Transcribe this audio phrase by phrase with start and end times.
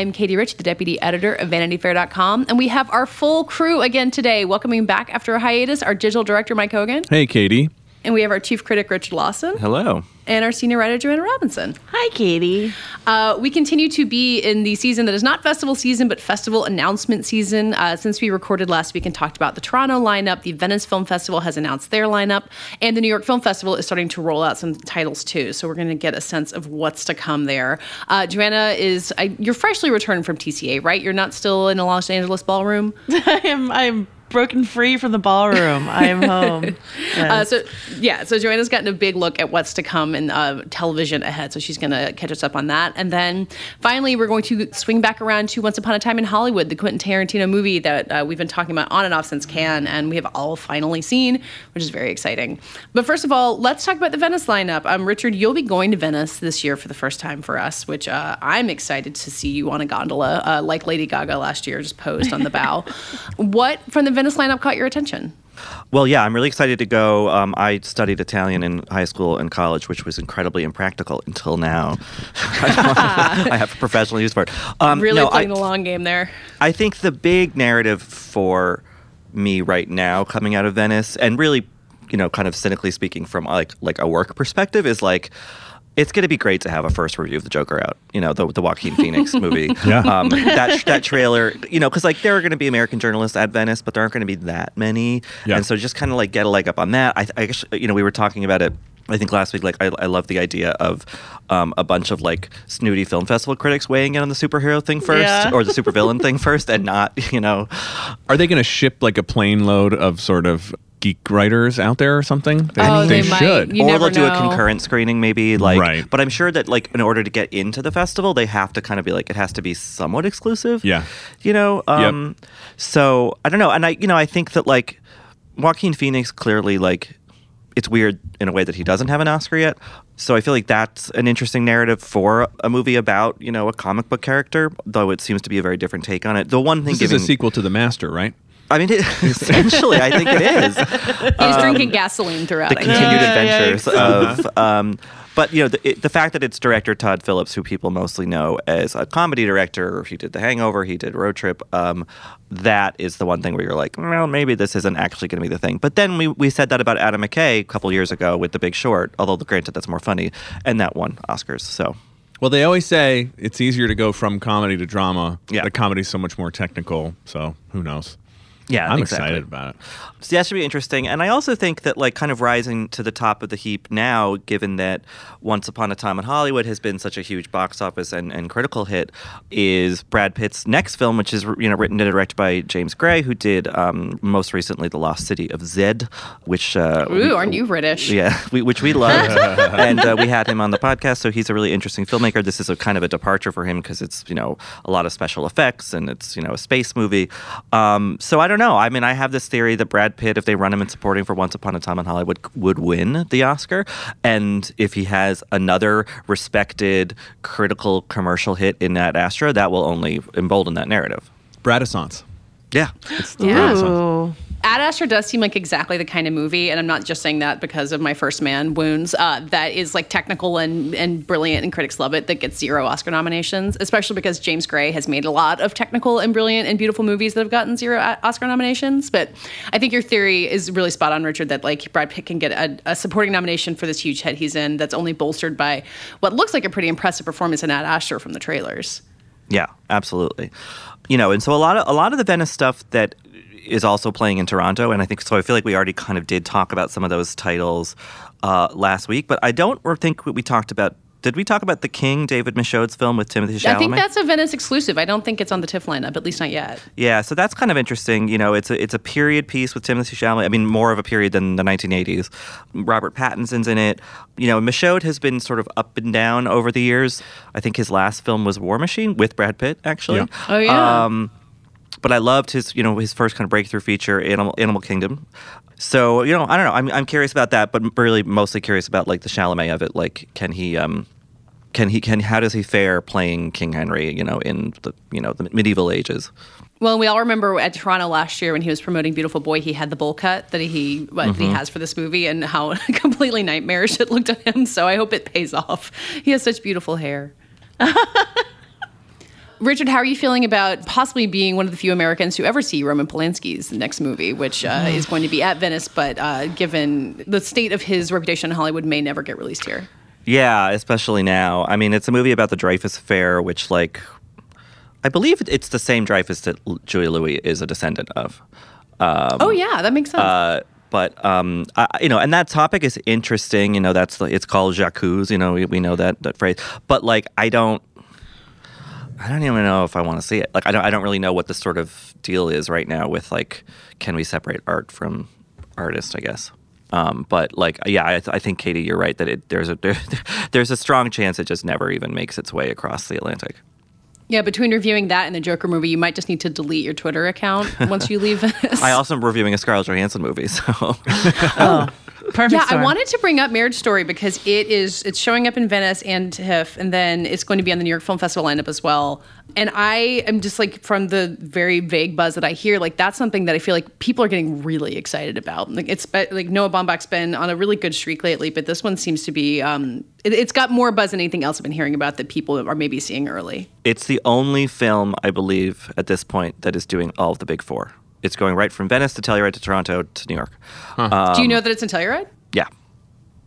[0.00, 4.10] I'm Katie Rich, the deputy editor of VanityFair.com, and we have our full crew again
[4.10, 4.46] today.
[4.46, 7.04] Welcoming back after a hiatus, our digital director, Mike Hogan.
[7.10, 7.68] Hey, Katie.
[8.02, 9.58] And we have our chief critic, Richard Lawson.
[9.58, 10.02] Hello.
[10.26, 11.74] And our senior writer, Joanna Robinson.
[11.88, 12.72] Hi, Katie.
[13.06, 16.64] Uh, we continue to be in the season that is not festival season, but festival
[16.64, 17.74] announcement season.
[17.74, 21.04] Uh, since we recorded last week and talked about the Toronto lineup, the Venice Film
[21.04, 22.44] Festival has announced their lineup,
[22.80, 25.52] and the New York Film Festival is starting to roll out some titles too.
[25.52, 27.78] So we're going to get a sense of what's to come there.
[28.08, 31.02] Uh, Joanna is I, you're freshly returned from TCA, right?
[31.02, 32.94] You're not still in a Los Angeles ballroom.
[33.10, 33.70] I am.
[33.72, 35.88] I'm broken free from the ballroom.
[35.88, 36.76] I am home.
[37.10, 37.30] Yes.
[37.30, 40.62] Uh, so yeah, so Joanna's gotten a big look at what's to come in uh,
[40.70, 41.52] television ahead.
[41.52, 43.48] So she's going to catch us up on that, and then
[43.80, 46.76] finally we're going to swing back around to Once Upon a Time in Hollywood, the
[46.76, 50.08] Quentin Tarantino movie that uh, we've been talking about on and off since Cannes, and
[50.08, 51.42] we have all finally seen,
[51.74, 52.60] which is very exciting.
[52.92, 54.86] But first of all, let's talk about the Venice lineup.
[54.86, 57.88] Um, Richard, you'll be going to Venice this year for the first time for us,
[57.88, 61.66] which uh, I'm excited to see you on a gondola, uh, like Lady Gaga last
[61.66, 62.84] year, just posed on the bow.
[63.36, 65.32] what from the Venice lineup caught your attention?
[65.92, 67.30] Well, yeah, I'm really excited to go.
[67.30, 71.96] Um, I studied Italian in high school and college, which was incredibly impractical until now.
[72.34, 74.50] I have a professional use for it.
[74.78, 76.30] Um, really no, playing I, the long game there.
[76.60, 78.82] I think the big narrative for
[79.32, 81.66] me right now, coming out of Venice, and really,
[82.10, 85.30] you know, kind of cynically speaking from like like a work perspective, is like
[85.96, 87.96] it's going to be great to have a first review of the Joker out.
[88.14, 89.70] You know, the, the Joaquin Phoenix movie.
[89.86, 90.00] Yeah.
[90.00, 91.52] Um, that that trailer.
[91.70, 94.02] You know, because like there are going to be American journalists at Venice, but there
[94.02, 95.22] aren't going to be that many.
[95.46, 95.56] Yeah.
[95.56, 97.16] And so just kind of like get a leg up on that.
[97.18, 98.72] I, I guess you know we were talking about it.
[99.08, 101.04] I think last week, like I, I love the idea of
[101.48, 105.00] um, a bunch of like snooty film festival critics weighing in on the superhero thing
[105.00, 105.50] first, Yeah.
[105.52, 107.66] or the supervillain thing first, and not you know
[108.28, 111.98] Are they going to ship like a plane load of sort of geek writers out
[111.98, 112.58] there or something?
[112.74, 113.38] They, Oh, they might.
[113.38, 113.76] should.
[113.76, 116.08] You or they'll do a concurrent screening maybe like Right.
[116.08, 118.82] but i'm sure that like in order to get into the festival they have to
[118.82, 121.04] kind of be like it has to be somewhat exclusive Yeah.
[121.40, 122.36] you know um
[122.76, 125.00] so i don't know and i you know i think that like
[125.56, 127.16] joaquin phoenix clearly like
[127.76, 129.78] it's weird in a way that he doesn't have an oscar yet
[130.16, 133.72] so i feel like that's an interesting narrative for a movie about you know a
[133.72, 136.60] comic book character though it seems to be a very different take on it the
[136.60, 138.34] one thing This giving is a sequel to The Master, right?
[138.70, 140.76] I mean it, essentially i think it is
[141.40, 142.70] He's drinking gasoline throughout.
[142.70, 142.96] Um, the I think.
[142.96, 143.86] continued Yeah, yeah, adventures
[144.46, 144.98] of um,
[145.36, 148.26] but you know the, it, the fact that it's director todd phillips who people mostly
[148.26, 152.06] know as a comedy director he did the hangover he did road trip um,
[152.50, 155.48] that is the one thing where you're like well maybe this isn't actually going to
[155.48, 158.10] be the thing but then we, we said that about adam mckay a couple years
[158.12, 160.30] ago with the big short although granted that's more funny
[160.64, 161.96] and that won oscars so
[162.40, 165.38] Well, they always say it's easier to go from comedy to drama.
[165.50, 165.62] Yeah.
[165.62, 167.14] The comedy's so much more technical.
[167.26, 168.16] So who knows?
[168.70, 169.26] Yeah I'm exactly.
[169.28, 169.80] excited about it.
[170.22, 171.08] So that should be interesting.
[171.08, 173.90] And I also think that like kind of rising to the top of the heap
[173.90, 175.00] now, given that
[175.40, 178.50] Once Upon a Time in Hollywood has been such a huge box office and, and
[178.50, 179.10] critical hit,
[179.50, 183.22] is Brad Pitt's next film, which is you know written and directed by James Gray,
[183.22, 186.06] who did um, most recently The Lost City of Zed,
[186.44, 188.10] which uh, Ooh, we- aren't you British?
[188.10, 189.30] yeah, we, which we love,
[189.78, 191.16] and uh, we had him on the podcast.
[191.18, 192.44] So he's a really interesting filmmaker.
[192.44, 195.06] This is a kind of a departure for him because it's you know a lot
[195.06, 197.30] of special effects and it's you know a space movie.
[197.72, 198.76] Um, so I don't know.
[198.76, 201.24] I mean, I have this theory that Brad Pitt, if they run him in supporting
[201.24, 203.84] for Once Upon a Time in Hollywood, would win the Oscar,
[204.22, 210.20] and if he has another respected critical commercial hit in Ad Astra, that will only
[210.34, 211.28] embolden that narrative.
[211.64, 212.22] Bradissance.
[212.72, 214.32] Yeah, It's the Yeah.
[214.62, 217.38] Ad Astra does seem like exactly the kind of movie, and I'm not just saying
[217.38, 219.14] that because of my first man wounds.
[219.14, 222.26] Uh, that is like technical and and brilliant, and critics love it.
[222.26, 226.18] That gets zero Oscar nominations, especially because James Gray has made a lot of technical
[226.18, 229.08] and brilliant and beautiful movies that have gotten zero Oscar nominations.
[229.08, 229.30] But
[229.72, 231.48] I think your theory is really spot on, Richard.
[231.48, 234.54] That like Brad Pitt can get a, a supporting nomination for this huge hit he's
[234.54, 234.76] in.
[234.76, 235.84] That's only bolstered by
[236.20, 239.00] what looks like a pretty impressive performance in Ad Astra from the trailers.
[239.48, 240.50] Yeah, absolutely.
[241.08, 243.14] You know, and so a lot of a lot of the Venice stuff that
[243.70, 245.36] is also playing in Toronto, and I think so.
[245.36, 247.96] I feel like we already kind of did talk about some of those titles
[248.42, 251.88] uh, last week, but I don't think we talked about Did we talk about The
[251.88, 253.74] King, David Michôd's film with Timothée Chalamet?
[253.74, 254.96] I think that's a Venice exclusive.
[254.96, 256.80] I don't think it's on the TIFF lineup, at least not yet.
[256.96, 258.28] Yeah, so that's kind of interesting.
[258.28, 260.44] You know, it's a it's a period piece with Timothée Chalamet.
[260.46, 262.30] I mean, more of a period than the 1980s.
[262.72, 264.00] Robert Pattinson's in it.
[264.38, 267.22] You know, Michôd has been sort of up and down over the years.
[267.54, 270.20] I think his last film was War Machine with Brad Pitt, actually.
[270.20, 270.26] Yeah.
[270.48, 271.04] Oh, yeah.
[271.04, 271.30] Um,
[272.02, 275.26] but I loved his, you know, his first kind of breakthrough feature, Animal Animal Kingdom.
[275.78, 276.72] So you know, I don't know.
[276.72, 279.96] I'm I'm curious about that, but really mostly curious about like the Chalamet of it.
[279.96, 281.06] Like, can he um,
[281.72, 284.14] can he can how does he fare playing King Henry?
[284.14, 286.30] You know, in the you know the medieval ages.
[286.80, 289.74] Well, we all remember at Toronto last year when he was promoting Beautiful Boy, he
[289.74, 291.54] had the bowl cut that he what, that he Mm-hmm.
[291.54, 294.66] has for this movie, and how completely nightmarish it looked on him.
[294.66, 295.92] So I hope it pays off.
[296.24, 297.32] He has such beautiful hair.
[299.60, 302.62] Richard, how are you feeling about possibly being one of the few Americans who ever
[302.62, 306.46] see Roman Polanski's next movie, which uh, is going to be at Venice, but uh,
[306.48, 309.86] given the state of his reputation in Hollywood, may never get released here?
[310.24, 311.66] Yeah, especially now.
[311.66, 314.00] I mean, it's a movie about the Dreyfus Affair, which, like,
[315.04, 318.40] I believe it's the same Dreyfus that Julia Louis is a descendant of.
[318.98, 320.22] oh yeah, that makes sense.
[320.22, 320.60] Uh,
[320.90, 323.74] but um, I, you know, and that topic is interesting.
[323.74, 325.30] You know, that's the, it's called j'accuse.
[325.30, 326.56] You know, we, we know that that phrase.
[326.86, 327.80] But like, I don't,
[329.20, 330.50] I don't even know if I want to see it.
[330.54, 333.06] Like, I don't, I don't really know what the sort of deal is right now
[333.06, 333.64] with like,
[333.98, 335.28] can we separate art from
[335.76, 336.16] artist?
[336.16, 336.50] I guess.
[336.92, 339.96] Um, but like, yeah, I, I think Katie, you're right that it, there's a there,
[340.52, 343.56] there's a strong chance it just never even makes its way across the Atlantic.
[344.30, 346.94] Yeah, between reviewing that and the Joker movie, you might just need to delete your
[346.94, 348.80] Twitter account once you leave Venice.
[348.80, 351.88] I also am reviewing a Scarlett Johansson movie, so oh,
[352.32, 352.52] Perfect.
[352.52, 355.68] yeah, I wanted to bring up Marriage Story because it is it's showing up in
[355.68, 358.48] Venice and TIFF, and then it's going to be on the New York Film Festival
[358.48, 359.20] lineup as well.
[359.56, 363.16] And I am just like from the very vague buzz that I hear, like that's
[363.18, 365.70] something that I feel like people are getting really excited about.
[365.70, 368.82] Like it's be- like Noah Baumbach's been on a really good streak lately, but this
[368.82, 371.72] one seems to be um, it, it's got more buzz than anything else I've been
[371.72, 373.68] hearing about that people are maybe seeing early.
[373.84, 377.46] It's the only film, I believe, at this point that is doing all of the
[377.46, 377.92] big four.
[378.22, 380.52] It's going right from Venice to Telluride to Toronto to New York.
[380.98, 382.26] Um, Do you know that it's in Telluride?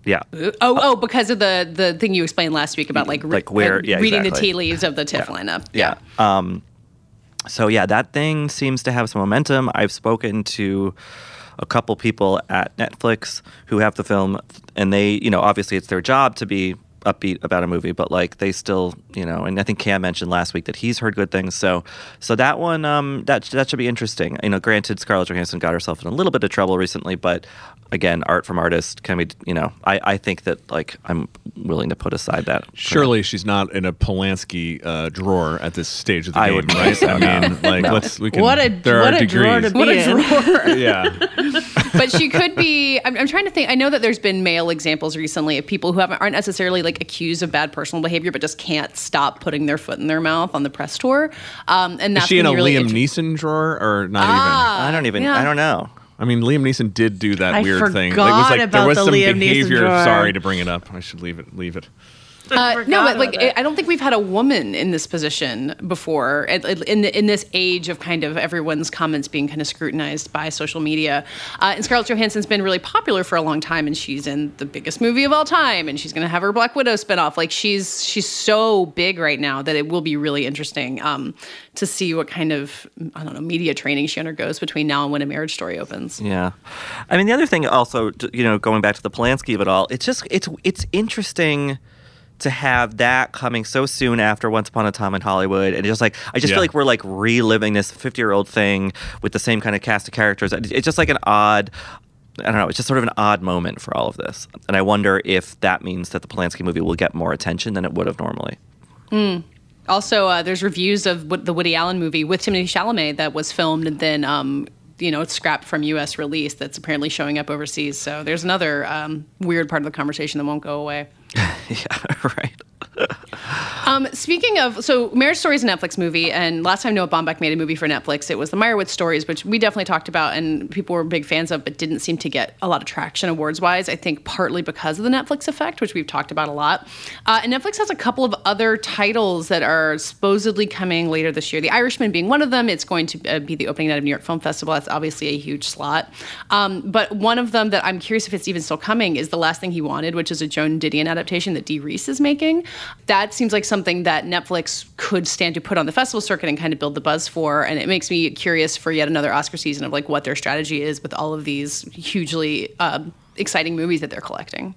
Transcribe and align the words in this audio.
Yeah. 0.06 0.22
Yeah. 0.34 0.52
Oh, 0.62 0.78
oh, 0.82 0.96
because 0.96 1.30
of 1.30 1.40
the 1.40 1.70
the 1.72 1.94
thing 1.96 2.14
you 2.14 2.24
explained 2.24 2.54
last 2.54 2.78
week 2.78 2.90
about 2.90 3.08
like, 3.08 3.24
re- 3.24 3.30
Like 3.30 3.52
where- 3.52 3.78
uh, 3.78 3.82
yeah, 3.84 3.98
reading 4.00 4.24
the 4.24 4.32
tea 4.32 4.54
leaves 4.54 4.84
of 4.84 4.96
the 4.96 5.06
TIFF 5.06 5.28
lineup. 5.28 5.66
Yeah. 5.74 5.96
Um, 6.20 6.62
so, 7.48 7.68
yeah, 7.68 7.86
that 7.86 8.14
thing 8.14 8.50
seems 8.50 8.84
to 8.84 8.92
have 8.92 9.10
some 9.10 9.20
momentum. 9.20 9.70
I've 9.76 9.92
spoken 9.92 10.44
to 10.46 10.94
a 11.60 11.66
couple 11.66 11.96
people 11.96 12.42
at 12.50 12.76
Netflix 12.78 13.42
who 13.68 13.80
have 13.80 13.96
the 13.96 14.04
film, 14.04 14.40
and 14.76 14.92
they, 14.94 15.20
you 15.22 15.30
know, 15.30 15.42
obviously 15.42 15.78
it's 15.78 15.88
their 15.88 16.02
job 16.02 16.36
to 16.38 16.46
be 16.46 16.76
upbeat 17.04 17.44
about 17.44 17.64
a 17.64 17.68
movie, 17.68 17.92
but 17.92 18.12
like 18.12 18.38
they 18.38 18.52
still, 18.52 18.94
you 19.16 19.26
know, 19.26 19.46
and 19.46 19.60
I 19.60 19.64
think 19.64 19.80
Cam 19.80 20.02
mentioned 20.02 20.30
last 20.32 20.54
week 20.54 20.66
that 20.66 20.76
he's 20.78 21.00
heard 21.00 21.16
good 21.16 21.32
things. 21.32 21.56
So, 21.56 21.84
so 22.20 22.36
that 22.36 22.60
one, 22.60 22.86
um, 22.86 23.24
that 23.26 23.44
that 23.46 23.70
should 23.70 23.78
be 23.78 23.88
interesting. 23.88 24.38
You 24.44 24.50
know, 24.50 24.60
granted, 24.60 25.00
Scarlett 25.00 25.30
Johansson 25.30 25.60
got 25.60 25.74
herself 25.74 26.02
in 26.02 26.08
a 26.08 26.12
little 26.12 26.32
bit 26.32 26.44
of 26.44 26.50
trouble 26.50 26.78
recently, 26.78 27.16
but 27.16 27.46
again, 27.92 28.24
art 28.26 28.46
from 28.46 28.58
artist 28.58 29.04
can 29.04 29.18
be, 29.18 29.28
you 29.46 29.54
know, 29.54 29.72
I 29.86 30.00
I 30.04 30.18
think 30.18 30.44
that 30.44 30.72
like 30.72 30.96
I'm 31.06 31.28
willing 31.56 31.90
to 31.90 31.96
put 31.96 32.14
aside 32.14 32.46
that. 32.46 32.66
for 32.68 32.76
Surely 32.78 33.22
she's 33.22 33.46
not 33.46 33.72
in 33.74 33.86
a 33.86 33.94
Polanski 33.94 34.84
uh, 34.84 35.10
drawer 35.10 35.60
at 35.62 35.76
this 35.76 35.88
stage 35.88 36.28
of 36.28 36.34
the 36.34 36.40
I 36.40 36.48
game, 36.48 36.56
would 36.56 36.74
right? 36.74 36.98
so, 36.98 37.08
I 37.08 37.18
no. 37.20 37.40
mean, 37.50 37.62
like 37.62 37.84
No. 37.84 37.94
let's 37.94 38.20
we 38.20 38.32
can. 38.32 38.42
What 38.42 38.60
a 38.60 38.70
there 38.70 39.02
what 39.02 39.14
are 39.14 39.18
a 39.18 39.20
degrees. 39.20 39.32
drawer 39.44 39.62
to 39.62 39.70
be 39.72 39.78
What 39.80 39.90
a 39.90 40.10
in. 40.10 40.10
drawer. 40.10 40.68
yeah, 40.78 41.62
but 41.94 42.12
she 42.12 42.28
could 42.30 42.56
be. 42.56 43.00
I'm, 43.06 43.16
I'm 43.18 43.28
trying 43.28 43.46
to 43.46 43.52
think. 43.52 43.70
I 43.70 43.76
know 43.76 43.90
that 43.90 44.02
there's 44.02 44.20
been 44.20 44.44
male 44.44 44.70
examples 44.70 45.16
recently 45.16 45.58
of 45.58 45.66
people 45.66 45.94
who 45.94 46.00
haven't 46.00 46.20
aren't 46.22 46.34
necessarily 46.34 46.82
like 46.82 47.02
accused 47.02 47.42
of 47.44 47.52
bad 47.52 47.72
personal 47.72 48.02
behavior, 48.04 48.32
but 48.32 48.42
just 48.42 48.58
can't 48.58 48.96
stop 48.98 49.40
putting 49.40 49.66
their 49.66 49.78
foot 49.78 50.00
in 50.00 50.08
their 50.08 50.20
mouth 50.22 50.54
on 50.54 50.64
the 50.64 50.70
press 50.70 50.98
tour. 50.98 51.32
Um, 51.68 51.98
and 52.02 52.16
that's 52.16 52.26
is 52.26 52.30
she 52.30 52.40
in 52.40 52.46
a 52.46 52.54
really 52.54 52.74
Liam 52.74 52.82
inter- 52.82 52.96
Neeson 52.96 53.36
drawer 53.38 53.82
or 53.82 54.08
not 54.10 54.24
Ah, 54.26 54.88
I 54.88 54.92
don't 54.92 55.06
even. 55.06 55.24
yeah. 55.24 55.38
I 55.40 55.44
don't 55.44 55.56
know. 55.58 55.90
I 56.20 56.26
mean, 56.26 56.42
Liam 56.42 56.62
Neeson 56.62 56.94
did 56.94 57.18
do 57.20 57.36
that 57.36 57.56
I 57.56 57.62
weird 57.62 57.92
thing. 57.92 58.10
It 58.10 58.12
forgot 58.12 58.38
was 58.38 58.50
like 58.50 58.58
there 58.60 58.66
about 58.68 58.88
was 58.88 58.98
the 58.98 59.06
some 59.06 59.14
Liam 59.14 59.34
Neeson 59.36 59.40
behavior. 59.40 59.78
drawer. 59.80 60.04
Sorry 60.04 60.34
to 60.34 60.40
bring 60.40 60.60
it 60.60 60.68
up. 60.68 60.94
I 60.94 61.00
should 61.00 61.22
leave 61.22 61.40
it. 61.40 61.56
Leave 61.58 61.76
it. 61.76 61.88
Uh, 62.54 62.84
no, 62.88 63.04
but 63.04 63.18
like 63.18 63.34
it. 63.36 63.54
I 63.58 63.64
don't 63.64 63.76
think 63.76 63.88
we've 63.88 64.02
had 64.02 64.14
a 64.14 64.20
woman 64.20 64.76
in 64.76 64.92
this 64.92 65.08
position 65.08 65.76
before. 65.88 66.46
In 66.46 66.64
in, 66.84 67.02
the, 67.02 67.18
in 67.18 67.26
this 67.26 67.46
age 67.54 67.90
of 67.90 68.00
kind 68.00 68.24
of 68.24 68.38
everyone's 68.38 68.90
comments 68.90 69.28
being 69.28 69.48
kind 69.48 69.62
of 69.62 69.68
scrutinized 69.68 70.32
by 70.32 70.50
social 70.50 70.82
media, 70.82 71.26
uh, 71.60 71.74
and 71.76 71.84
Scarlett 71.84 72.08
Johansson's 72.08 72.46
been 72.46 72.62
really 72.62 72.80
popular 72.80 73.24
for 73.24 73.36
a 73.36 73.42
long 73.42 73.60
time, 73.60 73.88
and 73.88 73.98
she's 73.98 74.28
in 74.28 74.54
the 74.58 74.66
biggest 74.66 75.02
movie 75.02 75.24
of 75.24 75.32
all 75.32 75.46
time, 75.46 75.90
and 75.90 76.00
she's 76.00 76.14
going 76.14 76.22
to 76.24 76.28
have 76.28 76.42
her 76.42 76.52
Black 76.52 76.76
Widow 76.76 76.94
spinoff. 76.94 77.38
Like 77.38 77.52
she's 77.52 78.04
she's 78.04 78.28
so 78.28 78.88
big 78.88 79.20
right 79.20 79.40
now 79.40 79.62
that 79.62 79.76
it 79.76 79.88
will 79.88 80.02
be 80.02 80.16
really 80.16 80.46
interesting 80.46 81.02
um, 81.02 81.34
to 81.76 81.86
see 81.86 82.14
what 82.14 82.28
kind 82.28 82.52
of 82.52 82.88
I 83.16 83.24
don't 83.24 83.34
know 83.34 83.42
media 83.42 83.74
training 83.74 84.08
she 84.08 84.20
undergoes 84.20 84.60
between 84.60 84.88
now 84.88 85.04
and 85.04 85.12
when 85.12 85.22
a 85.22 85.26
Marriage 85.26 85.54
Story 85.54 85.80
opens. 85.80 86.22
Yeah, 86.22 86.52
I 87.10 87.18
mean 87.18 87.28
the 87.28 87.34
other 87.34 87.48
thing 87.48 87.66
also, 87.66 88.12
you 88.32 88.44
know, 88.44 88.58
going 88.58 88.82
back 88.82 88.96
to 88.96 89.02
the 89.02 89.12
Polanski 89.12 89.56
of 89.56 89.62
it 89.62 89.68
all, 89.68 89.88
it's 89.90 90.06
just 90.06 90.28
it's 90.30 90.48
it's 90.64 90.86
interesting 90.92 91.78
to 92.40 92.50
have 92.50 92.98
that 92.98 93.32
coming 93.32 93.64
so 93.66 93.86
soon 93.86 94.20
after 94.20 94.50
Once 94.50 94.70
Upon 94.70 94.86
a 94.86 94.92
Time 94.92 95.16
in 95.16 95.22
Hollywood, 95.22 95.74
and 95.74 95.86
just 95.86 96.02
like 96.02 96.16
I 96.34 96.40
just 96.40 96.50
Yeah. 96.52 96.56
feel 96.56 96.64
like 96.64 96.74
we're 96.74 96.84
like 96.84 97.02
reliving 97.04 97.74
this 97.74 97.92
fifty 97.92 98.22
year 98.22 98.32
old 98.32 98.48
thing 98.50 98.92
with 99.22 99.32
the 99.34 99.40
same 99.40 99.62
kind 99.62 99.76
of 99.76 99.82
cast 99.82 100.08
of 100.08 100.14
characters. 100.14 100.52
It's 100.54 100.84
just 100.86 100.98
like 100.98 101.10
an 101.10 101.20
odd. 101.24 101.72
I 102.40 102.44
don't 102.44 102.56
know. 102.56 102.68
It's 102.68 102.78
just 102.78 102.88
sort 102.88 102.98
of 102.98 103.04
an 103.04 103.12
odd 103.16 103.42
moment 103.44 103.80
for 103.80 103.96
all 103.96 104.08
of 104.08 104.18
this, 104.18 104.48
and 104.68 104.76
I 104.76 104.82
wonder 104.82 105.22
if 105.24 105.60
that 105.62 105.84
means 105.84 106.10
that 106.10 106.22
the 106.24 106.28
Polanski 106.28 106.64
movie 106.64 106.82
will 106.82 106.96
get 106.96 107.14
more 107.14 107.32
attention 107.32 107.76
than 107.76 107.86
it 107.86 107.94
would 107.94 108.08
have 108.08 108.20
normally. 108.20 108.58
Also, 109.88 110.28
uh, 110.28 110.42
there's 110.42 110.64
reviews 110.64 111.06
of 111.06 111.30
what- 111.30 111.46
the 111.46 111.54
Woody 111.54 111.76
Allen 111.76 112.00
movie 112.00 112.24
with 112.24 112.42
Timothée 112.42 112.64
Chalamet 112.64 113.18
that 113.18 113.34
was 113.34 113.52
filmed 113.52 113.86
and 113.86 114.00
then, 114.00 114.24
um, 114.24 114.66
you 115.04 115.12
know, 115.12 115.20
it's 115.20 115.34
scrapped 115.34 115.66
from 115.66 115.84
U.S. 115.84 116.18
release. 116.18 116.54
That's 116.54 116.78
apparently 116.78 117.10
showing 117.10 117.38
up 117.38 117.50
overseas. 117.50 118.00
So 118.00 118.24
there's 118.24 118.46
another 118.46 118.86
um, 118.86 119.26
weird 119.40 119.68
part 119.68 119.82
of 119.82 119.84
the 119.84 119.92
conversation 119.92 120.38
that 120.38 120.46
won't 120.46 120.64
go 120.64 120.80
away. 120.80 121.10
yeah, 121.36 121.86
right. 122.38 122.54
Um, 123.86 124.08
speaking 124.14 124.60
of, 124.60 124.84
so 124.84 125.10
Marriage 125.12 125.38
Story 125.38 125.56
is 125.56 125.64
a 125.64 125.68
Netflix 125.68 125.98
movie, 125.98 126.32
and 126.32 126.64
last 126.64 126.84
time 126.84 126.94
Noah 126.94 127.08
Baumbach 127.08 127.42
made 127.42 127.52
a 127.52 127.56
movie 127.56 127.76
for 127.76 127.88
Netflix, 127.88 128.30
it 128.32 128.38
was 128.38 128.50
the 128.50 128.58
Meyerowitz 128.58 128.90
Stories, 128.90 129.28
which 129.28 129.46
we 129.46 129.60
definitely 129.60 129.86
talked 129.86 130.08
about 130.08 130.36
and 130.36 130.70
people 130.72 130.96
were 130.96 131.04
big 131.04 131.26
fans 131.26 131.52
of, 131.52 131.64
but 131.64 131.78
didn't 131.78 132.00
seem 132.00 132.18
to 132.18 132.30
get 132.30 132.56
a 132.62 132.68
lot 132.68 132.82
of 132.82 132.86
traction 132.86 133.30
awards 133.30 133.60
wise. 133.60 133.90
I 133.90 133.96
think 133.96 134.24
partly 134.24 134.62
because 134.62 135.00
of 135.00 135.04
the 135.04 135.10
Netflix 135.10 135.48
effect, 135.48 135.82
which 135.82 135.94
we've 135.94 136.08
talked 136.08 136.32
about 136.32 136.48
a 136.48 136.52
lot. 136.52 136.88
Uh, 137.26 137.42
and 137.44 137.52
Netflix 137.52 137.78
has 137.78 137.90
a 137.90 137.96
couple 137.96 138.24
of 138.24 138.34
other 138.46 138.78
titles 138.78 139.48
that 139.50 139.64
are 139.64 139.98
supposedly 139.98 140.66
coming 140.66 141.10
later 141.10 141.32
this 141.32 141.52
year. 141.52 141.62
The 141.62 141.70
Irishman 141.70 142.12
being 142.12 142.28
one 142.28 142.42
of 142.42 142.52
them. 142.52 142.70
It's 142.70 142.86
going 142.86 143.06
to 143.08 143.30
uh, 143.30 143.40
be 143.40 143.56
the 143.56 143.68
opening 143.68 143.90
night 143.90 143.98
of 143.98 144.04
New 144.04 144.10
York 144.10 144.24
Film 144.24 144.40
Festival. 144.40 144.74
That's 144.74 144.88
obviously 144.88 145.28
a 145.28 145.38
huge 145.38 145.66
slot. 145.68 146.12
Um, 146.50 146.82
but 146.90 147.12
one 147.12 147.40
of 147.40 147.52
them 147.52 147.70
that 147.72 147.84
I'm 147.86 148.00
curious 148.00 148.28
if 148.28 148.34
it's 148.34 148.48
even 148.48 148.62
still 148.62 148.78
coming 148.78 149.16
is 149.16 149.30
The 149.30 149.38
Last 149.38 149.62
Thing 149.62 149.72
He 149.72 149.82
Wanted, 149.82 150.16
which 150.16 150.32
is 150.32 150.42
a 150.42 150.48
Joan 150.48 150.80
Didion 150.80 151.08
adaptation 151.08 151.54
that 151.54 151.66
Dee 151.66 151.80
Rees 151.80 152.08
is 152.08 152.22
making. 152.22 152.64
That 153.08 153.34
seems 153.34 153.54
like 153.54 153.66
something 153.66 154.04
that 154.04 154.26
Netflix 154.26 154.86
could 154.98 155.28
stand 155.28 155.56
to 155.56 155.62
put 155.62 155.78
on 155.78 155.86
the 155.86 155.92
festival 155.92 156.22
circuit 156.22 156.50
and 156.50 156.58
kind 156.58 156.74
of 156.74 156.80
build 156.80 156.96
the 156.96 157.02
buzz 157.02 157.28
for. 157.28 157.66
And 157.66 157.80
it 157.80 157.88
makes 157.88 158.10
me 158.10 158.30
curious 158.32 158.78
for 158.78 158.92
yet 158.92 159.08
another 159.08 159.32
Oscar 159.34 159.58
season 159.58 159.86
of 159.86 159.92
like 159.92 160.10
what 160.10 160.24
their 160.24 160.36
strategy 160.36 160.82
is 160.82 161.02
with 161.02 161.14
all 161.14 161.34
of 161.34 161.46
these 161.46 161.82
hugely 161.94 162.74
um, 162.80 163.14
exciting 163.38 163.76
movies 163.76 164.02
that 164.02 164.10
they're 164.10 164.22
collecting. 164.22 164.76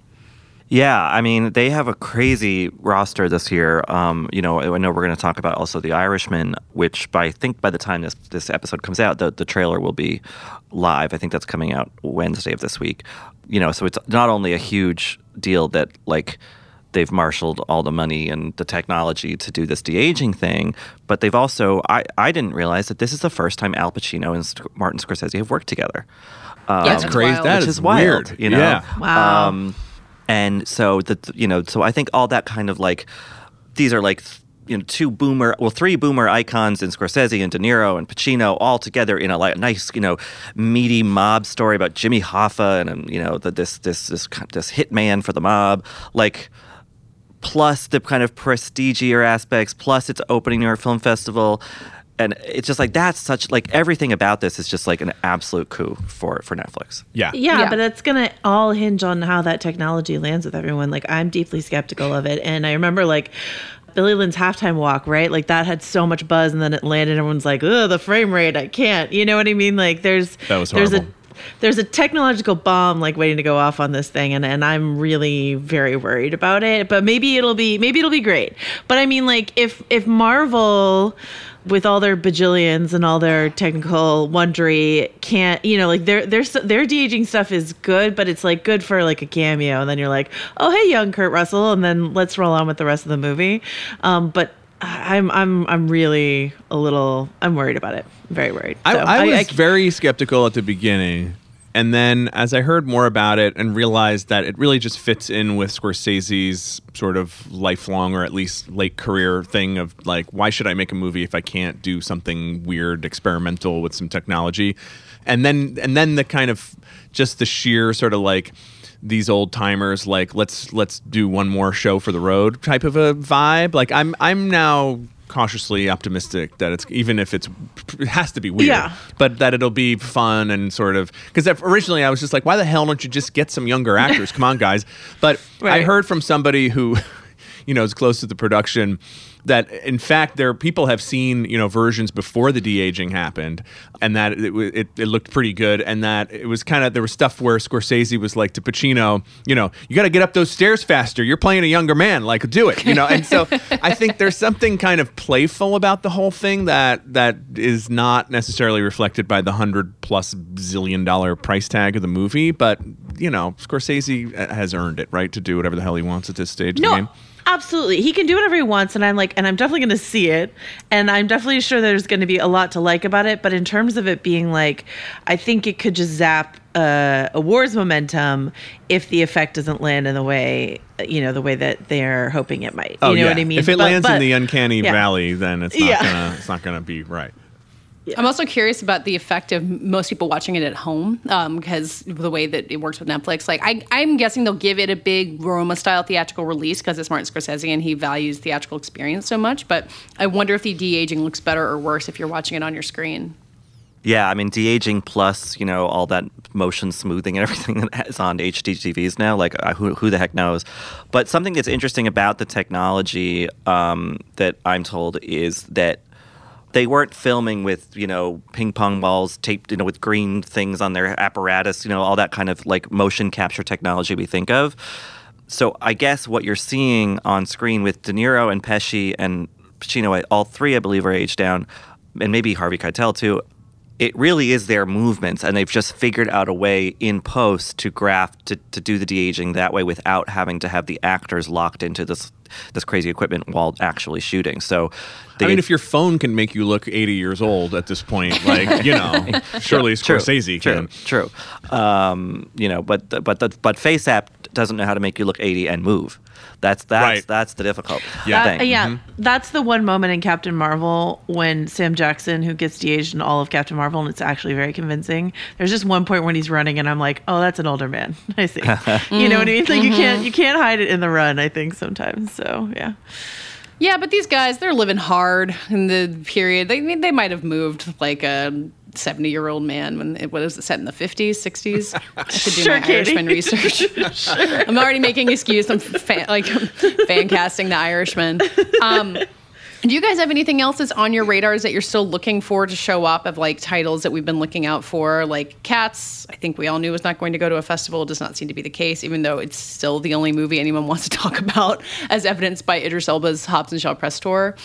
Yeah, 0.68 1.00
I 1.00 1.20
mean, 1.20 1.52
they 1.52 1.70
have 1.70 1.86
a 1.86 1.94
crazy 1.94 2.70
roster 2.80 3.28
this 3.28 3.52
year. 3.52 3.84
Um, 3.86 4.28
you 4.32 4.42
know, 4.42 4.74
I 4.74 4.78
know 4.78 4.90
we're 4.90 5.04
going 5.04 5.14
to 5.14 5.20
talk 5.20 5.38
about 5.38 5.56
also 5.56 5.78
The 5.78 5.92
Irishman, 5.92 6.56
which 6.72 7.10
by 7.12 7.26
I 7.26 7.30
think 7.30 7.60
by 7.60 7.70
the 7.70 7.78
time 7.78 8.02
this 8.02 8.14
this 8.30 8.50
episode 8.50 8.82
comes 8.82 8.98
out, 8.98 9.18
the 9.18 9.30
the 9.30 9.44
trailer 9.44 9.78
will 9.78 9.92
be 9.92 10.20
live. 10.72 11.14
I 11.14 11.18
think 11.18 11.30
that's 11.30 11.46
coming 11.46 11.72
out 11.72 11.92
Wednesday 12.02 12.52
of 12.52 12.58
this 12.58 12.80
week. 12.80 13.04
You 13.46 13.60
know, 13.60 13.70
so 13.70 13.86
it's 13.86 13.98
not 14.08 14.28
only 14.28 14.54
a 14.54 14.58
huge 14.58 15.20
deal 15.38 15.68
that 15.68 15.90
like 16.06 16.36
they've 16.92 17.12
marshaled 17.12 17.60
all 17.68 17.82
the 17.82 17.92
money 17.92 18.28
and 18.28 18.54
the 18.56 18.64
technology 18.64 19.36
to 19.36 19.50
do 19.50 19.66
this 19.66 19.82
de 19.82 19.96
aging 19.96 20.32
thing, 20.32 20.74
but 21.06 21.20
they've 21.20 21.34
also 21.34 21.82
I 21.88 22.04
I 22.16 22.32
didn't 22.32 22.54
realize 22.54 22.88
that 22.88 22.98
this 22.98 23.12
is 23.12 23.20
the 23.20 23.30
first 23.30 23.58
time 23.58 23.74
Al 23.74 23.92
Pacino 23.92 24.34
and 24.34 24.76
Martin 24.76 24.98
Scorsese 24.98 25.36
have 25.36 25.50
worked 25.50 25.66
together. 25.68 26.06
Um, 26.68 26.84
Yeah, 26.84 26.96
that's 26.96 27.04
crazy. 27.04 27.32
wild. 27.32 27.46
That 27.46 27.58
which 27.60 27.68
is 27.68 27.76
is 27.76 27.80
wild, 27.80 28.00
weird. 28.28 28.40
you 28.40 28.50
know. 28.50 28.58
Yeah. 28.58 28.98
Wow. 28.98 29.48
Um, 29.48 29.74
and 30.28 30.66
so 30.66 31.00
that 31.02 31.30
you 31.36 31.46
know, 31.46 31.62
so 31.62 31.82
I 31.82 31.92
think 31.92 32.08
all 32.12 32.28
that 32.28 32.46
kind 32.46 32.68
of 32.70 32.80
like 32.80 33.06
these 33.74 33.92
are 33.92 34.00
like 34.02 34.22
you 34.66 34.76
know 34.76 34.82
two 34.88 35.10
boomer, 35.12 35.54
well 35.60 35.70
three 35.70 35.94
boomer 35.94 36.28
icons 36.28 36.82
in 36.82 36.90
Scorsese 36.90 37.40
and 37.40 37.52
De 37.52 37.58
Niro 37.58 37.96
and 37.98 38.08
Pacino 38.08 38.56
all 38.58 38.80
together 38.80 39.16
in 39.16 39.30
a 39.30 39.38
like 39.38 39.56
nice 39.56 39.92
you 39.94 40.00
know 40.00 40.16
meaty 40.56 41.04
mob 41.04 41.46
story 41.46 41.76
about 41.76 41.94
Jimmy 41.94 42.20
Hoffa 42.20 42.80
and 42.80 42.90
um, 42.90 43.04
you 43.08 43.22
know 43.22 43.38
the, 43.38 43.52
this 43.52 43.78
this 43.78 44.08
this 44.08 44.26
this 44.52 44.72
hitman 44.72 45.22
for 45.22 45.32
the 45.32 45.40
mob 45.40 45.84
like. 46.14 46.48
Plus 47.40 47.86
the 47.86 48.00
kind 48.00 48.22
of 48.22 48.34
prestigier 48.34 49.24
aspects, 49.24 49.72
plus 49.74 50.08
it's 50.10 50.20
opening 50.28 50.60
New 50.60 50.66
York 50.66 50.80
Film 50.80 50.98
Festival, 50.98 51.60
and 52.18 52.34
it's 52.44 52.66
just 52.66 52.78
like 52.78 52.92
that's 52.92 53.20
such 53.20 53.50
like 53.50 53.72
everything 53.74 54.10
about 54.12 54.40
this 54.40 54.58
is 54.58 54.66
just 54.66 54.86
like 54.86 55.00
an 55.00 55.12
absolute 55.22 55.68
coup 55.68 55.96
for 56.08 56.40
for 56.42 56.56
Netflix. 56.56 57.04
Yeah. 57.12 57.30
Yeah, 57.34 57.60
Yeah. 57.60 57.70
but 57.70 57.78
it's 57.78 58.00
gonna 58.02 58.30
all 58.44 58.72
hinge 58.72 59.04
on 59.04 59.20
how 59.22 59.42
that 59.42 59.60
technology 59.60 60.18
lands 60.18 60.46
with 60.46 60.54
everyone. 60.54 60.90
Like 60.90 61.04
I'm 61.10 61.28
deeply 61.30 61.60
skeptical 61.60 62.12
of 62.14 62.24
it, 62.26 62.40
and 62.42 62.66
I 62.66 62.72
remember 62.72 63.04
like 63.04 63.30
Billy 63.94 64.14
Lynn's 64.14 64.36
halftime 64.36 64.76
walk, 64.76 65.06
right? 65.06 65.30
Like 65.30 65.46
that 65.46 65.64
had 65.66 65.82
so 65.82 66.06
much 66.06 66.26
buzz, 66.26 66.52
and 66.52 66.60
then 66.60 66.74
it 66.74 66.82
landed. 66.84 67.12
and 67.12 67.18
Everyone's 67.18 67.44
like, 67.46 67.62
"Oh, 67.62 67.86
the 67.86 67.98
frame 67.98 68.32
rate, 68.32 68.56
I 68.56 68.66
can't." 68.68 69.12
You 69.12 69.24
know 69.24 69.36
what 69.36 69.46
I 69.48 69.54
mean? 69.54 69.76
Like 69.76 70.02
there's 70.02 70.36
That 70.48 70.56
was 70.56 70.70
there's 70.70 70.92
a 70.92 70.98
horrible. 70.98 71.14
There's 71.60 71.78
a 71.78 71.84
technological 71.84 72.54
bomb 72.54 73.00
like 73.00 73.16
waiting 73.16 73.36
to 73.36 73.42
go 73.42 73.56
off 73.56 73.80
on 73.80 73.92
this 73.92 74.08
thing 74.08 74.32
and, 74.32 74.44
and 74.44 74.64
i'm 74.64 74.98
really 74.98 75.54
very 75.54 75.96
worried 75.96 76.34
about 76.34 76.62
it 76.62 76.88
but 76.88 77.04
maybe 77.04 77.36
it'll 77.36 77.54
be 77.54 77.78
maybe 77.78 77.98
it'll 77.98 78.10
be 78.10 78.20
great. 78.20 78.54
But 78.88 78.98
i 78.98 79.06
mean 79.06 79.26
like 79.26 79.52
if 79.56 79.82
if 79.90 80.06
marvel 80.06 81.16
with 81.66 81.84
all 81.84 81.98
their 81.98 82.16
bajillions 82.16 82.92
and 82.92 83.04
all 83.04 83.18
their 83.18 83.50
technical 83.50 84.28
wondery 84.28 85.10
can't 85.20 85.64
you 85.64 85.76
know 85.76 85.88
like 85.88 86.04
their 86.04 86.24
their 86.24 86.44
their 86.44 86.86
de-aging 86.86 87.24
stuff 87.24 87.50
is 87.50 87.72
good 87.74 88.14
but 88.14 88.28
it's 88.28 88.44
like 88.44 88.62
good 88.62 88.84
for 88.84 89.02
like 89.02 89.20
a 89.20 89.26
cameo 89.26 89.80
and 89.80 89.90
then 89.90 89.98
you're 89.98 90.08
like 90.08 90.30
oh 90.58 90.70
hey 90.70 90.88
young 90.90 91.10
kurt 91.10 91.32
russell 91.32 91.72
and 91.72 91.84
then 91.84 92.14
let's 92.14 92.38
roll 92.38 92.52
on 92.52 92.66
with 92.66 92.76
the 92.76 92.84
rest 92.84 93.04
of 93.04 93.10
the 93.10 93.16
movie. 93.16 93.62
Um 94.02 94.30
but 94.30 94.52
I'm 94.80 95.30
I'm 95.30 95.66
I'm 95.68 95.88
really 95.88 96.52
a 96.70 96.76
little 96.76 97.28
I'm 97.40 97.54
worried 97.54 97.76
about 97.76 97.94
it. 97.94 98.04
very 98.30 98.52
worried. 98.52 98.76
I, 98.84 98.92
So 98.92 98.98
I 99.00 99.24
was 99.24 99.34
I- 99.48 99.52
very 99.54 99.90
skeptical 99.90 100.46
at 100.46 100.54
the 100.54 100.62
beginning. 100.62 101.34
And 101.74 101.92
then 101.92 102.28
as 102.32 102.54
I 102.54 102.62
heard 102.62 102.86
more 102.86 103.04
about 103.04 103.38
it 103.38 103.54
and 103.56 103.76
realized 103.76 104.28
that 104.28 104.44
it 104.44 104.56
really 104.56 104.78
just 104.78 104.98
fits 104.98 105.28
in 105.28 105.56
with 105.56 105.70
Scorsese's 105.70 106.80
sort 106.94 107.18
of 107.18 107.52
lifelong 107.52 108.14
or 108.14 108.24
at 108.24 108.32
least 108.32 108.70
late 108.70 108.96
career 108.96 109.44
thing 109.44 109.76
of 109.76 109.94
like, 110.06 110.24
why 110.32 110.48
should 110.48 110.66
I 110.66 110.72
make 110.72 110.90
a 110.90 110.94
movie 110.94 111.22
if 111.22 111.34
I 111.34 111.42
can't 111.42 111.82
do 111.82 112.00
something 112.00 112.64
weird, 112.64 113.04
experimental 113.04 113.82
with 113.82 113.94
some 113.94 114.08
technology? 114.08 114.74
And 115.26 115.44
then 115.44 115.76
and 115.82 115.94
then 115.96 116.14
the 116.14 116.24
kind 116.24 116.50
of 116.50 116.74
just 117.12 117.40
the 117.40 117.46
sheer 117.46 117.92
sort 117.92 118.14
of 118.14 118.20
like 118.20 118.52
these 119.08 119.28
old 119.30 119.52
timers 119.52 120.06
like 120.06 120.34
let's 120.34 120.72
let's 120.72 121.00
do 121.00 121.28
one 121.28 121.48
more 121.48 121.72
show 121.72 121.98
for 121.98 122.12
the 122.12 122.20
road 122.20 122.60
type 122.62 122.84
of 122.84 122.96
a 122.96 123.14
vibe. 123.14 123.74
Like 123.74 123.92
I'm 123.92 124.14
I'm 124.20 124.50
now 124.50 125.00
cautiously 125.28 125.90
optimistic 125.90 126.56
that 126.58 126.70
it's 126.72 126.86
even 126.88 127.18
if 127.18 127.34
it's 127.34 127.48
it 127.98 128.06
has 128.08 128.30
to 128.32 128.40
be 128.40 128.48
weird 128.48 128.68
Yeah. 128.68 128.92
but 129.18 129.38
that 129.40 129.54
it'll 129.54 129.70
be 129.70 129.96
fun 129.96 130.50
and 130.52 130.72
sort 130.72 130.94
of 130.96 131.10
because 131.32 131.48
originally 131.62 132.04
I 132.04 132.10
was 132.10 132.20
just 132.20 132.32
like, 132.32 132.44
why 132.44 132.56
the 132.56 132.64
hell 132.64 132.86
don't 132.86 133.02
you 133.02 133.10
just 133.10 133.32
get 133.32 133.50
some 133.50 133.66
younger 133.66 133.98
actors? 133.98 134.30
Come 134.32 134.44
on, 134.44 134.56
guys! 134.56 134.86
But 135.20 135.40
I 135.62 135.82
heard 135.82 136.06
from 136.06 136.20
somebody 136.20 136.68
who, 136.68 136.96
you 137.66 137.74
know, 137.74 137.82
is 137.82 137.94
close 137.94 138.20
to 138.20 138.26
the 138.26 138.34
production 138.34 138.98
that 139.46 139.70
in 139.84 139.98
fact 139.98 140.36
there 140.36 140.52
people 140.52 140.86
have 140.86 141.00
seen 141.00 141.44
you 141.44 141.56
know 141.56 141.68
versions 141.68 142.10
before 142.10 142.50
the 142.52 142.60
de 142.60 142.80
aging 142.80 143.10
happened, 143.10 143.62
and 144.00 144.14
that 144.16 144.32
it, 144.32 144.54
it 144.54 144.88
it 144.96 145.06
looked 145.06 145.30
pretty 145.30 145.52
good, 145.52 145.80
and 145.80 146.02
that 146.04 146.30
it 146.32 146.46
was 146.46 146.62
kind 146.62 146.84
of 146.84 146.92
there 146.92 147.02
was 147.02 147.12
stuff 147.12 147.40
where 147.40 147.56
Scorsese 147.58 148.18
was 148.18 148.36
like 148.36 148.52
to 148.52 148.60
Pacino, 148.60 149.24
you 149.46 149.54
know, 149.54 149.70
you 149.88 149.96
got 149.96 150.02
to 150.02 150.10
get 150.10 150.22
up 150.22 150.32
those 150.34 150.50
stairs 150.50 150.82
faster. 150.82 151.22
You're 151.22 151.36
playing 151.36 151.64
a 151.64 151.68
younger 151.68 151.94
man, 151.94 152.24
like 152.24 152.48
do 152.50 152.68
it, 152.68 152.84
you 152.84 152.94
know. 152.94 153.06
And 153.06 153.24
so 153.24 153.46
I 153.70 153.94
think 153.94 154.18
there's 154.18 154.36
something 154.36 154.78
kind 154.78 155.00
of 155.00 155.14
playful 155.16 155.76
about 155.76 156.02
the 156.02 156.10
whole 156.10 156.30
thing 156.30 156.66
that 156.66 157.14
that 157.14 157.36
is 157.54 157.88
not 157.88 158.30
necessarily 158.30 158.82
reflected 158.82 159.28
by 159.28 159.42
the 159.42 159.52
hundred 159.52 160.00
plus 160.00 160.34
zillion 160.34 161.04
dollar 161.04 161.36
price 161.36 161.68
tag 161.68 161.96
of 161.96 162.02
the 162.02 162.08
movie, 162.08 162.50
but 162.50 162.80
you 163.18 163.30
know, 163.30 163.54
Scorsese 163.58 164.36
uh, 164.36 164.52
has 164.52 164.74
earned 164.74 165.00
it, 165.00 165.08
right, 165.10 165.32
to 165.32 165.40
do 165.40 165.56
whatever 165.56 165.76
the 165.76 165.82
hell 165.82 165.94
he 165.94 166.02
wants 166.02 166.28
at 166.28 166.36
this 166.36 166.50
stage 166.50 166.78
of 166.78 166.84
the 166.84 166.90
game. 166.90 167.04
No, 167.04 167.10
absolutely. 167.46 168.00
He 168.02 168.12
can 168.12 168.26
do 168.26 168.34
whatever 168.34 168.54
he 168.56 168.62
wants, 168.62 168.94
and 168.94 169.04
I'm 169.04 169.16
like, 169.16 169.32
and 169.36 169.46
I'm 169.46 169.56
definitely 169.56 169.80
going 169.80 169.88
to 169.90 169.98
see 169.98 170.28
it, 170.30 170.52
and 170.90 171.10
I'm 171.10 171.26
definitely 171.26 171.60
sure 171.60 171.80
there's 171.80 172.06
going 172.06 172.20
to 172.20 172.26
be 172.26 172.38
a 172.38 172.46
lot 172.46 172.72
to 172.72 172.80
like 172.80 173.04
about 173.04 173.26
it. 173.26 173.42
But 173.42 173.52
in 173.52 173.64
terms 173.64 173.96
of 173.96 174.06
it 174.06 174.22
being 174.22 174.52
like, 174.52 174.84
I 175.26 175.36
think 175.36 175.66
it 175.66 175.78
could 175.78 175.94
just 175.94 176.10
zap 176.12 176.56
uh, 176.74 177.28
awards 177.32 177.74
momentum 177.74 178.52
if 178.88 179.08
the 179.08 179.22
effect 179.22 179.54
doesn't 179.54 179.80
land 179.80 180.06
in 180.06 180.14
the 180.14 180.22
way 180.22 180.78
you 181.06 181.20
know 181.20 181.32
the 181.32 181.42
way 181.42 181.54
that 181.54 181.88
they're 181.88 182.30
hoping 182.30 182.62
it 182.62 182.74
might. 182.74 182.98
Oh 183.02 183.10
you 183.10 183.16
know 183.16 183.22
yeah. 183.24 183.30
what 183.30 183.38
I 183.40 183.44
mean? 183.44 183.58
If 183.58 183.68
it 183.68 183.78
But- 183.78 183.84
lands 183.84 184.08
in 184.08 184.18
the 184.20 184.32
uncanny 184.32 184.80
yeah. 184.80 184.92
valley, 184.92 185.32
then 185.34 185.62
it's 185.62 185.78
not 185.78 185.88
Yeah. 185.88 186.02
gonna 186.02 186.34
it's 186.38 186.48
not 186.48 186.62
gonna 186.62 186.80
be 186.80 187.02
right. 187.02 187.32
I'm 188.16 188.26
also 188.26 188.44
curious 188.44 188.82
about 188.82 189.04
the 189.04 189.16
effect 189.16 189.50
of 189.52 189.68
most 189.68 190.08
people 190.08 190.28
watching 190.28 190.54
it 190.54 190.62
at 190.62 190.74
home 190.74 191.16
because 191.56 192.00
the 192.06 192.30
way 192.30 192.46
that 192.46 192.70
it 192.70 192.76
works 192.76 193.00
with 193.00 193.08
Netflix. 193.08 193.48
Like, 193.48 193.60
I, 193.64 193.82
I'm 193.90 194.16
guessing 194.16 194.44
they'll 194.44 194.54
give 194.54 194.78
it 194.78 194.90
a 194.90 194.96
big 194.96 195.42
Roma 195.42 195.74
style 195.74 196.02
theatrical 196.02 196.44
release 196.44 196.80
because 196.80 196.98
it's 196.98 197.10
Martin 197.10 197.26
Scorsese 197.26 197.68
and 197.68 197.82
he 197.82 197.94
values 197.94 198.38
theatrical 198.38 198.78
experience 198.78 199.26
so 199.26 199.36
much. 199.36 199.66
But 199.66 199.88
I 200.18 200.26
wonder 200.26 200.54
if 200.54 200.62
the 200.62 200.74
de 200.74 200.96
aging 200.96 201.24
looks 201.24 201.40
better 201.40 201.66
or 201.66 201.78
worse 201.78 202.08
if 202.08 202.18
you're 202.18 202.28
watching 202.28 202.56
it 202.56 202.62
on 202.62 202.74
your 202.74 202.82
screen. 202.82 203.34
Yeah, 204.06 204.30
I 204.30 204.34
mean, 204.34 204.50
de 204.50 204.68
aging 204.68 205.02
plus, 205.02 205.58
you 205.58 205.66
know, 205.66 205.86
all 205.86 206.06
that 206.06 206.24
motion 206.54 206.92
smoothing 206.92 207.36
and 207.36 207.42
everything 207.50 207.88
that 207.92 208.06
is 208.06 208.20
on 208.20 208.38
HD 208.38 208.74
TVs 208.74 209.18
now, 209.18 209.34
like 209.34 209.56
uh, 209.64 209.74
who, 209.74 209.96
who 209.96 210.10
the 210.10 210.18
heck 210.18 210.32
knows? 210.32 210.64
But 211.10 211.28
something 211.28 211.54
that's 211.54 211.66
interesting 211.66 212.06
about 212.06 212.38
the 212.38 212.44
technology 212.44 213.48
um, 213.66 214.20
that 214.36 214.58
I'm 214.64 214.84
told 214.84 215.18
is 215.22 215.64
that 215.64 216.02
they 216.76 216.86
weren't 216.86 217.14
filming 217.14 217.64
with, 217.64 217.96
you 217.96 218.06
know, 218.06 218.42
ping 218.52 218.70
pong 218.70 219.00
balls 219.00 219.38
taped, 219.38 219.70
you 219.70 219.78
know, 219.78 219.84
with 219.84 219.98
green 219.98 220.42
things 220.42 220.82
on 220.82 220.92
their 220.92 221.18
apparatus, 221.18 221.86
you 221.86 221.88
know, 221.88 222.02
all 222.02 222.16
that 222.16 222.32
kind 222.32 222.50
of 222.50 222.66
like 222.66 222.90
motion 222.90 223.30
capture 223.30 223.62
technology 223.62 224.14
we 224.14 224.26
think 224.26 224.50
of. 224.50 224.76
So 225.46 225.74
I 225.80 225.94
guess 225.94 226.28
what 226.28 226.44
you're 226.44 226.54
seeing 226.54 227.18
on 227.24 227.46
screen 227.46 227.82
with 227.82 228.02
De 228.02 228.12
Niro 228.12 228.52
and 228.52 228.62
Pesci 228.62 229.14
and 229.18 229.48
Pacino, 229.80 230.22
all 230.30 230.44
three, 230.44 230.76
I 230.76 230.78
believe, 230.78 231.06
are 231.06 231.12
aged 231.12 231.38
down, 231.38 231.66
and 232.20 232.30
maybe 232.30 232.52
Harvey 232.52 232.76
Keitel 232.76 233.16
too. 233.16 233.40
It 233.98 234.16
really 234.16 234.52
is 234.52 234.66
their 234.66 234.84
movements, 234.84 235.42
and 235.42 235.56
they've 235.56 235.70
just 235.70 235.94
figured 235.94 236.28
out 236.28 236.48
a 236.48 236.54
way 236.54 236.94
in 237.00 237.20
post 237.22 237.78
to 237.78 237.90
graph 237.90 238.36
to, 238.44 238.56
to 238.56 238.80
do 238.80 238.98
the 238.98 239.06
de 239.06 239.28
aging 239.28 239.52
that 239.54 239.72
way 239.72 239.82
without 239.82 240.28
having 240.28 240.58
to 240.60 240.68
have 240.68 240.86
the 240.86 241.00
actors 241.02 241.48
locked 241.48 241.82
into 241.82 242.04
this 242.04 242.32
this 242.74 242.84
crazy 242.84 243.10
equipment 243.10 243.48
while 243.48 243.74
actually 243.80 244.20
shooting. 244.20 244.60
So, 244.60 244.90
I 245.40 245.46
mean, 245.46 245.58
if 245.58 245.68
your 245.68 245.78
phone 245.78 246.18
can 246.18 246.34
make 246.34 246.54
you 246.54 246.64
look 246.64 246.88
80 246.88 247.12
years 247.14 247.42
old 247.42 247.74
at 247.74 247.86
this 247.86 248.02
point, 248.02 248.44
like 248.44 248.84
you 248.84 248.92
know, 248.92 249.26
surely 249.60 249.96
True, 249.96 250.16
Scorsese 250.16 250.60
true, 250.60 250.74
can. 250.74 250.88
True. 251.04 251.30
Um, 251.70 252.50
you 252.54 252.68
know, 252.68 252.82
but 252.82 253.24
but 253.24 253.40
the, 253.40 253.48
but 253.62 253.78
Face 253.78 254.08
App 254.08 254.30
doesn't 254.56 254.76
know 254.76 254.84
how 254.84 254.94
to 254.94 255.00
make 255.00 255.18
you 255.18 255.24
look 255.24 255.38
80 255.38 255.68
and 255.68 255.82
move. 255.82 256.18
That's 256.60 256.84
that's 256.84 257.02
Right. 257.02 257.26
that's 257.26 257.54
the 257.54 257.62
difficult 257.62 258.02
Yeah. 258.26 258.44
That- 258.44 258.58
thing. 258.58 258.68
yeah, 258.68 258.86
mm-hmm. 258.88 259.12
that's 259.18 259.50
the 259.50 259.62
one 259.62 259.84
moment 259.84 260.12
in 260.12 260.20
Captain 260.20 260.56
Marvel 260.56 261.22
when 261.26 261.68
Sam 261.68 261.94
Jackson, 261.94 262.42
who 262.42 262.54
gets 262.54 262.78
de-aged 262.78 263.14
in 263.14 263.20
all 263.20 263.40
of 263.40 263.50
Captain 263.50 263.76
Marvel, 263.76 264.00
and 264.00 264.08
it's 264.08 264.20
actually 264.20 264.54
very 264.54 264.72
convincing. 264.72 265.32
There's 265.58 265.70
just 265.70 265.84
one 265.84 266.04
point 266.04 266.24
when 266.24 266.34
he's 266.34 266.50
running, 266.50 266.78
and 266.78 266.88
I'm 266.88 266.98
like, 266.98 267.22
oh, 267.28 267.40
that's 267.40 267.58
an 267.58 267.66
older 267.66 267.88
man. 267.88 268.16
I 268.36 268.46
see. 268.46 268.60
you 269.10 269.28
know 269.28 269.38
what 269.38 269.48
I 269.48 269.52
mean? 269.52 269.60
It's 269.60 269.68
like 269.68 269.82
you 269.82 269.90
mm-hmm. 269.90 270.00
can't 270.00 270.24
you 270.24 270.32
can't 270.32 270.58
hide 270.58 270.80
it 270.80 270.88
in 270.88 271.00
the 271.00 271.10
run. 271.10 271.38
I 271.38 271.48
think 271.48 271.74
sometimes. 271.74 272.32
So 272.32 272.70
yeah. 272.74 272.94
Yeah, 273.78 273.98
but 273.98 274.10
these 274.10 274.26
guys, 274.26 274.56
they're 274.56 274.72
living 274.72 274.96
hard 274.96 275.54
in 275.68 275.86
the 275.86 276.18
period. 276.24 276.68
They 276.68 276.94
they 276.94 277.12
might 277.12 277.30
have 277.30 277.44
moved 277.44 277.92
like 278.00 278.22
a 278.22 278.70
70 278.98 279.28
year 279.28 279.48
old 279.48 279.62
man 279.62 279.98
when 279.98 280.16
it 280.16 280.32
what 280.32 280.42
is 280.42 280.56
it 280.58 280.62
set 280.62 280.78
in 280.78 280.84
the 280.84 280.92
50s, 280.92 281.30
60s. 281.30 282.00
I 282.16 282.30
should 282.30 282.54
do 282.54 282.62
Sure, 282.62 282.74
my 282.74 282.80
Katie. 282.80 282.94
Irishman 282.96 283.26
research. 283.36 283.84
I'm 284.68 284.76
already 284.78 284.98
making 284.98 285.30
excuse. 285.30 285.70
I'm 285.70 285.78
fan, 285.78 286.26
like 286.28 286.46
fan 286.46 287.28
casting 287.28 287.68
the 287.68 287.76
Irishman. 287.76 288.40
Um, 288.82 289.16
Do 289.82 289.94
you 289.94 290.00
guys 290.00 290.18
have 290.18 290.30
anything 290.30 290.60
else 290.60 290.78
that's 290.78 290.90
on 290.92 291.12
your 291.12 291.24
radars 291.24 291.62
that 291.62 291.70
you're 291.72 291.80
still 291.82 292.06
looking 292.08 292.40
for 292.40 292.66
to 292.66 292.74
show 292.74 293.04
up 293.04 293.26
of 293.26 293.38
like 293.38 293.60
titles 293.60 294.02
that 294.02 294.10
we've 294.10 294.24
been 294.24 294.38
looking 294.40 294.66
out 294.66 294.82
for? 294.84 295.26
Like 295.26 295.62
Cats, 295.62 296.26
I 296.30 296.36
think 296.36 296.58
we 296.58 296.66
all 296.66 296.78
knew 296.78 296.92
was 296.92 297.04
not 297.04 297.18
going 297.18 297.32
to 297.32 297.38
go 297.38 297.48
to 297.48 297.56
a 297.56 297.62
festival. 297.62 298.02
It 298.02 298.08
does 298.08 298.20
not 298.20 298.36
seem 298.36 298.48
to 298.48 298.54
be 298.54 298.62
the 298.62 298.70
case, 298.70 299.04
even 299.04 299.22
though 299.22 299.38
it's 299.38 299.56
still 299.56 300.00
the 300.00 300.14
only 300.14 300.32
movie 300.32 300.58
anyone 300.58 300.86
wants 300.88 301.08
to 301.08 301.16
talk 301.16 301.38
about, 301.40 301.82
as 302.10 302.24
evidenced 302.24 302.66
by 302.66 302.80
Idris 302.80 303.08
Elba's 303.08 303.44
Hobbs 303.46 303.70
and 303.72 303.80
Shaw 303.80 303.94
press 303.94 304.18
tour. 304.18 304.56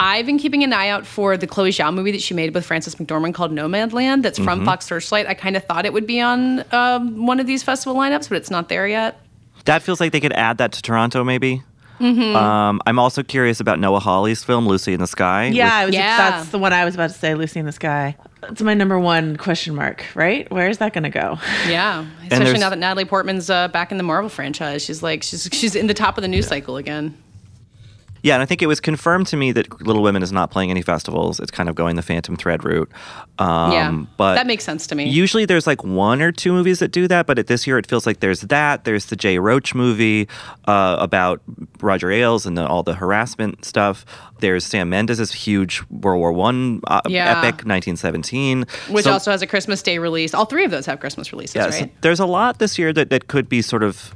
I've 0.00 0.26
been 0.26 0.38
keeping 0.38 0.62
an 0.62 0.72
eye 0.72 0.88
out 0.88 1.06
for 1.06 1.36
the 1.36 1.46
Chloe 1.46 1.70
Zhao 1.70 1.92
movie 1.92 2.12
that 2.12 2.22
she 2.22 2.34
made 2.34 2.54
with 2.54 2.64
Frances 2.64 2.94
McDormand 2.96 3.34
called 3.34 3.50
Nomadland. 3.52 4.22
That's 4.22 4.38
from 4.38 4.60
Mhm. 4.60 4.64
Fox 4.64 4.86
Searchlight. 4.86 5.26
I 5.26 5.34
kind 5.34 5.56
of 5.56 5.64
thought 5.64 5.86
it 5.86 5.92
would 5.92 6.06
be 6.06 6.20
on 6.20 6.62
um, 6.72 7.26
one 7.26 7.40
of 7.40 7.46
these 7.46 7.62
festival 7.64 7.98
lineups, 7.98 8.28
but 8.28 8.36
it's 8.36 8.50
not 8.50 8.68
there 8.68 8.86
yet. 8.86 9.18
That 9.64 9.82
feels 9.82 9.98
like 9.98 10.12
they 10.12 10.20
could 10.20 10.32
add 10.34 10.58
that 10.58 10.72
to 10.72 10.82
Toronto, 10.82 11.24
maybe. 11.24 11.62
Mhm. 12.00 12.34
Um, 12.36 12.80
I'm 12.86 12.98
also 12.98 13.22
curious 13.22 13.60
about 13.60 13.78
Noah 13.80 14.00
Hawley's 14.00 14.44
film 14.44 14.66
Lucy 14.66 14.92
in 14.94 15.00
the 15.00 15.06
Sky. 15.06 15.46
Yeah, 15.46 15.74
I 15.74 15.86
was, 15.86 15.94
Yeah. 15.94 16.16
that's 16.30 16.48
the 16.50 16.58
one 16.58 16.72
I 16.72 16.84
was 16.84 16.94
about 16.94 17.10
to 17.10 17.16
say, 17.18 17.34
Lucy 17.34 17.58
in 17.60 17.66
the 17.66 17.72
Sky. 17.72 18.16
It's 18.44 18.62
my 18.62 18.74
number 18.74 18.98
one 18.98 19.36
question 19.36 19.74
mark, 19.74 20.04
right? 20.14 20.50
Where 20.50 20.68
is 20.68 20.78
that 20.78 20.92
going 20.92 21.02
to 21.04 21.10
go? 21.10 21.38
Yeah, 21.68 22.04
especially 22.30 22.58
now 22.60 22.70
that 22.70 22.78
Natalie 22.78 23.04
Portman's 23.04 23.50
uh, 23.50 23.68
back 23.68 23.90
in 23.90 23.98
the 23.98 24.04
Marvel 24.04 24.28
franchise. 24.28 24.82
She's 24.84 25.02
like 25.02 25.22
she's 25.24 25.48
she's 25.52 25.74
in 25.74 25.88
the 25.88 25.94
top 25.94 26.16
of 26.18 26.22
the 26.22 26.28
news 26.28 26.46
cycle 26.46 26.76
again. 26.76 27.16
Yeah, 28.22 28.34
and 28.34 28.42
I 28.42 28.46
think 28.46 28.62
it 28.62 28.66
was 28.66 28.80
confirmed 28.80 29.26
to 29.28 29.36
me 29.36 29.52
that 29.52 29.80
Little 29.86 30.02
Women 30.02 30.22
is 30.22 30.32
not 30.32 30.50
playing 30.50 30.70
any 30.70 30.82
festivals. 30.82 31.38
It's 31.40 31.50
kind 31.50 31.68
of 31.68 31.74
going 31.74 31.96
the 31.96 32.02
Phantom 32.02 32.36
Thread 32.36 32.64
route. 32.64 32.90
Um, 33.38 33.72
yeah, 33.72 34.04
but 34.16 34.34
that 34.34 34.46
makes 34.46 34.64
sense 34.64 34.86
to 34.88 34.94
me. 34.94 35.08
Usually 35.08 35.44
there's 35.44 35.66
like 35.66 35.84
one 35.84 36.20
or 36.20 36.32
two 36.32 36.52
movies 36.52 36.80
that 36.80 36.88
do 36.90 37.06
that, 37.08 37.26
but 37.26 37.38
at 37.38 37.46
this 37.46 37.66
year 37.66 37.78
it 37.78 37.86
feels 37.86 38.06
like 38.06 38.20
there's 38.20 38.40
that. 38.42 38.84
There's 38.84 39.06
the 39.06 39.16
Jay 39.16 39.38
Roach 39.38 39.74
movie 39.74 40.28
uh, 40.66 40.96
about 40.98 41.40
Roger 41.80 42.10
Ailes 42.10 42.46
and 42.46 42.58
the, 42.58 42.66
all 42.66 42.82
the 42.82 42.94
harassment 42.94 43.64
stuff. 43.64 44.04
There's 44.40 44.64
Sam 44.64 44.90
Mendes' 44.90 45.32
huge 45.32 45.82
World 45.90 46.20
War 46.20 46.32
One 46.32 46.80
uh, 46.86 47.00
Yeah. 47.08 47.38
epic, 47.38 47.64
1917. 47.66 48.66
which 48.90 49.04
So- 49.04 49.12
also 49.12 49.30
has 49.30 49.42
a 49.42 49.46
Christmas 49.46 49.82
Day 49.82 49.98
release. 49.98 50.34
All 50.34 50.44
three 50.44 50.64
of 50.64 50.70
those 50.70 50.86
have 50.86 51.00
Christmas 51.00 51.32
releases, 51.32 51.56
yeah, 51.56 51.70
so 51.70 51.80
right? 51.80 52.00
there's 52.02 52.20
a 52.20 52.26
lot 52.26 52.58
this 52.58 52.78
year 52.78 52.92
that, 52.92 53.10
that 53.10 53.28
could 53.28 53.48
be 53.48 53.62
sort 53.62 53.82
of 53.82 54.14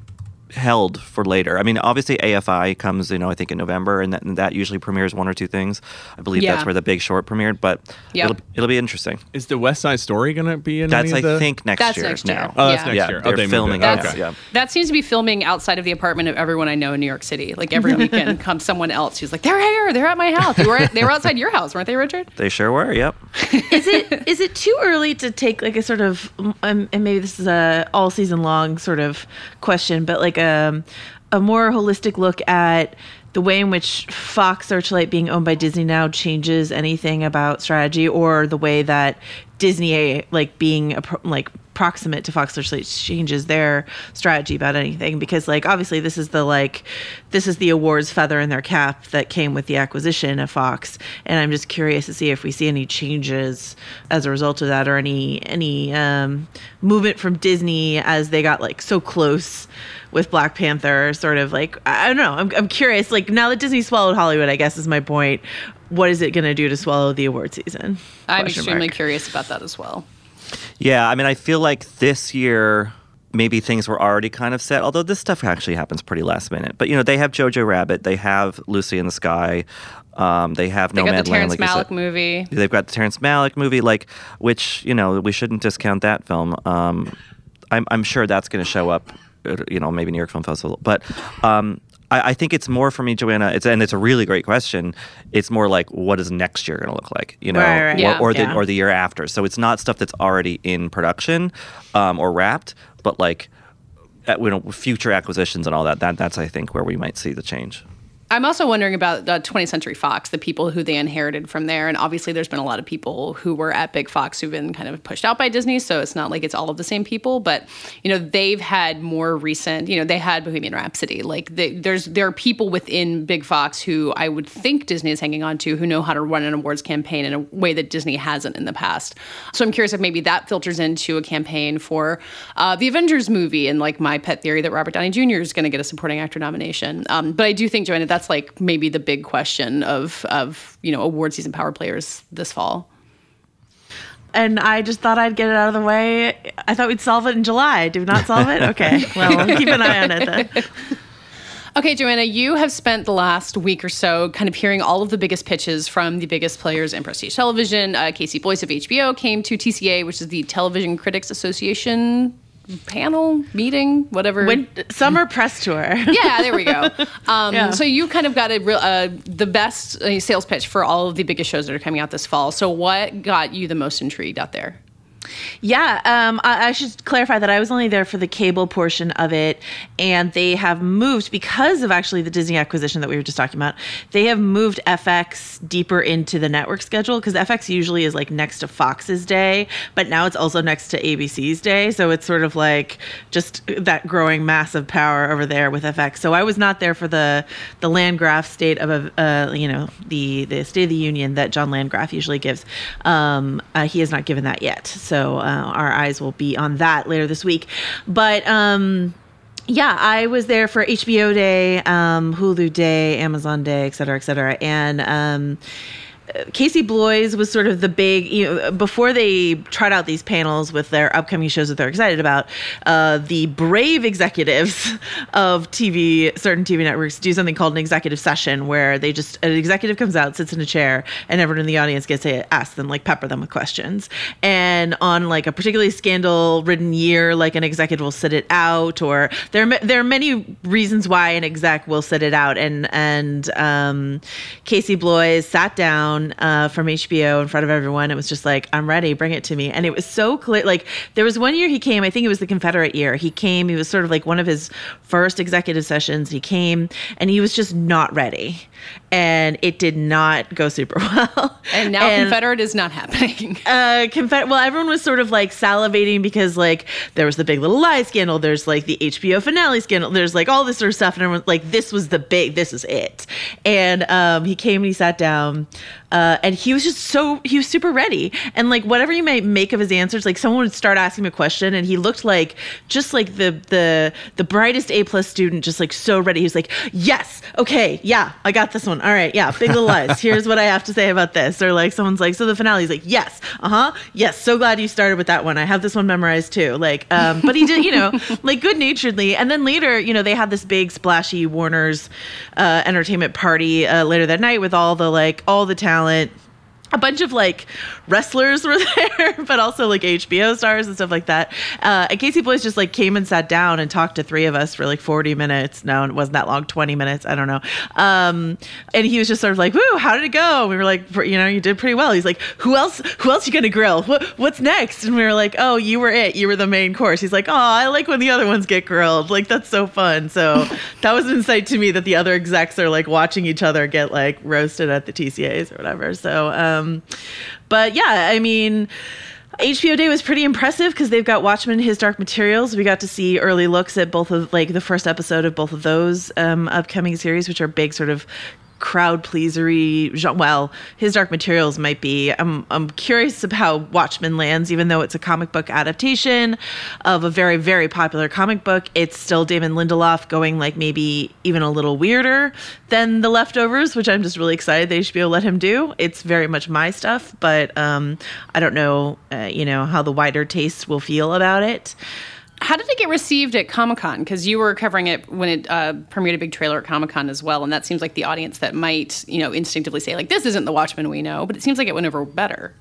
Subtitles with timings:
[0.55, 1.59] held for later.
[1.59, 4.53] I mean, obviously AFI comes, you know, I think in November, and that, and that
[4.53, 5.81] usually premieres one or two things.
[6.19, 6.53] I believe Yeah.
[6.55, 7.81] that's where the Big Short premiered, but
[8.13, 8.25] Yeah.
[8.27, 9.19] it'll, it'll be interesting.
[9.33, 11.39] Is the West Side Story going to be in That's any I of the?
[11.39, 12.37] think next That's year next year.
[12.37, 12.55] now.
[12.57, 12.85] Oh, that's Yeah.
[12.87, 13.19] next Yeah, year.
[13.25, 13.87] Oh, they're they filming it.
[13.87, 13.99] it.
[14.07, 14.19] Okay.
[14.19, 14.35] Yeah.
[14.53, 17.07] That seems to be filming outside of the apartment of everyone I know in New
[17.07, 17.55] York City.
[17.55, 19.93] Like every weekend comes someone else who's like, "They're here.
[19.93, 20.57] They're at my house.
[20.57, 22.93] They were at, they were outside your house, weren't they, Richard?" They sure were.
[22.93, 23.15] Yep.
[23.73, 26.31] is it is it too early to take like a sort of
[26.63, 29.27] um, and maybe this is a all season long sort of
[29.61, 32.95] question, but like a a more holistic look at
[33.33, 38.07] the way in which Fox Searchlight being owned by Disney now changes anything about strategy,
[38.07, 39.19] or the way that
[39.59, 45.19] Disney like being appro- like proximate to Fox Searchlight changes their strategy about anything.
[45.19, 46.83] Because like obviously this is the like
[47.31, 50.99] this is the awards feather in their cap that came with the acquisition of Fox.
[51.25, 53.77] And I'm just curious to see if we see any changes
[54.11, 56.49] as a result of that or any any um,
[56.83, 59.67] movement from Disney as they got like so close
[60.13, 63.49] with Black Panther sort of like I I don't know I'm, I'm curious like now
[63.49, 65.41] that Disney swallowed Hollywood I guess is my point
[65.89, 68.95] what is it going to do to swallow the award season I'm Question extremely mark.
[68.95, 70.05] curious about that as well.
[70.79, 72.93] Yeah, I mean, I feel like this year
[73.35, 74.83] maybe things were already kind of set.
[74.83, 76.77] Although this stuff actually happens pretty last minute.
[76.77, 79.65] But you know, they have Jojo Rabbit, they have Lucy in the Sky,
[80.15, 81.25] um, they have They got Nomadland.
[81.25, 81.71] the Terrence like.
[81.71, 82.47] Malick movie.
[82.51, 84.07] They've got the Terrence Malick movie, like
[84.39, 86.55] which you know we shouldn't discount that film.
[86.67, 87.17] Um,
[87.71, 89.17] I'm I'm sure that's going to show up, at,
[89.71, 90.79] you know, maybe New York Film Festival.
[90.83, 91.03] But
[91.45, 93.53] um, I, I think it's more for me, Joanna.
[93.55, 94.95] It's and it's a really great question.
[95.33, 97.97] It's more like what is next year going to look like, you know, Right, right.
[97.97, 98.55] or, Yeah, or the yeah.
[98.55, 99.27] or the year after.
[99.27, 101.53] So it's not stuff that's already in production
[101.95, 103.49] um, or wrapped, but like.
[104.29, 105.99] uh, You know, future acquisitions and all that.
[106.01, 107.85] That that's I think where we might see the change.
[108.33, 111.87] I'm also wondering about uh, 20th Century Fox, the people who they inherited from there.
[111.89, 114.73] And obviously, there's been a lot of people who were at Big Fox who've been
[114.73, 115.79] kind of pushed out by Disney.
[115.79, 117.41] So it's not like it's all of the same people.
[117.41, 117.69] But,
[118.03, 121.21] you know, they've had more recent, you know, they had Bohemian Rhapsody.
[121.21, 125.21] Like, they, there's there are people within Big Fox who I would think Disney is
[125.21, 127.91] hanging on to who know how to run an awards campaign in a way that
[127.91, 129.15] Disney hasn't in the past.
[129.53, 132.19] So I'm curious if maybe that filters into a campaign for
[132.57, 135.43] uh, the Avengers movie and like my pet theory that Robert Downey Jr.
[135.43, 137.05] is going to get a supporting actor nomination.
[137.11, 140.93] Um, but I do think, Joanna, that's like maybe the big question of of you
[140.93, 142.89] know award season power players this fall.
[144.35, 146.53] and I just thought I'd get it out of the way.
[146.67, 147.89] I thought we'd solve it in July.
[147.89, 148.63] Did we not solve it?
[148.73, 149.05] Okay.
[149.15, 150.65] Well, keep an eye on it then.
[151.75, 155.09] Okay, Joanna, you have spent the last week or so kind of hearing all of
[155.09, 157.95] the biggest pitches from the biggest players in prestige television.
[157.95, 162.39] Uh, Casey Bloys of HBO came to TCA, which is the Television Critics Association
[162.87, 164.45] panel meeting, whatever.
[164.45, 165.83] When, summer press tour.
[165.97, 166.89] yeah, there we go.
[167.27, 167.71] Um, Yeah.
[167.71, 171.09] So you kind of got a real, uh, the best uh, sales pitch for all
[171.09, 172.53] of the biggest shows that are coming out this fall.
[172.53, 174.79] So what got you the most intrigued out there?
[175.61, 179.11] Yeah, um, I, I should clarify that I was only there for the cable portion
[179.13, 179.61] of it,
[179.99, 183.59] and they have moved because of actually the Disney acquisition that we were just talking
[183.59, 183.75] about.
[184.11, 188.59] They have moved FX deeper into the network schedule because FX usually is like next
[188.61, 191.91] to Fox's day, but now it's also next to ABC's day.
[191.91, 192.99] So it's sort of like
[193.31, 196.19] just that growing massive power over there with FX.
[196.19, 197.45] So I was not there for the
[197.81, 201.71] the Landgraf state of uh, you know the the State of the Union that John
[201.71, 202.65] Landgraf usually gives.
[203.05, 206.77] Um, uh, he has not given that yet, so uh, our eyes will be on
[206.77, 207.67] that later this week.
[208.07, 209.15] But um,
[209.67, 214.23] yeah, I was there for HBO Day, um, Hulu Day, Amazon Day, et cetera, et
[214.23, 215.01] cetera, and.
[215.01, 215.59] Um,
[216.53, 220.73] Casey Bloys was sort of the big, you know, before they tried out these panels
[220.73, 222.47] with their upcoming shows that they're excited about.
[222.87, 224.93] Uh, the brave executives
[225.35, 229.53] of TV, certain TV networks, do something called an executive session where they just an
[229.53, 232.77] executive comes out, sits in a chair, and everyone in the audience gets to ask
[232.77, 234.09] them, like pepper them with questions.
[234.43, 239.29] And on like a particularly scandal-ridden year, like an executive will sit it out, or
[239.51, 242.57] there are, there are many reasons why an exec will sit it out.
[242.57, 244.21] And and um,
[244.65, 248.11] Casey Bloys sat down uh, from HBO in front of everyone.
[248.11, 249.71] It was just like, I'm ready, bring it to me.
[249.71, 250.65] And it was so clear.
[250.65, 253.17] Like, there was one year he came, I think it was the Confederate year.
[253.17, 254.71] He came, he was sort of like one of his
[255.03, 256.31] first executive sessions.
[256.31, 258.61] He came and he was just not ready.
[259.11, 261.61] And it did not go super well.
[261.73, 263.59] And now Confederate is not happening.
[263.67, 267.61] uh, Confederate, well, everyone was sort of like salivating because, like, there was the Big
[267.61, 270.95] Little Lies scandal, there's like the HBO finale scandal, there's like all this sort of
[270.95, 271.15] stuff.
[271.15, 273.27] And everyone, like, this was the big, this is it.
[273.65, 275.67] And um, he came and he sat down.
[276.13, 278.31] Uh, and he was just so he was super ready.
[278.55, 281.29] And like whatever you might make of his answers like someone would start asking him
[281.29, 282.55] a question and he looked like
[282.89, 286.41] just like the the the brightest a plus student just like so ready.
[286.41, 289.01] He was like yes okay yeah i got this one.
[289.01, 290.21] All right yeah big little lies.
[290.27, 291.63] Here's what i have to say about this.
[291.63, 292.83] Or like someone's like so the finale.
[292.83, 295.57] He's like yes uh-huh yes so glad you started with that one.
[295.57, 296.77] I have this one memorized too.
[296.77, 300.23] Like um but he did you know like good naturedly and then later you know
[300.23, 302.11] they had this big splashy warner's
[302.59, 306.02] uh entertainment party uh, later that night with all the like all the talent
[306.93, 307.67] a bunch of like
[308.13, 311.53] wrestlers were there, but also like HBO stars and stuff like that.
[311.81, 314.55] Uh, and Casey Bloys just like came and sat down and talked to three of
[314.55, 315.85] us for like 40 minutes.
[315.85, 317.25] No, it wasn't that long, 20 minutes.
[317.25, 317.61] I don't know.
[317.97, 318.59] Um,
[318.93, 321.15] and he was just sort of like, "Woo, how did it go?" We were like,
[321.17, 323.01] "You know, you did pretty well." He's like, "Who else?
[323.19, 324.03] Who else you gonna grill?
[324.03, 326.37] What, what's next?" And we were like, "Oh, you were it.
[326.37, 328.85] You were the main course." He's like, "Oh, I like when the other ones get
[328.85, 329.31] grilled.
[329.31, 330.67] Like that's so fun." So
[331.01, 333.87] that was an insight to me that the other execs are like watching each other
[333.87, 336.13] get like roasted at the TCAs or whatever.
[336.13, 336.49] So.
[336.49, 337.03] Um,
[337.73, 338.87] but yeah, I mean,
[339.59, 342.77] HBO Day was pretty impressive because they've got Watchmen His Dark Materials.
[342.77, 345.73] We got to see early looks at both of like the first episode of both
[345.73, 348.27] of those um, upcoming series, which are big sort of
[348.83, 350.39] crowd pleasery genre.
[350.39, 352.33] Well, his Dark Materials might be.
[352.33, 356.59] I'm I'm curious about how Watchmen lands, even though it's a comic book adaptation
[357.05, 358.87] of a very very popular comic book.
[358.97, 362.53] It's still Damon Lindelof going like maybe even a little weirder
[362.89, 365.95] than The Leftovers, which I'm just really excited they should that HBO let him do.
[365.99, 368.19] It's very much my stuff, but um,
[368.55, 371.95] I don't know, uh, you know, how the wider taste will feel about it.
[372.63, 374.21] How did it get received at Comic Con?
[374.21, 377.29] Because you were covering it when it uh, premiered a big trailer at Comic Con
[377.29, 380.29] as well, and that seems like the audience that might, you know, instinctively say like,
[380.29, 382.73] "This isn't the Watchmen we know," but it seems like it went over better.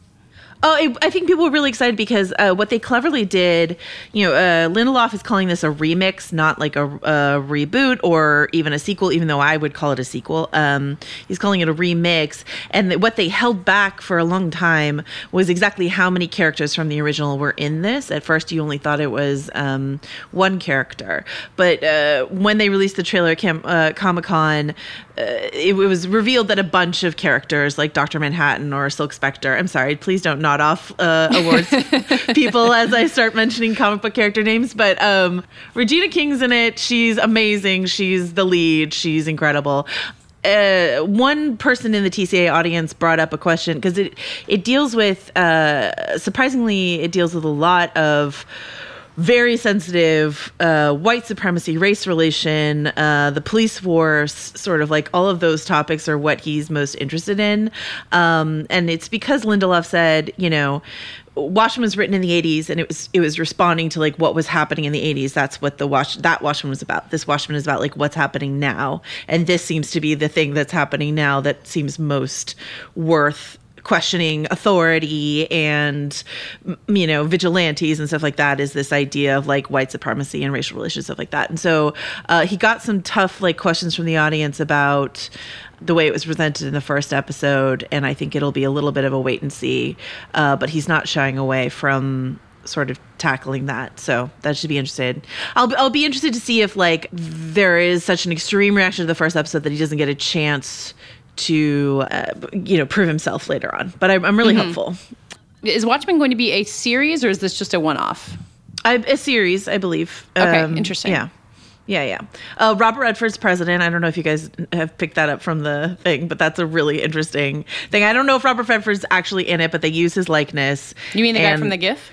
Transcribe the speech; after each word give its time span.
Oh, 0.64 0.76
it, 0.76 0.96
I 1.02 1.10
think 1.10 1.28
people 1.28 1.46
were 1.46 1.50
really 1.50 1.70
excited 1.70 1.96
because 1.96 2.34
uh, 2.38 2.54
what 2.54 2.70
they 2.70 2.78
cleverly 2.78 3.26
did, 3.26 3.78
you 4.14 4.28
know, 4.28 4.34
uh, 4.34 4.70
Lindelof 4.70 5.12
is 5.14 5.24
calling 5.24 5.48
this 5.48 5.64
a 5.64 5.70
remix, 5.70 6.32
not 6.32 6.60
like 6.60 6.76
a, 6.76 6.86
a, 6.86 7.42
reboot 7.42 8.00
or 8.04 8.48
even 8.52 8.72
a 8.72 8.78
sequel, 8.78 9.12
even 9.12 9.28
though 9.28 9.40
I 9.40 9.58
would 9.58 9.74
call 9.74 9.92
it 9.92 9.98
a 9.98 10.04
sequel. 10.04 10.50
Um, 10.54 11.00
he's 11.28 11.40
calling 11.40 11.62
it 11.62 11.68
a 11.68 11.74
remix. 11.74 12.44
And 12.70 13.02
what 13.02 13.16
they 13.16 13.28
held 13.28 13.66
back 13.66 14.02
for 14.02 14.20
a 14.20 14.24
long 14.24 14.52
time 14.52 15.02
was 15.32 15.50
exactly 15.50 15.88
how 15.88 16.12
many 16.12 16.28
characters 16.28 16.76
from 16.76 16.90
the 16.90 17.02
original 17.02 17.40
were 17.40 17.52
in 17.52 17.82
this. 17.82 18.12
At 18.12 18.24
first, 18.24 18.52
you 18.52 18.62
only 18.62 18.78
thought 18.78 19.00
it 19.00 19.12
was 19.12 19.50
um, 19.56 20.00
one 20.32 20.60
character. 20.60 21.26
But 21.56 21.84
uh, 21.84 22.26
when 22.26 22.60
they 22.60 22.70
released 22.70 22.98
the 22.98 23.04
trailer 23.04 23.32
at 23.32 23.44
uh, 23.44 23.94
Comic 23.94 24.26
Con, 24.26 24.76
it, 25.22 25.70
it, 25.70 25.74
was 25.74 26.08
revealed 26.08 26.48
that 26.50 26.60
a 26.60 26.64
bunch 26.64 27.04
of 27.04 27.18
characters 27.18 27.78
like 27.78 27.94
Dr. 27.94 28.20
Manhattan 28.20 28.74
or 28.74 28.90
Silk 28.90 29.14
Spectre, 29.14 29.56
I'm 29.56 29.68
sorry, 29.68 29.96
please 29.96 30.22
don't 30.22 30.42
nod 30.42 30.62
off 30.62 30.92
uh, 31.00 31.30
awards 31.34 31.70
people 32.34 32.74
as 32.74 32.94
I 32.94 33.08
start 33.08 33.36
mentioning 33.36 33.76
comic 33.76 34.02
book 34.02 34.14
character 34.14 34.44
names, 34.44 34.74
but 34.74 35.02
um, 35.02 35.44
Regina 35.74 36.10
King's 36.10 36.42
in 36.42 36.52
it. 36.52 36.80
She's 36.80 37.18
amazing. 37.18 37.86
She's 37.86 38.34
the 38.34 38.44
lead. 38.44 38.94
She's 38.94 39.28
incredible. 39.28 39.88
Uh, 40.44 41.02
one 41.02 41.56
person 41.58 41.94
in 41.94 42.04
the 42.04 42.10
TCA 42.10 42.52
audience 42.52 42.94
brought 42.94 43.20
up 43.20 43.32
a 43.32 43.38
question 43.38 43.78
because 43.78 44.00
it 44.00 44.18
it 44.48 44.64
deals 44.64 44.96
with 44.96 45.36
uh, 45.38 46.18
surprisingly 46.18 46.96
it 47.02 47.12
deals 47.12 47.36
with 47.36 47.44
a 47.44 47.48
lot 47.48 47.96
of 47.96 48.44
very 49.22 49.56
sensitive 49.56 50.52
uh, 50.60 50.94
white 50.94 51.28
supremacy, 51.28 51.78
race 51.78 52.08
relation, 52.08 52.88
uh, 52.88 53.32
the 53.32 53.42
police 53.42 53.78
force, 53.78 54.34
sort 54.34 54.82
of 54.82 54.90
like 54.90 55.10
all 55.14 55.30
of 55.30 55.40
those 55.40 55.64
topics 55.64 56.10
are 56.10 56.18
what 56.18 56.42
he's 56.42 56.70
most 56.72 56.96
interested 56.96 57.40
in. 57.40 57.70
Um, 58.12 58.66
and 58.72 58.90
it's 58.90 59.08
because 59.08 59.46
Lindelof 59.46 59.86
said, 59.86 60.32
you 60.38 60.50
know, 60.50 60.82
Watchmen 61.36 61.84
was 61.84 61.96
written 61.96 62.14
in 62.14 62.22
the 62.22 62.42
80s 62.42 62.70
and 62.70 62.80
it 62.80 62.88
was 62.88 63.10
it 63.14 63.22
was 63.22 63.40
responding 63.40 63.88
to 63.90 64.00
like 64.00 64.16
what 64.18 64.36
was 64.36 64.48
happening 64.48 64.86
in 64.86 64.92
the 64.92 65.02
80s. 65.02 65.34
That's 65.34 65.62
what 65.62 65.78
the 65.78 65.88
watch 65.88 66.18
that 66.18 66.42
Watchmen 66.42 66.70
was 66.70 66.82
about. 66.82 67.12
This 67.12 67.26
Watchmen 67.26 67.56
is 67.56 67.64
about 67.64 67.80
like 67.80 67.96
what's 67.96 68.16
happening 68.16 68.60
now. 68.60 69.02
And 69.28 69.48
this 69.48 69.64
seems 69.64 69.92
to 69.92 70.02
be 70.02 70.14
the 70.14 70.28
thing 70.28 70.54
that's 70.54 70.74
happening 70.74 71.16
now 71.16 71.40
that 71.42 71.66
seems 71.68 71.98
most 71.98 72.56
worth 72.96 73.58
questioning 73.84 74.48
authority 74.52 75.50
and 75.52 76.24
you 76.88 77.08
know 77.08 77.24
vigilantes 77.24 78.00
and 78.00 78.08
stuff 78.08 78.24
like 78.24 78.36
that 78.36 78.60
is 78.60 78.74
this 78.74 78.92
idea 78.92 79.38
of 79.38 79.48
like 79.48 79.70
white 79.70 79.92
supremacy 79.92 80.44
and 80.44 80.54
racial 80.54 80.78
relations 80.78 81.06
stuff 81.06 81.18
like 81.18 81.32
that 81.32 81.50
and 81.50 81.60
so 81.60 81.94
uh, 82.30 82.46
he 82.46 82.58
got 82.58 82.82
some 82.82 83.02
tough 83.02 83.42
like 83.42 83.58
questions 83.58 83.96
from 83.96 84.06
the 84.06 84.18
audience 84.18 84.60
about 84.60 85.30
the 85.82 85.96
way 85.96 86.06
it 86.06 86.14
was 86.14 86.26
presented 86.26 86.68
in 86.68 86.74
the 86.74 86.82
first 86.82 87.14
episode 87.14 87.88
and 87.92 88.06
i 88.06 88.14
think 88.14 88.36
it'll 88.36 88.52
be 88.52 88.64
a 88.64 88.72
little 88.72 88.92
bit 88.92 89.04
of 89.04 89.14
a 89.14 89.20
wait 89.20 89.42
and 89.42 89.52
see 89.52 89.98
uh, 90.34 90.56
but 90.56 90.70
he's 90.70 90.88
not 90.88 91.08
shying 91.08 91.38
away 91.38 91.70
from 91.70 92.40
sort 92.66 92.92
of 92.92 93.00
tackling 93.18 93.66
that. 93.66 94.00
So 94.00 94.30
that 94.42 94.58
should 94.58 94.70
be 94.70 94.78
interested. 94.78 95.26
I'll 95.56 95.76
I'll 95.78 95.90
be 95.90 96.06
interested 96.06 96.34
to 96.34 96.40
see 96.40 96.62
if 96.62 96.76
like 96.76 97.08
there 97.12 97.78
is 97.78 98.04
such 98.04 98.26
an 98.26 98.32
extreme 98.32 98.76
reaction 98.76 99.04
to 99.04 99.08
the 99.08 99.16
first 99.16 99.36
episode 99.36 99.64
that 99.64 99.72
he 99.72 99.78
doesn't 99.78 99.98
get 99.98 100.10
a 100.10 100.16
chance 100.16 100.94
to 101.38 102.04
uh, 102.12 102.34
you 102.54 102.78
know 102.78 102.86
prove 102.86 103.08
himself 103.08 103.50
later 103.50 103.74
on. 103.74 103.94
But 104.00 104.12
I'm, 104.12 104.26
I'm 104.26 104.38
really 104.38 104.54
mm-hmm. 104.54 104.74
hopeful. 104.74 104.96
Is 105.64 105.86
Watchmen 105.86 106.18
going 106.18 106.32
to 106.32 106.38
be 106.38 106.52
a 106.52 106.64
series 106.64 107.24
or 107.24 107.30
is 107.30 107.40
this 107.40 107.58
just 107.58 107.74
a 107.74 107.80
one-off? 107.80 108.36
I, 108.84 108.96
a 108.96 109.16
series, 109.16 109.68
I 109.68 109.78
believe. 109.78 110.28
Okay, 110.36 110.62
um, 110.62 110.78
interesting. 110.78 111.12
Yeah. 111.12 111.30
Yeah, 111.88 112.04
yeah. 112.04 112.22
Uh, 112.58 112.76
Robert 112.78 113.02
Redford's 113.02 113.38
president. 113.38 113.84
I 113.84 113.90
don't 113.90 114.02
know 114.02 114.08
if 114.08 114.16
you 114.16 114.24
guys 114.24 114.50
have 114.72 114.98
picked 114.98 115.16
that 115.16 115.30
up 115.30 115.42
from 115.42 115.60
the 115.60 115.98
thing, 116.02 116.28
but 116.28 116.40
that's 116.40 116.60
a 116.60 116.66
really 116.66 117.02
interesting 117.02 117.66
thing. 117.90 118.04
I 118.04 118.14
don't 118.14 118.26
know 118.26 118.38
if 118.38 118.44
Robert 118.44 118.70
Redford's 118.70 119.04
actually 119.12 119.50
in 119.50 119.60
it, 119.62 119.72
but 119.72 119.82
they 119.82 119.90
use 119.90 120.14
his 120.14 120.30
likeness. 120.30 120.94
You 121.14 121.24
mean 121.24 121.34
the 121.34 121.42
and, 121.42 121.56
guy 121.56 121.60
from 121.60 121.70
the 121.70 121.78
GIF? 121.78 122.12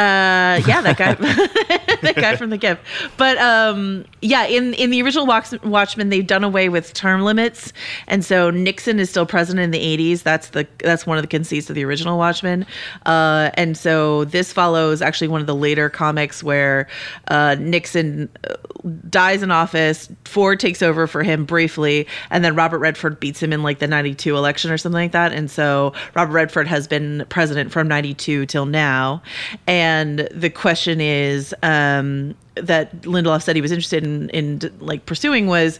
Uh, 0.00 0.56
yeah, 0.66 0.80
that 0.80 0.96
guy, 0.96 1.12
that 2.00 2.16
guy 2.16 2.34
from 2.34 2.48
the 2.48 2.56
gift. 2.56 2.80
But 3.18 3.36
um, 3.36 4.06
yeah, 4.22 4.46
in 4.46 4.72
in 4.72 4.88
the 4.88 5.02
original 5.02 5.26
Watchmen, 5.26 6.08
they've 6.08 6.26
done 6.26 6.42
away 6.42 6.70
with 6.70 6.94
term 6.94 7.20
limits, 7.20 7.74
and 8.06 8.24
so 8.24 8.48
Nixon 8.48 8.98
is 8.98 9.10
still 9.10 9.26
president 9.26 9.62
in 9.62 9.72
the 9.72 9.98
'80s. 9.98 10.22
That's 10.22 10.48
the 10.48 10.66
that's 10.78 11.06
one 11.06 11.18
of 11.18 11.22
the 11.22 11.28
conceits 11.28 11.68
of 11.68 11.76
the 11.76 11.84
original 11.84 12.16
Watchmen. 12.16 12.64
Uh, 13.04 13.50
and 13.54 13.76
so 13.76 14.24
this 14.24 14.54
follows 14.54 15.02
actually 15.02 15.28
one 15.28 15.42
of 15.42 15.46
the 15.46 15.54
later 15.54 15.90
comics 15.90 16.42
where 16.42 16.88
uh, 17.28 17.56
Nixon 17.60 18.30
uh, 18.48 18.54
dies 19.10 19.42
in 19.42 19.50
office. 19.50 20.10
Ford 20.24 20.60
takes 20.60 20.80
over 20.80 21.06
for 21.08 21.22
him 21.22 21.44
briefly, 21.44 22.06
and 22.30 22.42
then 22.42 22.54
Robert 22.54 22.78
Redford 22.78 23.20
beats 23.20 23.42
him 23.42 23.52
in 23.52 23.62
like 23.62 23.80
the 23.80 23.86
'92 23.86 24.34
election 24.34 24.70
or 24.70 24.78
something 24.78 24.94
like 24.94 25.12
that. 25.12 25.34
And 25.34 25.50
so 25.50 25.92
Robert 26.14 26.32
Redford 26.32 26.68
has 26.68 26.88
been 26.88 27.26
president 27.28 27.70
from 27.70 27.86
'92 27.86 28.46
till 28.46 28.64
now. 28.64 29.20
And 29.66 29.89
the 30.30 30.50
question 30.50 31.00
is 31.00 31.54
um, 31.62 32.34
that 32.56 33.02
Lindelof 33.02 33.42
said 33.42 33.56
he 33.56 33.62
was 33.62 33.72
interested 33.72 34.04
in, 34.04 34.28
in 34.30 34.72
like 34.80 35.06
pursuing 35.06 35.46
was 35.46 35.78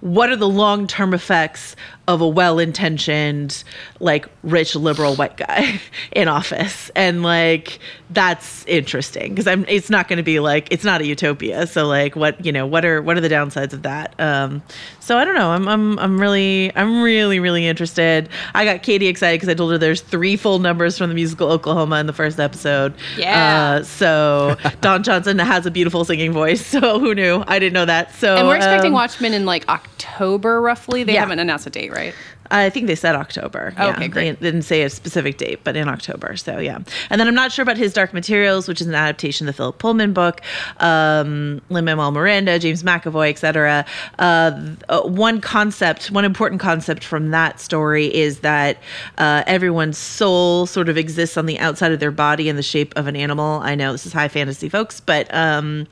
what 0.00 0.30
are 0.30 0.36
the 0.36 0.48
long 0.48 0.86
term 0.86 1.14
effects 1.14 1.74
of 2.06 2.20
a 2.20 2.28
well 2.28 2.58
intentioned, 2.58 3.64
like 3.98 4.28
rich 4.42 4.76
liberal 4.76 5.16
white 5.16 5.36
guy 5.36 5.80
in 6.12 6.28
office? 6.28 6.90
And 6.94 7.22
like 7.22 7.78
that's 8.10 8.64
interesting 8.66 9.30
because 9.30 9.46
I'm 9.46 9.64
it's 9.68 9.90
not 9.90 10.06
going 10.06 10.18
to 10.18 10.22
be 10.22 10.38
like 10.38 10.68
it's 10.70 10.84
not 10.84 11.00
a 11.00 11.06
utopia. 11.06 11.66
So 11.66 11.86
like 11.86 12.14
what 12.14 12.44
you 12.44 12.52
know 12.52 12.66
what 12.66 12.84
are 12.84 13.02
what 13.02 13.16
are 13.16 13.20
the 13.20 13.28
downsides 13.28 13.72
of 13.72 13.82
that? 13.82 14.14
Um, 14.20 14.62
so 15.00 15.18
I 15.18 15.24
don't 15.24 15.34
know. 15.34 15.50
I'm 15.50 15.66
I'm 15.66 15.98
I'm 15.98 16.20
really 16.20 16.70
I'm 16.76 17.02
really 17.02 17.40
really 17.40 17.66
interested. 17.66 18.28
I 18.54 18.64
got 18.64 18.82
Katie 18.82 19.08
excited 19.08 19.36
because 19.36 19.48
I 19.48 19.54
told 19.54 19.72
her 19.72 19.78
there's 19.78 20.02
three 20.02 20.36
full 20.36 20.58
numbers 20.58 20.98
from 20.98 21.08
the 21.08 21.14
musical 21.14 21.50
Oklahoma 21.50 21.96
in 21.96 22.06
the 22.06 22.12
first 22.12 22.38
episode. 22.38 22.94
Yeah. 23.16 23.78
Uh, 23.78 23.82
so 23.82 24.56
Don 24.82 25.02
Johnson 25.02 25.38
has 25.38 25.66
a 25.66 25.70
beautiful 25.70 26.04
singing 26.06 26.32
voice. 26.32 26.64
So 26.76 26.98
who 26.98 27.14
knew? 27.14 27.42
I 27.46 27.58
didn't 27.58 27.72
know 27.74 27.84
that. 27.86 28.14
So 28.14 28.36
And 28.36 28.46
we're 28.46 28.56
expecting 28.56 28.88
um, 28.92 28.94
Watchmen 28.94 29.32
in 29.34 29.44
like 29.46 29.68
October, 29.68 30.60
roughly. 30.60 31.04
They 31.04 31.14
Yeah. 31.14 31.20
haven't 31.20 31.38
announced 31.38 31.66
a 31.66 31.70
date, 31.70 31.92
right? 31.92 32.14
I 32.50 32.70
think 32.70 32.86
they 32.86 32.94
said 32.94 33.14
October. 33.14 33.74
Oh, 33.78 33.86
Yeah. 33.86 33.90
okay, 33.96 34.08
great. 34.08 34.40
They 34.40 34.46
didn't 34.46 34.62
say 34.62 34.82
a 34.82 34.90
specific 34.90 35.38
date, 35.38 35.60
but 35.64 35.76
in 35.76 35.88
October. 35.88 36.36
So 36.36 36.58
yeah. 36.58 36.78
And 37.10 37.20
then 37.20 37.28
I'm 37.28 37.34
not 37.34 37.52
sure 37.52 37.62
about 37.62 37.76
his 37.76 37.92
Dark 37.92 38.12
Materials, 38.12 38.68
which 38.68 38.80
is 38.80 38.86
an 38.86 38.94
adaptation 38.94 39.48
of 39.48 39.54
the 39.54 39.56
Philip 39.56 39.78
Pullman 39.78 40.12
book. 40.12 40.40
Um, 40.78 41.60
Lin 41.70 41.84
Manuel 41.84 42.10
Miranda, 42.12 42.58
James 42.58 42.82
McAvoy, 42.82 43.30
etc. 43.30 43.84
Uh, 44.18 44.74
uh, 44.88 45.02
one 45.02 45.40
concept, 45.40 46.10
one 46.10 46.24
important 46.24 46.60
concept 46.60 47.04
from 47.04 47.30
that 47.30 47.60
story 47.60 48.06
is 48.14 48.40
that 48.40 48.78
uh, 49.18 49.42
everyone's 49.46 49.98
soul 49.98 50.66
sort 50.66 50.88
of 50.88 50.96
exists 50.96 51.36
on 51.36 51.46
the 51.46 51.58
outside 51.58 51.92
of 51.92 52.00
their 52.00 52.10
body 52.10 52.48
in 52.48 52.56
the 52.56 52.62
shape 52.62 52.92
of 52.96 53.06
an 53.06 53.16
animal. 53.16 53.60
I 53.62 53.74
know 53.74 53.92
this 53.92 54.06
is 54.06 54.12
high 54.12 54.28
fantasy, 54.28 54.68
folks, 54.68 55.00
but 55.00 55.32
um, 55.34 55.86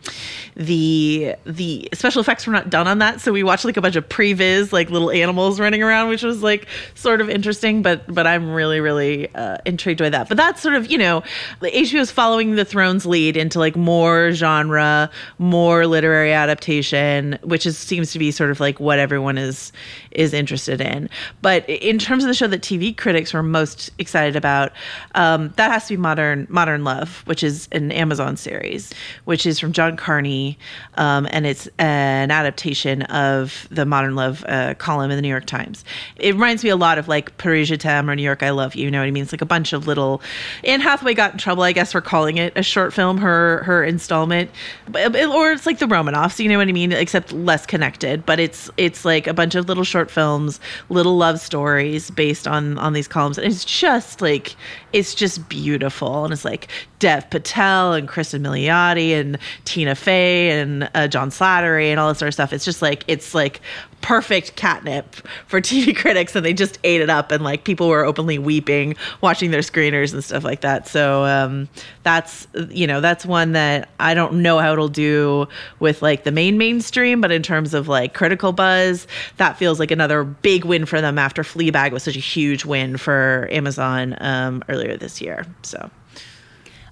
the 0.57 1.35
the 1.45 1.89
special 1.95 2.21
effects 2.21 2.47
were 2.47 2.53
not 2.53 2.71
done 2.71 2.87
on 2.87 2.99
that, 2.99 3.21
so 3.21 3.33
we 3.33 3.43
watched 3.43 3.65
like 3.65 3.77
a 3.77 3.81
bunch 3.83 3.97
of 3.97 4.09
previs, 4.09 4.73
like 4.73 4.91
little 4.91 5.11
animals 5.11 5.59
running 5.61 5.83
around, 5.83 6.09
which 6.09 6.23
was 6.23 6.43
like 6.45 6.69
sort 6.95 7.21
of 7.21 7.29
interesting. 7.29 7.83
But 7.83 8.13
but 8.13 8.27
I'm 8.27 8.53
really 8.53 8.81
really 8.81 9.35
uh, 9.35 9.59
intrigued 9.65 9.99
by 9.99 10.11
that. 10.11 10.29
But 10.29 10.37
that's 10.37 10.63
sort 10.63 10.77
of 10.77 10.91
you 10.91 10.99
know, 10.99 11.23
the 11.61 11.71
HBO 11.71 12.01
is 12.01 12.11
following 12.11 12.55
the 12.55 12.65
Thrones 12.65 13.05
lead 13.05 13.37
into 13.37 13.59
like 13.59 13.75
more 13.75 14.31
genre, 14.33 15.11
more 15.39 15.87
literary 15.87 16.33
adaptation, 16.33 17.39
which 17.43 17.67
is 17.67 17.77
seems 17.77 18.13
to 18.13 18.19
be 18.19 18.31
sort 18.31 18.51
of 18.51 18.61
like 18.61 18.79
what 18.79 18.99
everyone 18.99 19.39
is 19.39 19.73
is 20.13 20.33
interested 20.33 20.81
in. 20.81 21.09
But 21.43 21.69
in 21.69 21.99
terms 21.99 22.25
of 22.25 22.29
the 22.29 22.35
show 22.35 22.47
that 22.47 22.63
TV 22.63 22.97
critics 22.97 23.35
were 23.35 23.43
most 23.43 23.91
excited 23.99 24.37
about, 24.37 24.73
um, 25.15 25.53
that 25.57 25.71
has 25.71 25.87
to 25.89 25.95
be 25.95 25.97
Modern 25.97 26.47
Modern 26.51 26.85
Love, 26.85 27.23
which 27.27 27.43
is 27.43 27.69
an 27.73 27.91
Amazon 27.93 28.37
series, 28.37 28.93
which 29.25 29.47
is 29.47 29.59
from 29.59 29.73
John 29.73 29.97
Carney, 29.97 30.59
um, 30.95 31.27
and 31.31 31.47
it's 31.47 31.69
an 31.79 32.31
adaptation 32.31 33.03
of 33.03 33.69
the 33.71 33.85
Modern 33.85 34.15
Love 34.15 34.45
uh, 34.49 34.75
column 34.75 35.11
in 35.11 35.17
the 35.17 35.23
New 35.23 35.29
York 35.29 35.47
Times. 35.47 35.85
It 36.17 36.34
reminds 36.35 36.63
me 36.63 36.71
a 36.71 36.77
lot 36.77 36.99
of 36.99 37.09
like 37.09 37.37
Paris 37.39 37.69
Je 37.69 37.77
or 37.89 38.17
New 38.17 38.23
York 38.23 38.43
I 38.43 38.51
Love 38.51 38.75
You. 38.75 38.85
You 38.85 38.91
know 38.91 39.01
what 39.01 39.07
I 39.07 39.11
mean? 39.11 39.23
It's 39.23 39.33
like 39.33 39.41
a 39.41 39.47
bunch 39.47 39.73
of 39.73 39.87
little. 39.87 40.21
Anne 40.63 40.81
Hathaway 40.81 41.15
got 41.15 41.33
in 41.33 41.39
trouble, 41.39 41.63
I 41.63 41.73
guess, 41.73 41.93
for 41.93 42.01
calling 42.01 42.37
it 42.37 42.53
a 42.57 42.63
short 42.63 42.93
film. 42.93 43.19
Her 43.19 43.63
her 43.65 43.83
installment, 43.83 44.51
or 44.95 45.53
it's 45.53 45.67
like 45.67 45.79
the 45.79 45.87
Romanoffs. 45.87 46.39
You 46.39 46.49
know 46.49 46.59
what 46.59 46.69
I 46.69 46.73
mean? 46.73 46.93
Except 46.93 47.33
less 47.33 47.65
connected. 47.67 48.27
But 48.27 48.41
it's 48.41 48.71
it's 48.77 49.05
like 49.05 49.27
a 49.27 49.35
bunch 49.35 49.55
of 49.55 49.69
little 49.69 49.85
short 49.85 50.11
films, 50.11 50.61
little 50.89 51.17
love 51.17 51.41
stories 51.41 52.11
based 52.11 52.47
on 52.47 52.79
on 52.79 52.93
these 52.93 53.09
columns. 53.09 53.39
And 53.39 53.47
it's 53.47 53.65
just 53.65 54.21
like 54.21 54.55
it's 54.93 55.15
just 55.15 55.49
beautiful. 55.49 56.25
And 56.25 56.33
it's 56.33 56.45
like 56.45 56.69
Dev 56.99 57.29
Patel 57.31 57.93
and 57.95 58.09
Kristen 58.09 58.43
Milioti 58.43 59.11
and 59.11 59.39
Tina 59.65 59.95
Fey 59.95 60.51
and 60.59 60.89
uh, 60.95 61.09
John 61.09 61.31
Slattery 61.31 61.91
and 61.91 62.01
all 62.01 62.09
this 62.09 62.19
sort 62.19 62.29
of 62.29 62.35
stuff. 62.35 62.53
It's 62.53 62.65
just 62.65 62.81
like 62.83 63.05
it's 63.09 63.35
like 63.35 63.61
perfect 64.05 64.55
catnip 64.55 65.17
for 65.47 65.61
TV 65.63 65.97
critics, 65.97 66.37
and 66.37 66.45
they 66.45 66.53
just 66.53 66.79
ate 66.85 67.01
it 67.01 67.09
up. 67.09 67.33
And 67.33 67.43
like 67.43 67.65
people 67.65 67.89
were 67.89 68.05
openly 68.05 68.39
weeping 68.39 68.95
watching 69.23 69.51
their 69.51 69.63
screeners 69.63 70.13
and 70.13 70.23
stuff 70.23 70.45
like 70.45 70.61
that. 70.61 70.87
So 70.87 71.25
um, 71.25 71.69
that's 72.03 72.47
you 72.69 72.87
know 72.87 73.01
that's 73.01 73.25
one 73.25 73.53
that 73.53 73.89
I 73.99 74.13
don't 74.13 74.43
know 74.43 74.59
how 74.59 74.75
it'll 74.75 74.89
do 74.89 75.49
with 75.81 76.03
like 76.03 76.25
the 76.25 76.33
main 76.33 76.59
mainstream, 76.59 77.21
but 77.21 77.33
in 77.33 77.43
terms 77.43 77.73
of 77.73 77.89
like 77.89 78.13
critical 78.13 78.53
buzz, 78.53 79.07
that 79.39 79.57
feels 79.57 79.81
like 79.81 79.91
another 79.91 80.23
big 80.23 80.67
win 80.67 80.85
for 80.85 81.01
them 81.01 81.19
after 81.19 81.43
Fleabag 81.43 81.93
was 81.93 82.03
such 82.03 82.17
a 82.17 82.21
huge 82.21 82.67
win 82.67 82.99
for 82.99 83.49
Amazon 83.51 84.17
um, 84.21 84.63
earlier 84.69 84.97
this 84.97 85.21
year. 85.21 85.47
So. 85.63 85.91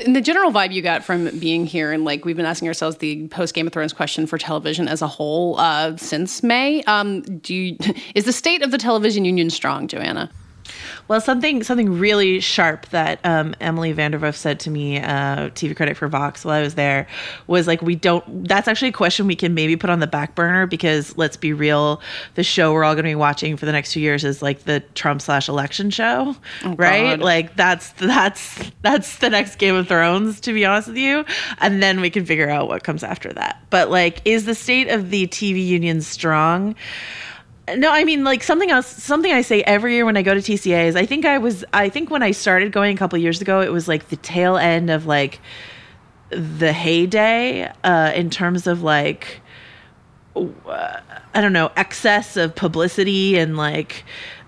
And 0.04 0.16
the 0.16 0.20
general 0.20 0.50
vibe 0.50 0.72
you 0.72 0.82
got 0.82 1.04
from 1.04 1.38
being 1.38 1.66
here, 1.66 1.92
and 1.92 2.04
like 2.04 2.24
we've 2.24 2.36
been 2.36 2.46
asking 2.46 2.68
ourselves 2.68 2.98
the 2.98 3.28
post 3.28 3.54
Game 3.54 3.66
of 3.66 3.72
Thrones 3.72 3.92
question 3.92 4.26
for 4.26 4.38
television 4.38 4.88
as 4.88 5.02
a 5.02 5.06
whole 5.06 5.58
uh, 5.58 5.96
since 5.96 6.42
May. 6.42 6.82
Um, 6.84 7.22
do 7.38 7.54
you, 7.54 7.76
is 8.14 8.24
the 8.24 8.32
state 8.32 8.62
of 8.62 8.70
the 8.70 8.78
television 8.78 9.24
union 9.24 9.50
strong, 9.50 9.88
Joanna? 9.88 10.30
Well, 11.08 11.20
something 11.20 11.62
something 11.62 11.98
really 11.98 12.40
sharp 12.40 12.86
that 12.90 13.20
um, 13.24 13.54
Emily 13.60 13.92
VanDerWerff 13.92 14.34
said 14.34 14.60
to 14.60 14.70
me, 14.70 14.98
uh, 14.98 15.50
TV 15.50 15.76
critic 15.76 15.96
for 15.96 16.08
Vox, 16.08 16.44
while 16.44 16.54
I 16.54 16.62
was 16.62 16.74
there, 16.74 17.06
was 17.46 17.66
like, 17.66 17.82
we 17.82 17.94
don't. 17.96 18.46
That's 18.48 18.68
actually 18.68 18.88
a 18.88 18.92
question 18.92 19.26
we 19.26 19.36
can 19.36 19.54
maybe 19.54 19.76
put 19.76 19.90
on 19.90 20.00
the 20.00 20.06
back 20.06 20.34
burner 20.34 20.66
because 20.66 21.16
let's 21.18 21.36
be 21.36 21.52
real, 21.52 22.00
the 22.34 22.42
show 22.42 22.72
we're 22.72 22.84
all 22.84 22.94
going 22.94 23.04
to 23.04 23.10
be 23.10 23.14
watching 23.14 23.56
for 23.56 23.66
the 23.66 23.72
next 23.72 23.92
two 23.92 24.00
years 24.00 24.24
is 24.24 24.42
like 24.42 24.64
the 24.64 24.80
Trump 24.94 25.20
slash 25.20 25.48
election 25.48 25.90
show, 25.90 26.36
right? 26.64 27.18
God. 27.18 27.20
Like 27.20 27.56
that's 27.56 27.90
that's 27.92 28.70
that's 28.82 29.18
the 29.18 29.30
next 29.30 29.56
Game 29.56 29.74
of 29.74 29.88
Thrones, 29.88 30.40
to 30.40 30.52
be 30.52 30.64
honest 30.64 30.88
with 30.88 30.96
you, 30.96 31.24
and 31.58 31.82
then 31.82 32.00
we 32.00 32.10
can 32.10 32.24
figure 32.24 32.48
out 32.48 32.68
what 32.68 32.84
comes 32.84 33.02
after 33.02 33.32
that. 33.32 33.62
But 33.70 33.90
like, 33.90 34.20
is 34.24 34.44
the 34.44 34.54
state 34.54 34.88
of 34.88 35.10
the 35.10 35.26
TV 35.26 35.66
union 35.66 36.00
strong? 36.00 36.74
No, 37.76 37.90
I 37.90 38.04
mean 38.04 38.24
like 38.24 38.42
something 38.42 38.70
else. 38.70 38.86
Something 38.86 39.32
I 39.32 39.42
say 39.42 39.62
every 39.62 39.94
year 39.94 40.04
when 40.04 40.16
I 40.16 40.22
go 40.22 40.34
to 40.34 40.40
TCA 40.40 40.86
is 40.86 40.96
I 40.96 41.06
think 41.06 41.24
I 41.24 41.38
was. 41.38 41.64
I 41.72 41.88
think 41.88 42.10
when 42.10 42.22
I 42.22 42.30
started 42.30 42.72
going 42.72 42.94
a 42.94 42.98
couple 42.98 43.18
years 43.18 43.40
ago, 43.40 43.60
it 43.60 43.72
was 43.72 43.88
like 43.88 44.08
the 44.08 44.16
tail 44.16 44.56
end 44.56 44.90
of 44.90 45.06
like 45.06 45.40
the 46.30 46.72
heyday 46.72 47.70
uh, 47.84 48.12
in 48.14 48.30
terms 48.30 48.66
of 48.66 48.82
like 48.82 49.40
uh, 50.34 51.00
I 51.34 51.40
don't 51.40 51.52
know 51.52 51.70
excess 51.76 52.36
of 52.36 52.54
publicity 52.54 53.36
and 53.36 53.56
like 53.56 54.04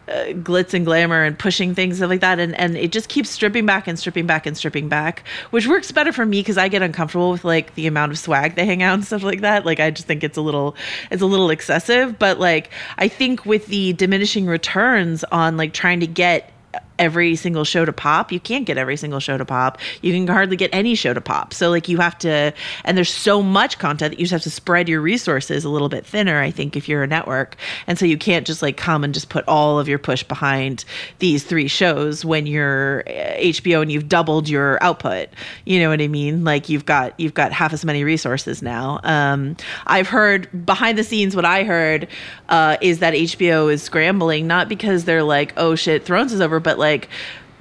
uh, 0.08 0.32
glitz 0.34 0.74
and 0.74 0.84
glamour 0.84 1.22
and 1.22 1.38
pushing 1.38 1.74
things 1.74 1.96
stuff 1.96 2.10
like 2.10 2.20
that. 2.20 2.38
And 2.38 2.54
and 2.54 2.76
it 2.76 2.92
just 2.92 3.08
keeps 3.08 3.30
stripping 3.30 3.66
back 3.66 3.86
and 3.86 3.98
stripping 3.98 4.26
back 4.26 4.46
and 4.46 4.56
stripping 4.56 4.88
back 4.88 5.24
which 5.50 5.66
works 5.66 5.92
better 5.92 6.12
for 6.12 6.26
me 6.26 6.40
because 6.40 6.58
i 6.58 6.68
get 6.68 6.82
uncomfortable 6.82 7.30
with 7.30 7.44
like 7.44 7.74
the 7.74 7.86
amount 7.86 8.12
of 8.12 8.18
swag 8.18 8.54
they 8.54 8.66
hang 8.66 8.82
out 8.82 8.94
and 8.94 9.04
stuff 9.04 9.22
like 9.22 9.40
that. 9.40 9.64
Like 9.64 9.80
i 9.80 9.90
just 9.90 10.06
think 10.06 10.24
it's 10.24 10.36
a 10.36 10.42
little 10.42 10.76
it's 11.10 11.22
a 11.22 11.26
little 11.26 11.50
excessive. 11.50 12.18
But 12.18 12.38
like 12.38 12.70
i 12.98 13.08
think 13.08 13.44
with 13.44 13.66
the 13.66 13.92
diminishing 13.94 14.46
returns 14.46 15.24
on 15.24 15.56
like 15.56 15.72
trying 15.72 16.00
to 16.00 16.06
get 16.06 16.50
every 16.98 17.36
single 17.36 17.64
show 17.64 17.84
to 17.84 17.92
pop. 17.92 18.30
You 18.30 18.40
can't 18.40 18.66
get 18.66 18.78
every 18.78 18.96
single 18.96 19.20
show 19.20 19.36
to 19.36 19.44
pop. 19.44 19.78
You 20.02 20.12
can 20.12 20.26
hardly 20.26 20.56
get 20.56 20.70
any 20.72 20.94
show 20.94 21.12
to 21.12 21.20
pop. 21.20 21.52
So 21.52 21.70
like 21.70 21.88
you 21.88 21.98
have 21.98 22.18
to 22.18 22.52
and 22.84 22.96
there's 22.96 23.12
so 23.12 23.42
much 23.42 23.78
content 23.78 24.12
that 24.12 24.20
you 24.20 24.24
just 24.24 24.32
have 24.32 24.42
to 24.42 24.50
spread 24.50 24.88
your 24.88 25.00
resources 25.00 25.64
a 25.64 25.68
little 25.68 25.88
bit 25.88 26.06
thinner, 26.06 26.40
I 26.40 26.50
think, 26.50 26.76
if 26.76 26.88
you're 26.88 27.02
a 27.02 27.06
network. 27.06 27.56
And 27.86 27.98
so 27.98 28.06
you 28.06 28.16
can't 28.16 28.46
just 28.46 28.62
like 28.62 28.76
come 28.76 29.04
and 29.04 29.12
just 29.12 29.28
put 29.28 29.46
all 29.48 29.78
of 29.78 29.88
your 29.88 29.98
push 29.98 30.22
behind 30.22 30.84
these 31.18 31.44
three 31.44 31.68
shows 31.68 32.24
when 32.24 32.46
you're 32.46 33.02
HBO 33.06 33.82
and 33.82 33.90
you've 33.90 34.08
doubled 34.08 34.48
your 34.48 34.82
output. 34.82 35.28
You 35.64 35.80
know 35.80 35.88
what 35.88 36.00
I 36.00 36.08
mean? 36.08 36.44
Like 36.44 36.68
you've 36.68 36.86
got 36.86 37.18
you've 37.18 37.34
got 37.34 37.52
half 37.52 37.72
as 37.72 37.84
many 37.84 38.04
resources 38.04 38.62
now. 38.62 39.00
Um 39.02 39.56
I've 39.86 40.08
heard 40.08 40.64
behind 40.64 40.96
the 40.98 41.04
scenes 41.04 41.34
what 41.34 41.44
I 41.44 41.64
heard 41.64 42.08
uh, 42.48 42.76
is 42.80 42.98
that 42.98 43.14
HBO 43.14 43.72
is 43.72 43.82
scrambling 43.82 44.46
not 44.46 44.68
because 44.68 45.04
they're 45.04 45.22
like, 45.22 45.52
oh 45.56 45.74
shit, 45.74 46.04
Thrones 46.04 46.32
is 46.32 46.40
over, 46.40 46.60
but 46.60 46.78
like 46.78 46.83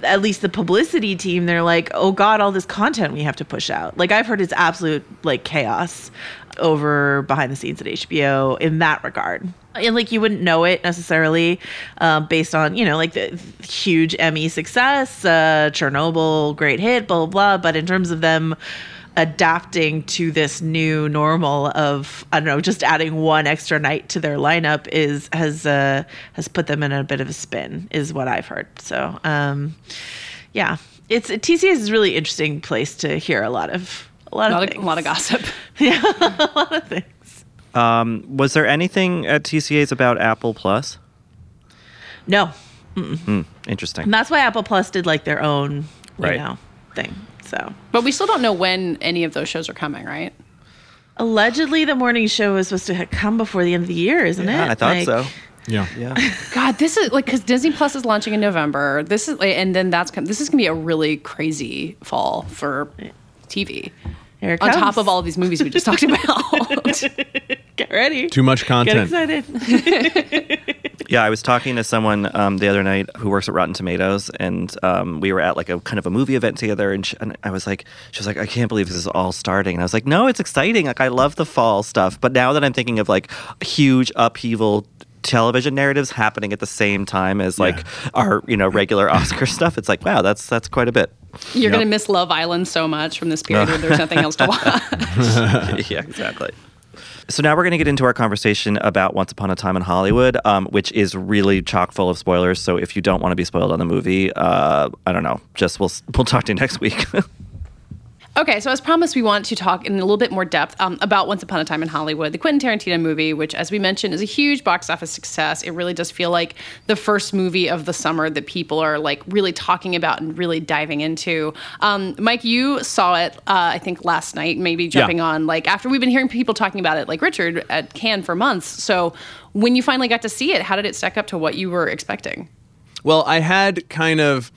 at 0.03 0.21
least 0.21 0.41
the 0.41 0.49
publicity 0.49 1.15
team, 1.15 1.45
they're 1.45 1.63
like, 1.63 1.89
oh 1.93 2.11
God, 2.11 2.41
all 2.41 2.51
this 2.51 2.65
content 2.65 3.13
we 3.13 3.23
have 3.23 3.35
to 3.37 3.45
push 3.45 3.69
out. 3.69 3.97
Like 3.97 4.11
I've 4.11 4.25
heard 4.25 4.41
it's 4.41 4.53
absolute 4.53 5.03
like 5.23 5.43
chaos 5.43 6.11
over 6.59 7.23
behind 7.23 7.51
the 7.51 7.55
scenes 7.55 7.81
at 7.81 7.87
HBO 7.87 8.59
in 8.59 8.79
that 8.79 9.03
regard. 9.03 9.47
And 9.75 9.95
like 9.95 10.11
you 10.11 10.21
wouldn't 10.21 10.41
know 10.41 10.65
it 10.65 10.83
necessarily 10.83 11.59
um, 11.97 12.27
based 12.27 12.53
on, 12.53 12.75
you 12.75 12.85
know, 12.85 12.97
like 12.97 13.13
the 13.13 13.39
huge 13.63 14.15
Emmy 14.19 14.47
success, 14.47 15.25
uh, 15.25 15.69
Chernobyl, 15.73 16.55
great 16.55 16.79
hit, 16.79 17.07
blah, 17.07 17.25
blah, 17.25 17.27
blah. 17.27 17.57
But 17.57 17.75
in 17.75 17.85
terms 17.85 18.11
of 18.11 18.21
them 18.21 18.55
adapting 19.15 20.03
to 20.03 20.31
this 20.31 20.61
new 20.61 21.07
normal 21.09 21.67
of 21.75 22.25
I 22.31 22.39
don't 22.39 22.47
know, 22.47 22.59
just 22.61 22.83
adding 22.83 23.15
one 23.15 23.45
extra 23.47 23.79
night 23.79 24.09
to 24.09 24.19
their 24.19 24.37
lineup 24.37 24.87
is 24.89 25.29
has 25.33 25.65
uh, 25.65 26.03
has 26.33 26.47
put 26.47 26.67
them 26.67 26.83
in 26.83 26.91
a 26.91 27.03
bit 27.03 27.21
of 27.21 27.29
a 27.29 27.33
spin, 27.33 27.87
is 27.91 28.13
what 28.13 28.27
I've 28.27 28.47
heard. 28.47 28.67
So 28.79 29.19
um, 29.23 29.75
yeah, 30.53 30.77
it's 31.09 31.29
TCA 31.29 31.71
is 31.71 31.89
a 31.89 31.91
really 31.91 32.15
interesting 32.15 32.59
place 32.61 32.95
to 32.97 33.17
hear 33.17 33.43
a 33.43 33.49
lot 33.49 33.69
of 33.69 34.09
a 34.31 34.37
lot 34.37 34.51
A 34.51 34.55
of 34.55 34.59
lot 34.59 34.63
of, 34.63 34.69
things. 34.71 34.83
a 34.83 34.85
lot 34.87 34.97
of 34.97 35.03
gossip. 35.03 35.41
yeah, 35.77 36.01
a 36.01 36.51
lot 36.55 36.73
of 36.75 36.87
things. 36.87 37.45
Um, 37.75 38.23
was 38.37 38.53
there 38.53 38.67
anything 38.67 39.25
at 39.27 39.43
TCA's 39.43 39.91
about 39.91 40.19
Apple 40.21 40.53
Plus? 40.53 40.97
No, 42.27 42.51
Hmm, 42.95 43.41
interesting. 43.67 44.03
and 44.05 44.13
that's 44.13 44.29
why 44.29 44.39
Apple 44.39 44.61
Plus 44.63 44.89
did 44.91 45.05
like 45.07 45.23
their 45.23 45.41
own, 45.41 45.77
you 45.77 45.83
Right. 46.19 46.37
know, 46.37 46.57
thing. 46.95 47.13
So 47.53 47.73
But 47.91 48.03
we 48.03 48.11
still 48.11 48.27
don't 48.27 48.41
know 48.41 48.53
when 48.53 48.97
any 49.01 49.23
of 49.23 49.33
those 49.33 49.49
shows 49.49 49.69
are 49.69 49.73
coming, 49.73 50.05
right? 50.05 50.33
allegedly, 51.17 51.85
the 51.85 51.93
morning 51.93 52.25
show 52.25 52.55
is 52.55 52.69
supposed 52.69 52.87
to 52.87 53.05
come 53.05 53.37
before 53.37 53.63
the 53.63 53.75
end 53.75 53.83
of 53.83 53.87
the 53.87 53.93
year, 53.93 54.25
isn't 54.25 54.47
Yeah, 54.47 54.65
it? 54.65 54.71
I 54.71 54.75
thought 54.75 54.95
Like- 54.95 55.05
so. 55.05 55.25
Yeah. 55.67 55.85
Yeah. 55.97 56.15
God, 56.53 56.77
this 56.79 56.97
is 56.97 57.11
like 57.11 57.25
because 57.25 57.39
Disney 57.41 57.71
Plus 57.71 57.95
is 57.95 58.03
launching 58.03 58.33
in 58.33 58.39
November. 58.41 59.03
This 59.03 59.29
is 59.29 59.37
and 59.39 59.73
then 59.75 59.91
that's 59.91 60.11
this 60.11 60.41
is 60.41 60.49
gonna 60.49 60.57
be 60.57 60.65
a 60.65 60.73
really 60.73 61.17
crazy 61.17 61.95
fall 62.03 62.41
for 62.49 62.89
TV. 63.47 63.91
Here 64.41 64.55
it 64.55 64.61
On 64.61 64.71
top 64.73 64.97
of 64.97 65.07
all 65.07 65.19
of 65.19 65.25
these 65.25 65.37
movies 65.37 65.63
we 65.63 65.69
just 65.69 65.85
talked 65.85 66.03
about. 66.03 67.01
Get 67.77 67.89
ready. 67.91 68.27
Too 68.27 68.43
much 68.43 68.65
content. 68.65 69.09
Get 69.09 69.45
content. 69.45 69.63
excited. 69.69 70.91
Yeah, 71.09 71.23
I 71.23 71.29
was 71.29 71.41
talking 71.41 71.75
to 71.75 71.83
someone 71.83 72.33
um, 72.35 72.57
the 72.57 72.67
other 72.67 72.81
night 72.83 73.09
who 73.17 73.29
works 73.29 73.47
at 73.49 73.53
Rotten 73.53 73.73
Tomatoes, 73.73 74.29
and 74.39 74.73
um, 74.83 75.19
we 75.19 75.31
were 75.33 75.41
at 75.41 75.55
like 75.57 75.69
a 75.69 75.79
kind 75.81 75.99
of 75.99 76.05
a 76.05 76.09
movie 76.09 76.35
event 76.35 76.57
together. 76.57 76.91
And, 76.91 77.05
sh 77.05 77.13
and 77.19 77.37
I 77.43 77.51
was 77.51 77.67
like, 77.67 77.85
she 78.11 78.19
was 78.19 78.27
like, 78.27 78.37
I 78.37 78.45
can't 78.45 78.69
believe 78.69 78.87
this 78.87 78.97
is 78.97 79.07
all 79.07 79.31
starting. 79.31 79.75
And 79.75 79.81
I 79.81 79.85
was 79.85 79.93
like, 79.93 80.05
no, 80.05 80.27
it's 80.27 80.39
exciting. 80.39 80.85
Like 80.85 81.01
I 81.01 81.09
love 81.09 81.35
the 81.35 81.45
fall 81.45 81.83
stuff, 81.83 82.19
but 82.19 82.31
now 82.31 82.53
that 82.53 82.63
I'm 82.63 82.73
thinking 82.73 82.99
of 82.99 83.09
like 83.09 83.29
huge 83.63 84.11
upheaval 84.15 84.85
television 85.23 85.73
narratives 85.73 86.11
happening 86.11 86.51
at 86.51 86.59
the 86.59 86.65
same 86.67 87.05
time 87.05 87.39
as 87.39 87.57
like 87.57 87.85
our 88.13 88.43
you 88.45 88.57
know 88.57 88.67
regular 88.67 89.09
Oscar 89.17 89.45
stuff, 89.45 89.77
it's 89.77 89.87
like 89.89 90.03
wow, 90.05 90.21
that's 90.21 90.47
that's 90.47 90.67
quite 90.67 90.87
a 90.87 90.91
bit. 90.91 91.11
You're 91.53 91.63
Yep. 91.63 91.71
gonna 91.73 91.85
miss 91.85 92.09
Love 92.09 92.29
Island 92.31 92.67
so 92.67 92.87
much 92.87 93.17
from 93.19 93.29
this 93.29 93.41
period 93.41 93.67
where 93.69 93.77
there's 93.77 93.97
nothing 93.99 94.19
else 94.19 94.35
to 94.37 94.47
watch. 94.47 95.89
yeah, 95.91 95.99
exactly. 95.99 96.51
So 97.33 97.41
now 97.41 97.55
we're 97.55 97.63
going 97.63 97.71
to 97.71 97.79
get 97.79 97.87
into 97.87 98.05
our 98.05 98.13
conversation 98.13 98.77
about 98.77 99.15
Once 99.15 99.31
Upon 99.31 99.49
a 99.49 99.55
Time 99.55 99.75
in 99.75 99.81
Hollywood, 99.81 100.37
um, 100.45 100.67
which 100.67 100.91
is 100.91 101.15
really 101.15 101.63
chock 101.63 101.91
full 101.91 102.07
of 102.07 102.19
spoilers. 102.19 102.61
So 102.61 102.77
if 102.77 102.95
you 102.95 103.01
don't 103.01 103.23
want 103.23 103.31
to 103.31 103.35
be 103.35 103.43
spoiled 103.43 103.71
on 103.71 103.79
the 103.79 103.85
movie, 103.85 104.31
uh, 104.33 104.91
I 105.07 105.11
don't 105.11 105.23
know. 105.23 105.41
Just 105.55 105.79
we'll 105.79 105.91
we'll 106.15 106.25
talk 106.25 106.43
to 106.43 106.51
you 106.51 106.55
next 106.59 106.79
week. 106.79 107.07
Okay, 108.35 108.59
so 108.59 108.71
as 108.71 108.81
promised, 108.81 109.15
we 109.15 109.21
want 109.21 109.45
to 109.45 109.55
talk 109.55 109.85
in 109.85 109.93
a 109.93 109.97
little 109.97 110.17
bit 110.17 110.31
more 110.31 110.43
depth 110.43 110.75
um, 110.81 110.97
about 111.01 111.27
Once 111.27 111.43
Upon 111.43 111.59
a 111.59 111.65
Time 111.65 111.83
in 111.83 111.87
Hollywood, 111.87 112.31
the 112.31 112.39
Quentin 112.39 112.67
Tarantino 112.67 112.99
movie, 112.99 113.31
which, 113.31 113.53
as 113.53 113.69
we 113.69 113.77
mentioned, 113.77 114.11
is 114.11 114.21
a 114.23 114.25
huge 114.25 114.63
box 114.63 114.89
office 114.89 115.11
success. 115.11 115.61
It 115.61 115.69
really 115.69 115.93
does 115.93 116.09
feel 116.09 116.31
like 116.31 116.55
the 116.87 116.95
first 116.95 117.31
movie 117.31 117.69
of 117.69 117.85
the 117.85 117.93
summer 117.93 118.31
that 118.31 118.47
people 118.47 118.79
are 118.79 118.97
like 118.97 119.21
really 119.27 119.53
talking 119.53 119.95
about 119.95 120.19
and 120.19 120.35
really 120.35 120.59
diving 120.59 121.01
into. 121.01 121.53
Um, 121.81 122.15
Mike, 122.17 122.43
you 122.43 122.83
saw 122.83 123.13
it, 123.17 123.35
uh, 123.45 123.69
I 123.75 123.77
think, 123.77 124.03
last 124.03 124.33
night, 124.33 124.57
maybe 124.57 124.87
jumping 124.87 125.17
Yeah. 125.17 125.25
on 125.25 125.45
like 125.45 125.67
after 125.67 125.87
we've 125.87 126.01
been 126.01 126.09
hearing 126.09 126.27
people 126.27 126.55
talking 126.55 126.79
about 126.79 126.97
it, 126.97 127.07
like 127.07 127.21
Richard 127.21 127.63
at 127.69 127.93
Cannes 127.93 128.23
for 128.23 128.33
months. 128.33 128.65
So 128.65 129.13
when 129.51 129.75
you 129.75 129.83
finally 129.83 130.07
got 130.07 130.23
to 130.23 130.29
see 130.29 130.53
it, 130.53 130.63
how 130.63 130.75
did 130.75 130.87
it 130.87 130.95
stack 130.95 131.19
up 131.19 131.27
to 131.27 131.37
what 131.37 131.53
you 131.53 131.69
were 131.69 131.87
expecting? 131.87 132.49
Well, 133.03 133.23
I 133.27 133.41
had 133.41 133.87
kind 133.89 134.19
of 134.19 134.51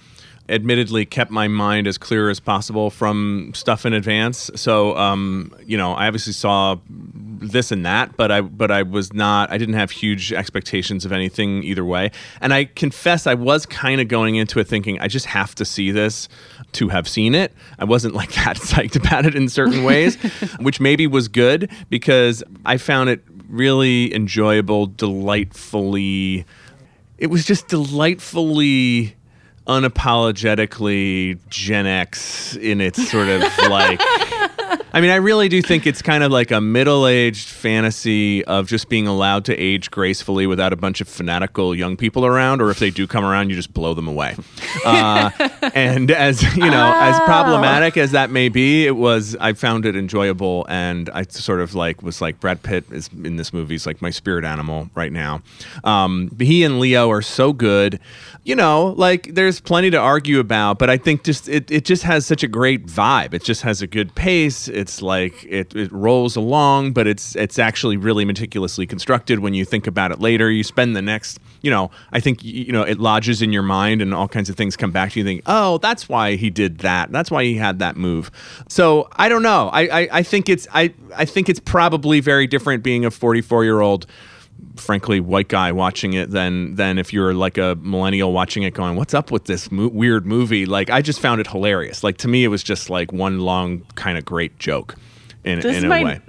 admittedly 0.48 1.04
kept 1.04 1.30
my 1.30 1.48
mind 1.48 1.86
as 1.86 1.98
clear 1.98 2.30
as 2.30 2.40
possible 2.40 2.90
from 2.90 3.52
stuff 3.54 3.84
in 3.84 3.92
advance. 3.92 4.50
So, 4.54 4.96
um, 4.96 5.54
you 5.64 5.76
know, 5.76 5.92
I 5.92 6.06
obviously 6.06 6.32
saw 6.32 6.76
this 6.88 7.70
and 7.70 7.84
that, 7.84 8.16
but 8.16 8.30
I 8.30 8.40
but 8.40 8.70
I 8.70 8.82
was 8.82 9.12
not 9.12 9.50
I 9.50 9.58
didn't 9.58 9.74
have 9.74 9.90
huge 9.90 10.32
expectations 10.32 11.04
of 11.04 11.12
anything 11.12 11.62
either 11.62 11.84
way. 11.84 12.10
And 12.40 12.54
I 12.54 12.64
confess 12.64 13.26
I 13.26 13.34
was 13.34 13.66
kind 13.66 14.00
of 14.00 14.08
going 14.08 14.36
into 14.36 14.58
it 14.60 14.68
thinking 14.68 15.00
I 15.00 15.08
just 15.08 15.26
have 15.26 15.54
to 15.56 15.64
see 15.64 15.90
this 15.90 16.28
to 16.72 16.88
have 16.88 17.08
seen 17.08 17.34
it. 17.34 17.52
I 17.78 17.84
wasn't 17.84 18.14
like 18.14 18.32
that 18.44 18.56
psyched 18.56 18.96
about 18.96 19.26
it 19.26 19.34
in 19.34 19.48
certain 19.48 19.84
ways, 19.84 20.16
which 20.60 20.80
maybe 20.80 21.06
was 21.06 21.28
good 21.28 21.70
because 21.90 22.42
I 22.64 22.76
found 22.76 23.10
it 23.10 23.22
really 23.48 24.14
enjoyable, 24.14 24.86
delightfully 24.86 26.44
it 27.18 27.28
was 27.28 27.44
just 27.44 27.68
delightfully 27.68 29.15
unapologetically 29.66 31.38
Gen 31.48 31.86
X 31.86 32.56
in 32.56 32.80
its 32.80 33.10
sort 33.10 33.28
of 33.28 33.42
like 33.68 34.00
I 34.96 35.02
mean, 35.02 35.10
I 35.10 35.16
really 35.16 35.50
do 35.50 35.60
think 35.60 35.86
it's 35.86 36.00
kind 36.00 36.24
of 36.24 36.32
like 36.32 36.50
a 36.50 36.58
middle-aged 36.58 37.50
fantasy 37.50 38.42
of 38.46 38.66
just 38.66 38.88
being 38.88 39.06
allowed 39.06 39.44
to 39.44 39.54
age 39.54 39.90
gracefully 39.90 40.46
without 40.46 40.72
a 40.72 40.76
bunch 40.76 41.02
of 41.02 41.08
fanatical 41.08 41.74
young 41.74 41.98
people 41.98 42.24
around, 42.24 42.62
or 42.62 42.70
if 42.70 42.78
they 42.78 42.88
do 42.88 43.06
come 43.06 43.22
around, 43.22 43.50
you 43.50 43.56
just 43.56 43.74
blow 43.74 43.92
them 43.92 44.08
away. 44.08 44.36
Uh, 44.84 45.30
and 45.74 46.12
as 46.12 46.42
you 46.54 46.70
know, 46.70 46.92
as 46.94 47.18
problematic 47.20 47.96
as 47.96 48.12
that 48.12 48.30
may 48.30 48.48
be, 48.48 48.86
it 48.86 48.94
was. 48.94 49.34
I 49.40 49.54
found 49.54 49.84
it 49.84 49.96
enjoyable, 49.96 50.64
and 50.68 51.10
I 51.10 51.24
sort 51.24 51.60
of 51.60 51.74
like 51.74 52.02
was 52.02 52.20
like 52.20 52.38
Brad 52.38 52.62
Pitt 52.62 52.84
is 52.92 53.08
in 53.24 53.36
this 53.36 53.52
movie 53.52 53.74
is 53.74 53.84
like 53.84 54.00
my 54.00 54.10
spirit 54.10 54.44
animal 54.44 54.90
right 54.94 55.10
now. 55.10 55.42
Um, 55.82 56.30
he 56.38 56.62
and 56.62 56.78
Leo 56.78 57.10
are 57.10 57.22
so 57.22 57.52
good. 57.52 57.98
You 58.44 58.54
know, 58.54 58.94
like 58.96 59.34
there's 59.34 59.60
plenty 59.60 59.90
to 59.90 59.98
argue 59.98 60.38
about, 60.38 60.78
but 60.78 60.88
I 60.88 60.98
think 60.98 61.24
just 61.24 61.48
it, 61.48 61.68
it 61.68 61.84
just 61.84 62.04
has 62.04 62.26
such 62.26 62.44
a 62.44 62.48
great 62.48 62.86
vibe. 62.86 63.34
It 63.34 63.42
just 63.42 63.62
has 63.62 63.82
a 63.82 63.88
good 63.88 64.14
pace. 64.14 64.68
It's 64.86 65.02
like 65.02 65.42
it, 65.42 65.74
it 65.74 65.90
rolls 65.90 66.36
along, 66.36 66.92
but 66.92 67.08
it's 67.08 67.34
it's 67.34 67.58
actually 67.58 67.96
really 67.96 68.24
meticulously 68.24 68.86
constructed 68.86 69.40
when 69.40 69.52
you 69.52 69.64
think 69.64 69.88
about 69.88 70.12
it 70.12 70.20
later. 70.20 70.48
You 70.48 70.62
spend 70.62 70.94
the 70.94 71.02
next, 71.02 71.40
you 71.60 71.72
know, 71.72 71.90
I 72.12 72.20
think 72.20 72.44
you 72.44 72.70
know, 72.70 72.82
it 72.82 73.00
lodges 73.00 73.42
in 73.42 73.52
your 73.52 73.64
mind 73.64 74.00
and 74.00 74.14
all 74.14 74.28
kinds 74.28 74.48
of 74.48 74.54
things 74.54 74.76
come 74.76 74.92
back 74.92 75.10
to 75.10 75.18
you 75.18 75.24
think, 75.24 75.42
"Oh, 75.46 75.78
that's 75.78 76.08
why 76.08 76.36
he 76.36 76.50
did 76.50 76.78
that. 76.78 77.10
That's 77.10 77.32
why 77.32 77.42
he 77.42 77.56
had 77.56 77.80
that 77.80 77.96
move." 77.96 78.30
So, 78.68 79.08
I 79.16 79.28
don't 79.28 79.42
know. 79.42 79.70
I 79.72 79.82
I, 79.88 80.08
I 80.12 80.22
think 80.22 80.48
it's 80.48 80.68
I 80.72 80.94
I 81.16 81.24
think 81.24 81.48
it's 81.48 81.58
probably 81.58 82.20
very 82.20 82.46
different 82.46 82.84
being 82.84 83.04
a 83.04 83.10
44-year-old 83.10 84.06
frankly 84.76 85.20
white 85.20 85.48
guy 85.48 85.72
watching 85.72 86.12
it 86.12 86.30
than 86.30 86.74
than 86.74 86.98
if 86.98 87.12
you're 87.12 87.34
like 87.34 87.56
a 87.58 87.76
millennial 87.80 88.32
watching 88.32 88.62
it 88.62 88.74
going 88.74 88.96
what's 88.96 89.14
up 89.14 89.30
with 89.30 89.44
this 89.44 89.70
mo- 89.70 89.88
weird 89.88 90.26
movie 90.26 90.66
like 90.66 90.90
i 90.90 91.00
just 91.00 91.18
found 91.18 91.40
it 91.40 91.46
hilarious 91.46 92.04
like 92.04 92.18
to 92.18 92.28
me 92.28 92.44
it 92.44 92.48
was 92.48 92.62
just 92.62 92.90
like 92.90 93.12
one 93.12 93.40
long 93.40 93.80
kind 93.94 94.18
of 94.18 94.24
great 94.24 94.58
joke 94.58 94.94
in, 95.44 95.60
This 95.60 95.76
is 95.76 95.78
in 95.78 95.84
a 95.84 95.88
my 95.88 96.04
way 96.04 96.20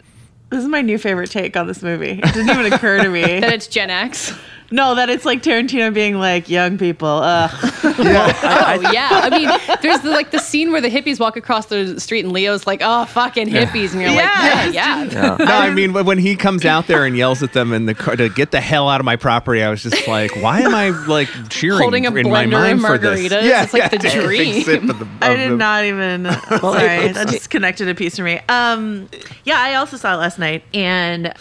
this 0.50 0.64
is 0.64 0.70
my 0.70 0.82
new 0.82 0.98
favorite 0.98 1.30
take 1.30 1.58
on 1.58 1.68
this 1.68 1.84
movie. 1.84 2.22
It 2.24 2.34
didn't 2.34 2.50
even 2.50 2.72
occur 2.72 3.04
to 3.04 3.10
me. 3.10 3.22
That 3.42 3.54
it's 3.54 3.68
Gen 3.68 3.90
X. 3.90 4.34
no, 4.72 4.96
that 4.96 5.10
it's 5.10 5.26
like 5.26 5.42
Tarantino 5.44 5.94
being 5.94 6.20
like 6.20 6.50
young 6.50 6.78
people. 6.78 7.08
Ugh. 7.08 7.74
Oh 8.08 8.92
yeah, 8.92 9.10
I 9.12 9.30
mean, 9.30 9.50
there's 9.82 10.02
the, 10.02 10.10
like 10.10 10.32
the 10.32 10.40
scene 10.40 10.72
where 10.72 10.82
the 10.82 10.90
hippies 10.90 11.20
walk 11.20 11.38
across 11.38 11.68
the 11.68 12.00
street 12.00 12.26
and 12.26 12.34
Leo's 12.34 12.68
like, 12.68 12.82
"Oh, 12.84 13.06
fucking 13.06 13.48
hippies," 13.48 13.94
and 13.94 14.02
you're 14.02 14.10
like, 14.12 14.18
Yes. 14.26 14.74
"Yeah, 14.74 15.04
yeah." 15.12 15.36
no 15.38 15.46
i 15.46 15.70
mean 15.74 15.94
when 15.94 16.06
when 16.06 16.18
he 16.18 16.36
comes 16.36 16.66
out 16.66 16.88
there 16.88 17.06
and 17.06 17.16
yells 17.16 17.42
at 17.44 17.54
them 17.54 17.74
in 17.74 17.86
the 17.86 17.94
car 17.96 18.16
to 18.16 18.30
get 18.30 18.52
the 18.52 18.60
hell 18.62 18.90
out 18.90 19.00
of 19.00 19.06
my 19.06 19.16
property 19.16 19.62
i 19.64 19.70
was 19.70 19.84
just 19.84 20.08
like 20.08 20.36
why 20.42 20.60
am 20.62 20.76
i 20.76 20.90
like 21.08 21.28
cheering 21.50 21.80
Holding 21.80 22.06
a 22.06 22.14
in 22.14 22.30
my 22.30 22.46
mind 22.46 22.82
for 22.82 22.98
this 22.98 23.32
margaritas. 23.32 23.64
It's 23.64 23.74
like 23.74 23.92
the 23.92 23.98
take 23.98 24.16
a 24.16 24.28
big 24.28 24.64
sip 24.66 24.80
dream. 24.82 24.90
of 24.90 25.00
the- 25.00 25.08
I 25.22 25.36
did 25.36 25.52
the- 25.52 25.56
not 25.58 25.86
even. 25.86 26.26
sorry, 26.26 27.08
that 27.14 27.28
just 27.30 27.50
connected 27.50 27.88
a 27.88 27.96
piece 27.96 28.18
for 28.18 28.24
me. 28.24 28.40
Um, 28.50 29.10
yeah, 29.46 29.60
I 29.60 29.76
also 29.76 29.98
saw 29.98 30.14
it 30.14 30.18
last 30.18 30.40
night, 30.40 30.64
and 30.74 31.34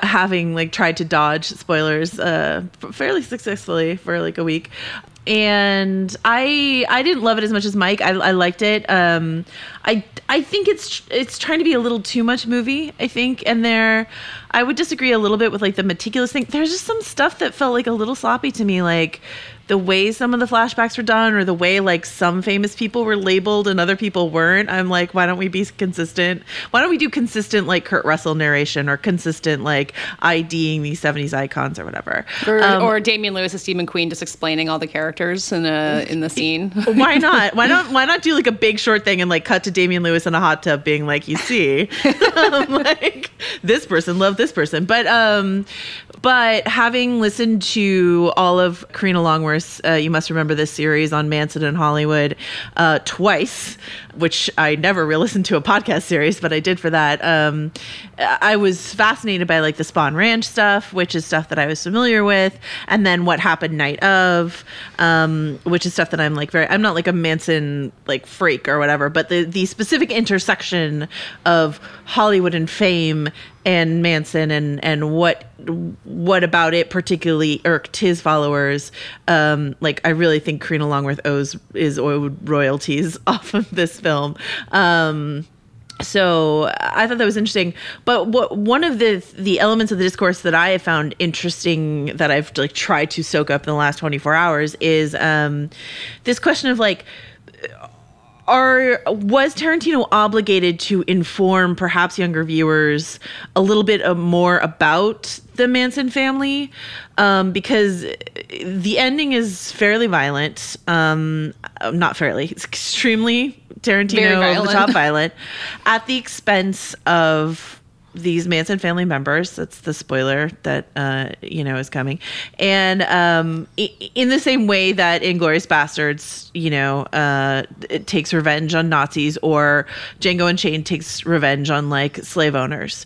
having 0.00 0.54
like 0.54 0.72
tried 0.72 0.96
to 0.98 1.04
dodge 1.04 1.46
spoilers 1.46 2.18
uh, 2.18 2.62
fairly 2.92 3.22
successfully 3.22 3.96
for 3.96 4.20
like 4.20 4.38
a 4.38 4.44
week. 4.44 4.70
And 5.26 6.14
I 6.24 6.84
I 6.90 7.02
didn't 7.02 7.22
love 7.22 7.38
it 7.38 7.44
as 7.44 7.52
much 7.52 7.64
as 7.64 7.74
Mike. 7.74 8.02
I, 8.02 8.10
I 8.10 8.32
liked 8.32 8.60
it. 8.60 8.88
Um, 8.90 9.46
I 9.84 10.04
I 10.28 10.42
think 10.42 10.68
it's 10.68 11.02
it's 11.10 11.38
trying 11.38 11.58
to 11.58 11.64
be 11.64 11.72
a 11.72 11.78
little 11.78 12.00
too 12.00 12.22
much 12.22 12.46
movie. 12.46 12.92
I 13.00 13.08
think, 13.08 13.42
and 13.46 13.64
there, 13.64 14.06
I 14.50 14.62
would 14.62 14.76
disagree 14.76 15.12
a 15.12 15.18
little 15.18 15.38
bit 15.38 15.50
with 15.50 15.62
like 15.62 15.76
the 15.76 15.82
meticulous 15.82 16.32
thing. 16.32 16.46
There's 16.50 16.70
just 16.70 16.84
some 16.84 17.00
stuff 17.00 17.38
that 17.38 17.54
felt 17.54 17.72
like 17.72 17.86
a 17.86 17.92
little 17.92 18.14
sloppy 18.14 18.50
to 18.52 18.64
me. 18.64 18.82
Like 18.82 19.22
the 19.66 19.78
way 19.78 20.12
some 20.12 20.34
of 20.34 20.40
the 20.40 20.46
flashbacks 20.46 20.96
were 20.96 21.02
done 21.02 21.34
or 21.34 21.44
the 21.44 21.54
way 21.54 21.80
like 21.80 22.04
some 22.04 22.42
famous 22.42 22.74
people 22.74 23.04
were 23.04 23.16
labeled 23.16 23.66
and 23.66 23.80
other 23.80 23.96
people 23.96 24.30
weren't. 24.30 24.68
I'm 24.68 24.88
like, 24.88 25.14
why 25.14 25.26
don't 25.26 25.38
we 25.38 25.48
be 25.48 25.64
consistent? 25.64 26.42
Why 26.70 26.80
don't 26.80 26.90
we 26.90 26.98
do 26.98 27.08
consistent 27.08 27.66
like 27.66 27.84
Kurt 27.84 28.04
Russell 28.04 28.34
narration 28.34 28.88
or 28.88 28.96
consistent 28.96 29.64
like 29.64 29.94
IDing 30.20 30.82
these 30.82 31.00
70s 31.00 31.32
icons 31.32 31.78
or 31.78 31.84
whatever? 31.84 32.26
Or, 32.46 32.62
Um, 32.62 32.82
or 32.82 33.00
Damian 33.00 33.32
Lewis 33.34 33.54
as 33.54 33.62
Steve 33.62 33.76
McQueen 33.76 34.10
just 34.10 34.22
explaining 34.22 34.68
all 34.68 34.78
the 34.78 34.86
characters 34.86 35.50
in 35.52 35.64
a, 35.64 36.04
in 36.08 36.20
the 36.20 36.28
scene. 36.28 36.70
why 36.84 37.16
not? 37.18 37.54
Why 37.54 37.66
not? 37.66 37.90
Why 37.90 38.04
not 38.04 38.22
do 38.22 38.34
like 38.34 38.46
a 38.46 38.52
big 38.52 38.78
short 38.78 39.04
thing 39.04 39.20
and 39.20 39.30
like 39.30 39.44
cut 39.44 39.64
to 39.64 39.70
Damian 39.70 40.02
Lewis 40.02 40.26
in 40.26 40.34
a 40.34 40.40
hot 40.40 40.62
tub, 40.62 40.84
being 40.84 41.06
like, 41.06 41.26
"You 41.28 41.36
see, 41.36 41.88
um, 42.36 42.66
like 42.70 43.30
this 43.62 43.86
person 43.86 44.18
loved 44.18 44.36
this 44.36 44.52
person," 44.52 44.84
but 44.84 45.06
um, 45.06 45.64
but 46.24 46.66
having 46.66 47.20
listened 47.20 47.60
to 47.60 48.32
all 48.34 48.58
of 48.58 48.90
Karina 48.94 49.20
Longworth's, 49.20 49.78
uh, 49.84 49.92
you 49.92 50.10
must 50.10 50.30
remember 50.30 50.54
this 50.54 50.70
series 50.70 51.12
on 51.12 51.28
Manson 51.28 51.62
and 51.62 51.76
Hollywood 51.76 52.34
uh, 52.78 53.00
twice, 53.04 53.76
which 54.14 54.48
I 54.56 54.74
never 54.74 55.04
re-listened 55.04 55.44
to 55.46 55.56
a 55.56 55.60
podcast 55.60 56.04
series, 56.04 56.40
but 56.40 56.50
I 56.50 56.60
did 56.60 56.80
for 56.80 56.88
that. 56.88 57.22
Um, 57.22 57.72
I 58.16 58.56
was 58.56 58.94
fascinated 58.94 59.46
by 59.46 59.60
like 59.60 59.76
the 59.76 59.84
Spahn 59.84 60.14
Ranch 60.14 60.46
stuff, 60.46 60.94
which 60.94 61.14
is 61.14 61.26
stuff 61.26 61.50
that 61.50 61.58
I 61.58 61.66
was 61.66 61.82
familiar 61.82 62.24
with, 62.24 62.58
and 62.88 63.04
then 63.04 63.26
what 63.26 63.38
happened 63.38 63.76
night 63.76 64.02
of, 64.02 64.64
um, 64.98 65.60
which 65.64 65.84
is 65.84 65.92
stuff 65.92 66.08
that 66.08 66.20
I'm 66.20 66.34
like 66.34 66.50
very. 66.50 66.66
I'm 66.68 66.80
not 66.80 66.94
like 66.94 67.06
a 67.06 67.12
Manson 67.12 67.92
like 68.06 68.24
freak 68.24 68.66
or 68.66 68.78
whatever, 68.78 69.10
but 69.10 69.28
the 69.28 69.44
the 69.44 69.66
specific 69.66 70.10
intersection 70.10 71.06
of 71.44 71.80
Hollywood 72.06 72.54
and 72.54 72.70
fame 72.70 73.28
and 73.64 74.02
Manson 74.02 74.50
and 74.50 74.82
and 74.84 75.12
what 75.12 75.44
what 76.04 76.44
about 76.44 76.74
it 76.74 76.90
particularly 76.90 77.60
irked 77.64 77.96
his 77.96 78.20
followers. 78.20 78.92
Um, 79.28 79.74
like 79.80 80.00
I 80.04 80.10
really 80.10 80.38
think 80.38 80.62
Karina 80.62 80.88
Longworth 80.88 81.20
owes 81.24 81.56
is 81.74 81.98
owed 81.98 82.48
royalties 82.48 83.18
off 83.26 83.54
of 83.54 83.70
this 83.70 84.00
film. 84.00 84.36
Um, 84.72 85.46
so 86.02 86.72
I 86.80 87.06
thought 87.06 87.18
that 87.18 87.24
was 87.24 87.36
interesting. 87.36 87.74
But 88.04 88.28
what 88.28 88.56
one 88.56 88.84
of 88.84 88.98
the 88.98 89.24
the 89.36 89.60
elements 89.60 89.92
of 89.92 89.98
the 89.98 90.04
discourse 90.04 90.42
that 90.42 90.54
I 90.54 90.70
have 90.70 90.82
found 90.82 91.14
interesting 91.18 92.06
that 92.16 92.30
I've 92.30 92.56
like 92.56 92.72
tried 92.72 93.10
to 93.12 93.22
soak 93.22 93.50
up 93.50 93.62
in 93.62 93.70
the 93.70 93.76
last 93.76 93.98
24 93.98 94.34
hours 94.34 94.74
is 94.80 95.14
um, 95.14 95.70
this 96.24 96.38
question 96.38 96.70
of 96.70 96.78
like 96.78 97.04
are 98.46 99.00
was 99.06 99.54
Tarantino 99.54 100.06
obligated 100.12 100.78
to 100.80 101.02
inform 101.06 101.76
perhaps 101.76 102.18
younger 102.18 102.44
viewers 102.44 103.18
a 103.56 103.62
little 103.62 103.84
bit 103.84 104.04
uh, 104.04 104.14
more 104.14 104.58
about 104.58 105.40
the 105.54 105.68
Manson 105.68 106.10
family 106.10 106.70
um, 107.18 107.52
because 107.52 108.02
the 108.02 108.98
ending 108.98 109.32
is 109.32 109.72
fairly 109.72 110.06
violent. 110.06 110.76
Um, 110.86 111.54
uh, 111.80 111.90
not 111.90 112.16
fairly, 112.16 112.46
it's 112.46 112.64
extremely 112.64 113.62
Tarantino 113.80 114.56
over 114.56 114.66
the 114.66 114.72
top 114.72 114.90
violent 114.90 115.32
at 115.86 116.06
the 116.06 116.16
expense 116.16 116.94
of 117.06 117.80
these 118.14 118.46
Manson 118.46 118.78
family 118.78 119.04
members. 119.04 119.56
That's 119.56 119.80
the 119.80 119.92
spoiler 119.92 120.50
that 120.62 120.86
uh, 120.96 121.30
you 121.42 121.64
know 121.64 121.76
is 121.76 121.90
coming, 121.90 122.18
and 122.58 123.02
um, 123.02 123.66
in 123.76 124.28
the 124.28 124.38
same 124.38 124.66
way 124.66 124.92
that 124.92 125.22
Inglourious 125.22 125.66
Basterds, 125.66 126.50
you 126.54 126.70
know, 126.70 127.02
uh, 127.12 127.64
it 127.90 128.06
takes 128.06 128.32
revenge 128.32 128.74
on 128.74 128.88
Nazis, 128.88 129.36
or 129.38 129.86
Django 130.20 130.48
Unchained 130.48 130.86
takes 130.86 131.26
revenge 131.26 131.70
on 131.70 131.90
like 131.90 132.18
slave 132.18 132.54
owners. 132.54 133.04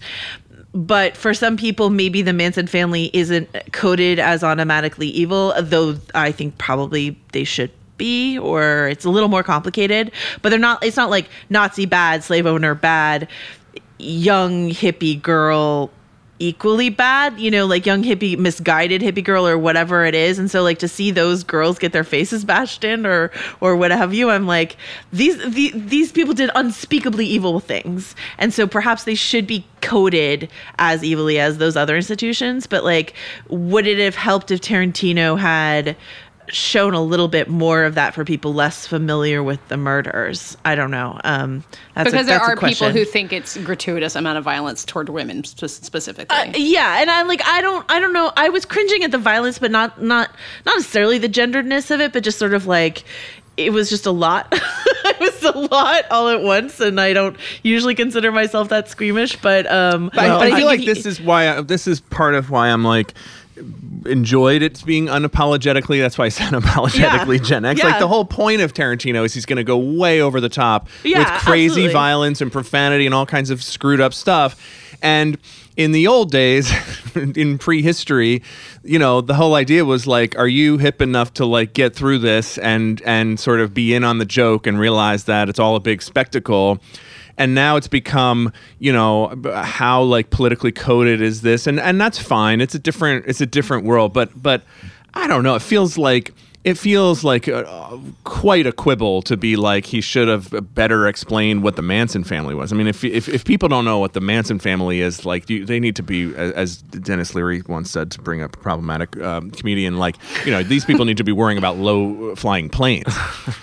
But 0.75 1.17
for 1.17 1.33
some 1.33 1.57
people, 1.57 1.91
maybe 1.91 2.23
the 2.23 2.33
Manson 2.33 2.67
family 2.67 3.11
isn't 3.13 3.49
coded 3.73 4.19
as 4.19 4.45
automatically 4.45 5.09
evil, 5.09 5.55
though 5.61 5.97
I 6.15 6.31
think 6.31 6.59
probably 6.59 7.19
they 7.33 7.45
should 7.45 7.71
be 7.97 8.39
or 8.39 8.89
it's 8.89 9.05
a 9.05 9.11
little 9.11 9.29
more 9.29 9.43
complicated. 9.43 10.13
But 10.41 10.51
they're 10.51 10.59
not 10.59 10.85
it's 10.85 10.97
not 10.97 11.11
like 11.11 11.29
nazi 11.51 11.85
bad 11.85 12.23
slave 12.25 12.47
owner 12.47 12.75
bad 12.75 13.29
young 13.99 14.71
hippie 14.71 15.21
girl 15.21 15.91
equally 16.39 16.89
bad 16.89 17.39
you 17.39 17.51
know 17.51 17.67
like 17.67 17.85
young 17.85 18.03
hippie 18.03 18.39
misguided 18.39 19.03
hippie 19.03 19.25
girl 19.25 19.47
or 19.47 19.59
whatever 19.59 20.05
it 20.05 20.15
is. 20.15 20.39
And 20.39 20.51
so 20.51 20.63
like 20.63 20.79
to 20.81 20.89
see 20.89 21.11
those 21.11 21.45
girls 21.45 21.79
get 21.79 21.93
their 21.93 22.05
faces 22.05 22.45
bashed 22.45 22.85
in 22.85 23.07
or 23.07 23.31
or 23.61 23.77
what 23.77 23.91
have 23.91 24.15
you 24.15 24.31
i'm 24.31 24.47
like 24.47 24.77
these 25.13 25.37
the, 25.39 25.73
these 25.75 26.13
people 26.13 26.35
did 26.35 26.51
unspeakably 26.55 27.27
evil 27.27 27.61
things. 27.61 28.15
And 28.39 28.53
so 28.53 28.67
perhaps 28.67 29.05
they 29.05 29.15
should 29.15 29.47
be 29.47 29.67
coded 29.81 30.51
as 30.79 31.03
evilly 31.03 31.39
as 31.39 31.59
those 31.59 31.77
other 31.77 31.97
institutions. 31.97 32.67
But 32.67 32.85
like 32.85 33.15
would 33.49 33.87
it 33.87 33.99
have 33.99 34.17
helped 34.17 34.51
if 34.51 34.61
tarantino 34.61 35.39
had 35.39 35.97
shown 36.51 36.95
a 36.95 37.03
little 37.03 37.29
bit 37.29 37.49
more 37.49 37.85
of 37.85 37.95
that 37.97 38.15
for 38.15 38.25
people 38.25 38.55
less 38.55 38.87
familiar 38.87 39.43
with 39.43 39.67
the 39.69 39.77
murders. 39.77 40.57
I 40.65 40.75
don't 40.75 40.91
know. 40.91 41.21
Um, 41.25 41.65
that's 41.95 42.09
a- 42.09 42.13
because 42.13 42.27
there 42.27 42.39
that's 42.39 42.49
a 42.49 42.53
are 42.53 42.57
people 42.57 42.91
who 42.91 43.05
think 43.05 43.33
it's 43.33 43.57
gratuitous 43.59 44.17
amount 44.17 44.39
of 44.39 44.45
violence 44.45 44.85
toward 44.85 45.09
women 45.09 45.45
spe- 45.45 45.67
specifically. 45.69 46.37
Uh, 46.37 46.53
yeah, 46.57 47.01
and 47.01 47.11
I 47.11 47.23
like 47.23 47.43
I 47.45 47.61
don't 47.61 47.85
I 47.91 48.01
don't 48.01 48.13
know. 48.13 48.33
I 48.37 48.49
was 48.49 48.65
cringing 48.65 49.03
at 49.05 49.11
the 49.11 49.19
violence, 49.19 49.59
but 49.59 49.71
not 49.71 50.03
not 50.03 50.31
not 50.67 50.77
necessarily 50.77 51.19
the 51.19 51.29
genderedness 51.29 51.91
of 51.91 52.01
it, 52.01 52.13
but 52.13 52.23
just 52.25 52.39
sort 52.39 52.55
of 52.55 52.67
like 52.67 53.05
it 53.57 53.73
was 53.73 53.91
just 53.91 54.07
a 54.07 54.11
lot. 54.13 54.47
it 54.53 55.21
was 55.21 55.43
a 55.43 55.59
lot 55.59 56.05
all 56.11 56.29
at 56.29 56.43
once, 56.43 56.79
and 56.81 57.01
I 57.01 57.13
don't 57.13 57.37
usually 57.65 57.95
consider 57.97 58.31
myself 58.31 58.69
that 58.69 58.89
squeamish, 58.89 59.37
but 59.43 59.67
um, 59.71 60.11
But 60.15 60.19
I- 60.25 60.29
but 60.29 60.41
I, 60.43 60.47
feel 60.49 60.57
think 60.57 60.67
like 60.67 60.81
if 60.81 60.87
you- 60.87 60.95
this 60.95 61.07
is 61.07 61.21
why 61.21 61.49
I, 61.57 61.61
this 61.63 61.87
is 61.87 62.01
part 62.01 62.35
of 62.35 62.51
why 62.51 62.69
I'm 62.69 62.85
like 62.85 63.15
enjoyed 64.07 64.63
it 64.63 64.83
being 64.85 65.07
unapologetically. 65.07 66.01
That's 66.01 66.19
why 66.19 66.27
I 66.27 66.29
said 66.29 66.49
unapologetically 66.53 67.39
Yeah. 67.39 67.45
Gen 67.45 67.65
X. 67.65 67.81
Yeah. 67.81 67.87
Like 67.87 67.99
the 67.99 68.09
whole 68.09 68.25
point 68.25 68.61
of 68.61 68.73
Tarantino 68.75 69.25
is 69.25 69.35
he's 69.35 69.47
going 69.47 69.57
to 69.59 69.65
go 69.65 69.79
way 69.79 70.21
over 70.21 70.41
the 70.41 70.49
top 70.49 70.89
Yeah, 71.05 71.19
with 71.19 71.43
crazy 71.43 71.67
absolutely. 71.67 71.93
violence 71.93 72.41
and 72.41 72.51
profanity 72.53 73.07
and 73.07 73.15
all 73.15 73.27
kinds 73.27 73.51
of 73.51 73.63
screwed 73.63 74.01
up 74.01 74.15
stuff. 74.15 74.61
And 75.01 75.39
in 75.77 75.93
the 75.93 76.09
old 76.09 76.33
days, 76.33 76.73
in 77.15 77.57
prehistory, 77.59 78.43
you 78.83 78.99
know, 78.99 79.21
the 79.21 79.35
whole 79.35 79.55
idea 79.55 79.85
was 79.85 80.07
like, 80.09 80.37
are 80.37 80.49
you 80.49 80.79
hip 80.79 81.01
enough 81.01 81.33
to 81.35 81.47
like 81.47 81.73
get 81.73 81.95
through 81.95 82.19
this 82.19 82.59
and 82.59 83.01
and 83.05 83.39
sort 83.39 83.61
of 83.61 83.73
be 83.75 83.95
in 83.95 84.03
on 84.03 84.19
the 84.19 84.25
joke 84.25 84.67
and 84.67 84.81
realize 84.81 85.25
that 85.25 85.49
it's 85.49 85.59
all 85.61 85.77
a 85.77 85.81
big 85.81 86.03
spectacle? 86.03 86.81
And 87.39 87.55
now 87.55 87.77
it's 87.77 87.89
become 87.89 88.53
you 88.79 88.93
know 88.93 89.35
how 89.55 90.03
like 90.03 90.31
politically 90.31 90.73
coded 90.73 91.23
is 91.23 91.41
this? 91.43 91.67
And 91.67 91.81
and 91.81 92.01
that's 92.01 92.19
fine. 92.19 92.61
It's 92.61 92.75
a 92.75 92.79
different 92.79 93.25
it's 93.27 93.41
a 93.41 93.47
different 93.47 93.85
world. 93.85 94.13
But 94.13 94.41
but 94.41 94.63
i 95.15 95.27
don't 95.27 95.43
know. 95.43 95.55
It 95.55 95.63
feels 95.63 95.97
like 95.97 96.35
it 96.69 96.77
feels 96.77 97.25
like 97.25 97.49
a, 97.49 97.67
uh, 97.67 97.99
quite 98.25 98.67
a 98.67 98.73
quibble 98.73 99.23
to 99.23 99.39
be 99.39 99.57
like 99.57 99.87
he 99.87 100.03
should 100.03 100.29
have 100.29 100.53
better 100.75 101.07
explained 101.09 101.63
what 101.63 101.77
the 101.77 101.83
Manson 101.83 102.25
family 102.25 102.55
was. 102.55 102.73
I 102.73 102.77
mean, 102.77 102.87
if 102.87 103.03
if, 103.03 103.27
if 103.27 103.45
people 103.47 103.71
don't 103.71 103.87
know 103.87 103.99
what 103.99 104.13
the 104.13 104.21
Manson 104.21 104.59
family 104.59 105.01
is, 105.01 105.25
like 105.25 105.49
you, 105.49 105.65
they 105.65 105.81
need 105.81 105.97
to 105.97 106.03
be, 106.03 106.35
as 106.37 106.77
Denis 106.83 107.35
Leary 107.35 107.63
once 107.67 107.91
said, 107.91 108.11
to 108.11 108.21
bring 108.21 108.43
up 108.43 108.55
a 108.55 108.59
problematic 108.59 109.17
um, 109.23 109.51
comedian, 109.51 109.97
like 109.97 110.17
you 110.45 110.51
know, 110.51 110.63
these 110.63 110.85
people 110.85 111.07
need 111.07 111.17
to 111.17 111.25
be 111.25 111.33
worrying 111.33 111.57
about 111.57 111.79
low 111.79 112.35
flying 112.37 112.69
planes. 112.69 113.07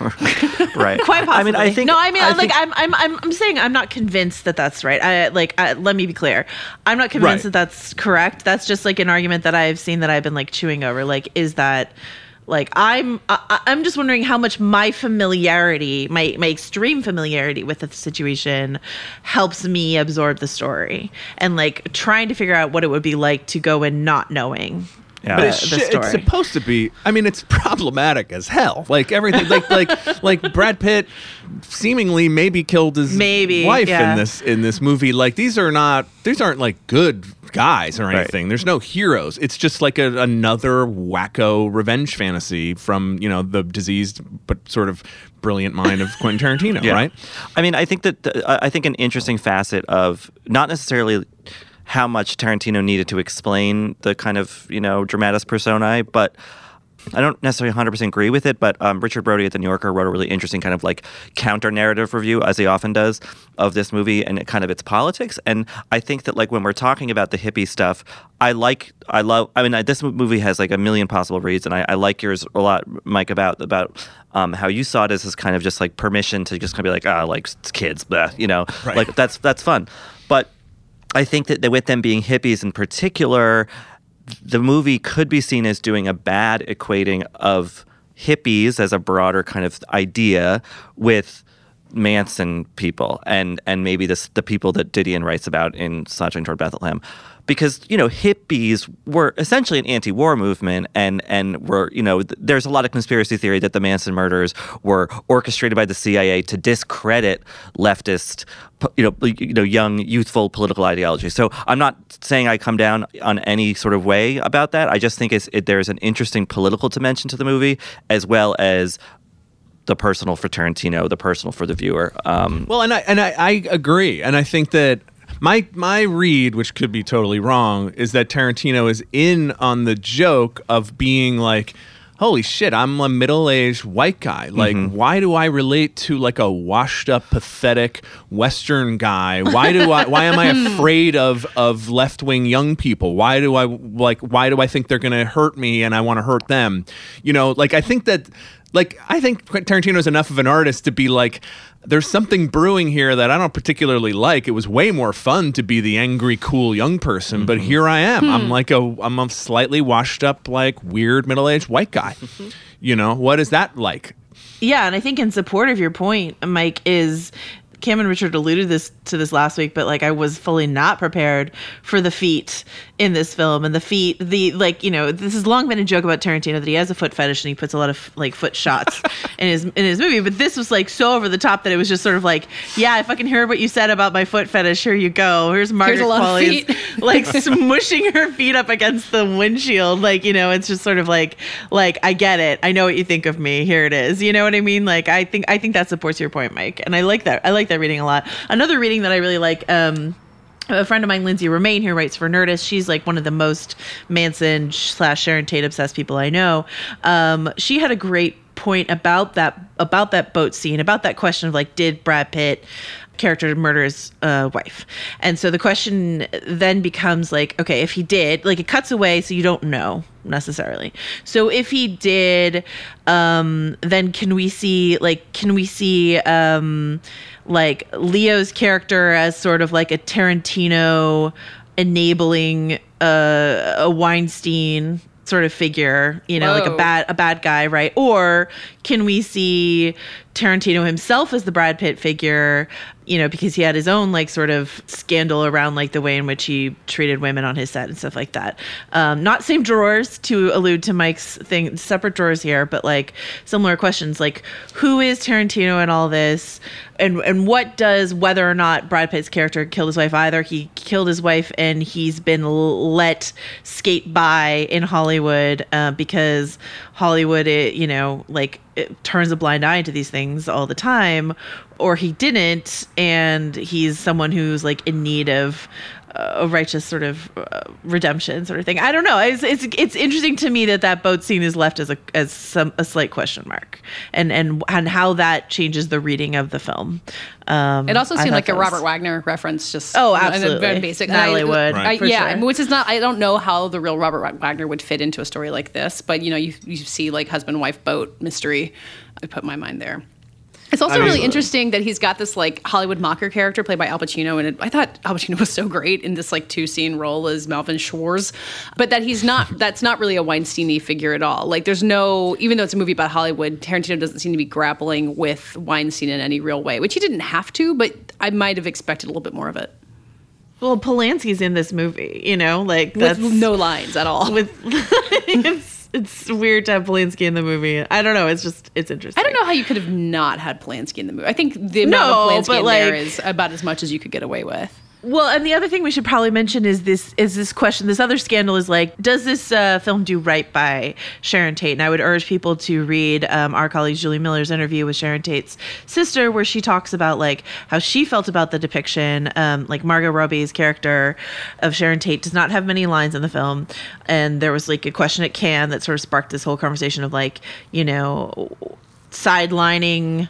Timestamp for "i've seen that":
9.54-10.10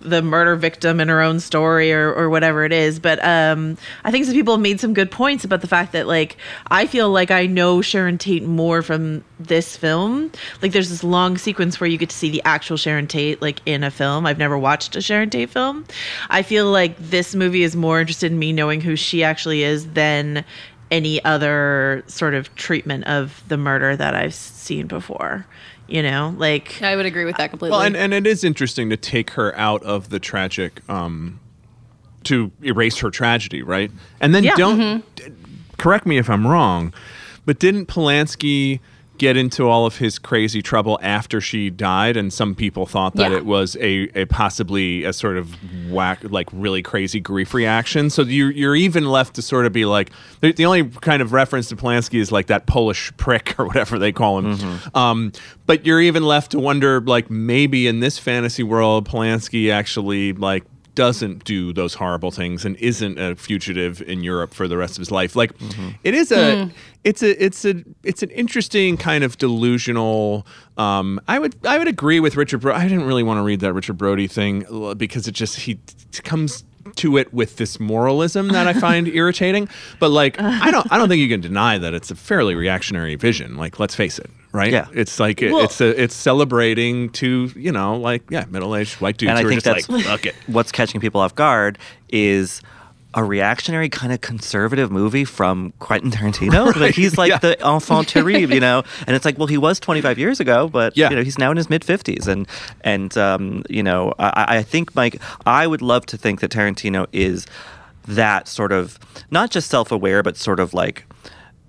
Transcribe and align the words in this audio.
the 0.00 0.22
murder 0.22 0.56
victim 0.56 1.00
in 1.00 1.08
her 1.08 1.20
own 1.20 1.40
story 1.40 1.92
or, 1.92 2.12
or 2.12 2.30
whatever 2.30 2.64
it 2.64 2.72
is. 2.72 2.98
But 2.98 3.22
um, 3.24 3.76
I 4.04 4.10
think 4.10 4.24
some 4.24 4.34
people 4.34 4.54
have 4.54 4.60
made 4.60 4.80
some 4.80 4.94
good 4.94 5.10
points 5.10 5.44
about 5.44 5.60
the 5.60 5.66
fact 5.66 5.92
that 5.92 6.06
like 6.06 6.36
I 6.68 6.86
feel 6.86 7.10
like 7.10 7.30
I 7.30 7.46
know 7.46 7.82
Sharon 7.82 8.18
Tate 8.18 8.44
more 8.44 8.82
from 8.82 9.24
this 9.40 9.76
film. 9.76 10.30
Like 10.62 10.72
there's 10.72 10.90
this 10.90 11.04
long 11.04 11.38
sequence 11.38 11.80
where 11.80 11.88
you 11.88 11.98
get 11.98 12.10
to 12.10 12.16
see 12.16 12.30
the 12.30 12.42
actual 12.44 12.76
Sharon 12.76 13.06
Tate 13.06 13.42
like 13.42 13.60
in 13.66 13.82
a 13.82 13.90
film. 13.90 14.26
I've 14.26 14.38
never 14.38 14.58
watched 14.58 14.96
a 14.96 15.02
Sharon 15.02 15.30
Tate 15.30 15.50
film. 15.50 15.84
I 16.30 16.42
feel 16.42 16.70
like 16.70 16.96
this 16.98 17.34
movie 17.34 17.62
is 17.62 17.74
more 17.74 18.00
interested 18.00 18.32
in 18.32 18.38
me 18.38 18.52
knowing 18.52 18.80
who 18.80 18.96
she 18.96 19.24
actually 19.24 19.62
is 19.62 19.92
than 19.92 20.44
any 20.90 21.22
other 21.24 22.02
sort 22.06 22.34
of 22.34 22.54
treatment 22.54 23.04
of 23.04 23.42
the 23.48 23.56
murder 23.56 23.96
that 23.96 24.14
I've 24.14 24.34
seen 24.34 24.86
before. 24.86 25.46
You 25.88 26.02
know, 26.02 26.34
like 26.36 26.82
I 26.82 26.96
would 26.96 27.06
agree 27.06 27.24
with 27.24 27.36
that 27.38 27.48
completely. 27.50 27.76
Well, 27.76 27.84
and, 27.86 27.96
and 27.96 28.12
it 28.12 28.26
is 28.26 28.44
interesting 28.44 28.90
to 28.90 28.96
take 28.96 29.30
her 29.30 29.56
out 29.56 29.82
of 29.82 30.10
the 30.10 30.20
tragic, 30.20 30.82
um, 30.88 31.40
to 32.24 32.52
erase 32.62 32.98
her 32.98 33.10
tragedy, 33.10 33.62
right? 33.62 33.90
And 34.20 34.34
then 34.34 34.44
Yeah. 34.44 34.54
don't 34.56 35.14
d- 35.16 35.24
correct 35.78 36.04
me 36.06 36.18
if 36.18 36.28
I'm 36.28 36.46
wrong, 36.46 36.92
but 37.46 37.58
didn't 37.58 37.86
Polanski 37.86 38.80
get 39.18 39.36
into 39.36 39.68
all 39.68 39.84
of 39.86 39.98
his 39.98 40.18
crazy 40.18 40.62
trouble 40.62 40.98
after 41.02 41.40
she 41.40 41.68
died? 41.70 42.16
And 42.16 42.32
some 42.32 42.54
people 42.54 42.86
thought 42.86 43.14
that 43.16 43.30
Yeah. 43.32 43.38
it 43.38 43.44
was 43.46 43.76
a, 43.80 44.08
a 44.14 44.24
possibly 44.26 45.04
a 45.04 45.12
sort 45.12 45.36
of 45.36 45.50
whack, 45.90 46.20
like 46.22 46.48
really 46.52 46.82
crazy 46.82 47.20
grief 47.20 47.52
reaction. 47.54 48.08
So 48.10 48.22
you, 48.22 48.46
you're 48.46 48.76
even 48.76 49.04
left 49.06 49.34
to 49.34 49.42
sort 49.42 49.66
of 49.66 49.72
be 49.72 49.84
like, 49.84 50.10
the, 50.40 50.52
the 50.52 50.64
only 50.66 50.84
kind 50.84 51.20
of 51.20 51.32
reference 51.32 51.68
to 51.68 51.76
Polanski 51.76 52.18
is 52.20 52.30
like 52.32 52.46
that 52.46 52.66
Polish 52.66 53.12
prick 53.16 53.54
or 53.58 53.66
whatever 53.66 53.98
they 53.98 54.12
call 54.12 54.38
him. 54.38 54.80
Um, 54.94 55.32
but 55.66 55.84
you're 55.84 56.00
even 56.00 56.22
left 56.24 56.52
to 56.52 56.58
wonder, 56.58 57.00
like 57.00 57.30
maybe 57.30 57.86
in 57.86 58.00
this 58.00 58.18
fantasy 58.18 58.62
world, 58.62 59.08
Polanski 59.08 59.70
actually 59.72 60.32
like 60.32 60.64
doesn't 60.98 61.44
do 61.44 61.72
those 61.72 61.94
horrible 61.94 62.32
things 62.32 62.64
and 62.64 62.74
isn't 62.78 63.20
a 63.20 63.36
fugitive 63.36 64.02
in 64.02 64.24
Europe 64.24 64.52
for 64.52 64.66
the 64.66 64.76
rest 64.76 64.96
of 64.96 65.00
his 65.00 65.12
life. 65.12 65.36
Like 65.36 65.52
it 66.02 66.12
is 66.12 66.32
a 66.32 66.68
it's 67.04 67.22
a 67.22 67.30
it's 67.44 67.64
a 67.64 67.84
it's 68.02 68.24
an 68.24 68.30
interesting 68.30 68.96
kind 68.96 69.22
of 69.22 69.38
delusional 69.38 70.44
um 70.76 71.20
I 71.28 71.38
would 71.38 71.54
I 71.64 71.78
would 71.78 71.86
agree 71.86 72.18
with 72.18 72.34
Richard 72.34 72.62
Bro- 72.62 72.74
I 72.74 72.82
didn't 72.88 73.04
really 73.06 73.22
want 73.22 73.38
to 73.38 73.42
read 73.42 73.60
that 73.60 73.72
Richard 73.74 73.96
Brody 73.96 74.26
thing 74.26 74.64
because 74.96 75.28
it 75.28 75.36
just 75.36 75.60
he 75.60 75.74
t- 75.76 76.22
comes 76.24 76.64
to 76.96 77.16
it 77.16 77.32
with 77.32 77.58
this 77.58 77.78
moralism 77.78 78.48
that 78.48 78.66
I 78.66 78.72
find 78.72 79.06
irritating. 79.20 79.68
But 80.00 80.10
like 80.10 80.40
I 80.40 80.72
don't 80.72 80.90
I 80.92 80.98
don't 80.98 81.08
think 81.08 81.20
you 81.20 81.28
can 81.28 81.40
deny 81.40 81.78
that 81.78 81.94
it's 81.94 82.10
a 82.10 82.16
fairly 82.16 82.56
reactionary 82.56 83.14
vision. 83.14 83.56
Like 83.56 83.78
let's 83.78 83.94
face 83.94 84.18
it, 84.18 84.30
right? 84.58 84.72
Yeah. 84.72 84.88
It's 84.92 85.18
like 85.20 85.40
Well- 85.40 85.60
it's 85.64 85.80
a 85.80 86.00
it's 86.02 86.14
celebrating 86.14 87.10
to, 87.10 87.50
you 87.56 87.72
know, 87.72 87.96
like 87.96 88.22
yeah, 88.30 88.44
middle-aged 88.50 89.00
white 89.00 89.16
dudes 89.16 89.30
and 89.30 89.38
I 89.38 89.42
who 89.42 89.46
are 89.48 89.50
think 89.50 89.62
just 89.64 89.88
that's 89.88 89.88
like 89.88 90.04
fuck 90.12 90.26
it. 90.26 90.34
what's 90.46 90.72
catching 90.72 91.00
people 91.00 91.20
off 91.20 91.34
guard 91.34 91.78
is 92.10 92.60
a 93.14 93.24
reactionary 93.24 93.88
kind 93.88 94.12
of 94.12 94.20
conservative 94.20 94.90
movie 94.92 95.24
from 95.24 95.72
Quentin 95.78 96.10
Tarantino. 96.10 96.76
Like 96.80 96.94
he's 96.94 97.16
like 97.16 97.30
yeah. 97.30 97.38
the 97.38 97.56
enfant 97.66 98.06
terrible, 98.14 98.52
you 98.54 98.60
know. 98.60 98.82
And 99.06 99.16
it's 99.16 99.24
like, 99.24 99.38
well, 99.38 99.46
he 99.46 99.56
was 99.56 99.80
25 99.80 100.18
years 100.18 100.40
ago, 100.40 100.68
but 100.68 100.94
Yeah. 100.94 101.08
you 101.10 101.16
know, 101.16 101.22
he's 101.22 101.38
now 101.38 101.50
in 101.50 101.56
his 101.56 101.70
mid 101.70 101.82
50s, 101.82 102.28
and 102.28 102.46
and 102.82 103.16
um, 103.16 103.62
you 103.70 103.82
know, 103.82 104.12
I, 104.18 104.58
I 104.58 104.62
think 104.62 104.94
Mike, 104.94 105.20
I 105.46 105.66
would 105.66 105.80
love 105.80 106.04
to 106.06 106.18
think 106.18 106.40
that 106.40 106.50
Tarantino 106.50 107.06
is 107.12 107.46
that 108.06 108.46
sort 108.46 108.72
of 108.72 108.98
not 109.30 109.50
just 109.50 109.70
self-aware, 109.70 110.22
but 110.22 110.36
sort 110.36 110.60
of 110.60 110.74
like 110.74 111.04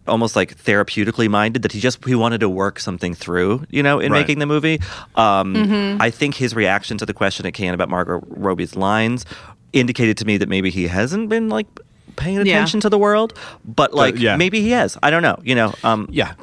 almost 0.10 0.36
like 0.36 0.58
therapeutically 0.64 1.30
minded 1.30 1.62
that 1.62 1.72
he 1.72 1.80
just 1.80 2.04
he 2.06 2.16
wanted 2.16 2.40
to 2.42 2.50
work 2.50 2.80
something 2.80 3.14
through 3.14 3.64
you 3.70 3.82
know 3.84 4.00
in 4.00 4.12
Right. 4.12 4.20
making 4.22 4.40
the 4.40 4.46
movie 4.46 4.80
um, 5.16 5.98
i 6.02 6.10
think 6.10 6.36
his 6.36 6.54
reaction 6.56 6.98
to 6.98 7.06
the 7.06 7.14
question 7.14 7.46
at 7.46 7.54
Cannes 7.54 7.74
about 7.76 7.90
margot 7.90 8.22
robbie's 8.28 8.76
lines 8.76 9.26
indicated 9.74 10.18
to 10.18 10.26
me 10.26 10.38
that 10.38 10.50
maybe 10.50 10.70
he 10.70 10.88
hasn't 10.88 11.30
been 11.30 11.48
like 11.50 11.68
paying 12.16 12.38
Yeah. 12.46 12.56
attention 12.56 12.80
to 12.82 12.90
the 12.90 12.98
world 12.98 13.34
but 13.64 13.94
like 13.94 14.16
yeah. 14.18 14.36
maybe 14.36 14.60
he 14.62 14.72
has 14.72 14.98
i 15.04 15.10
don't 15.10 15.24
know 15.24 15.40
you 15.44 15.56
know 15.56 15.74
um, 15.84 16.08
Yeah. 16.12 16.34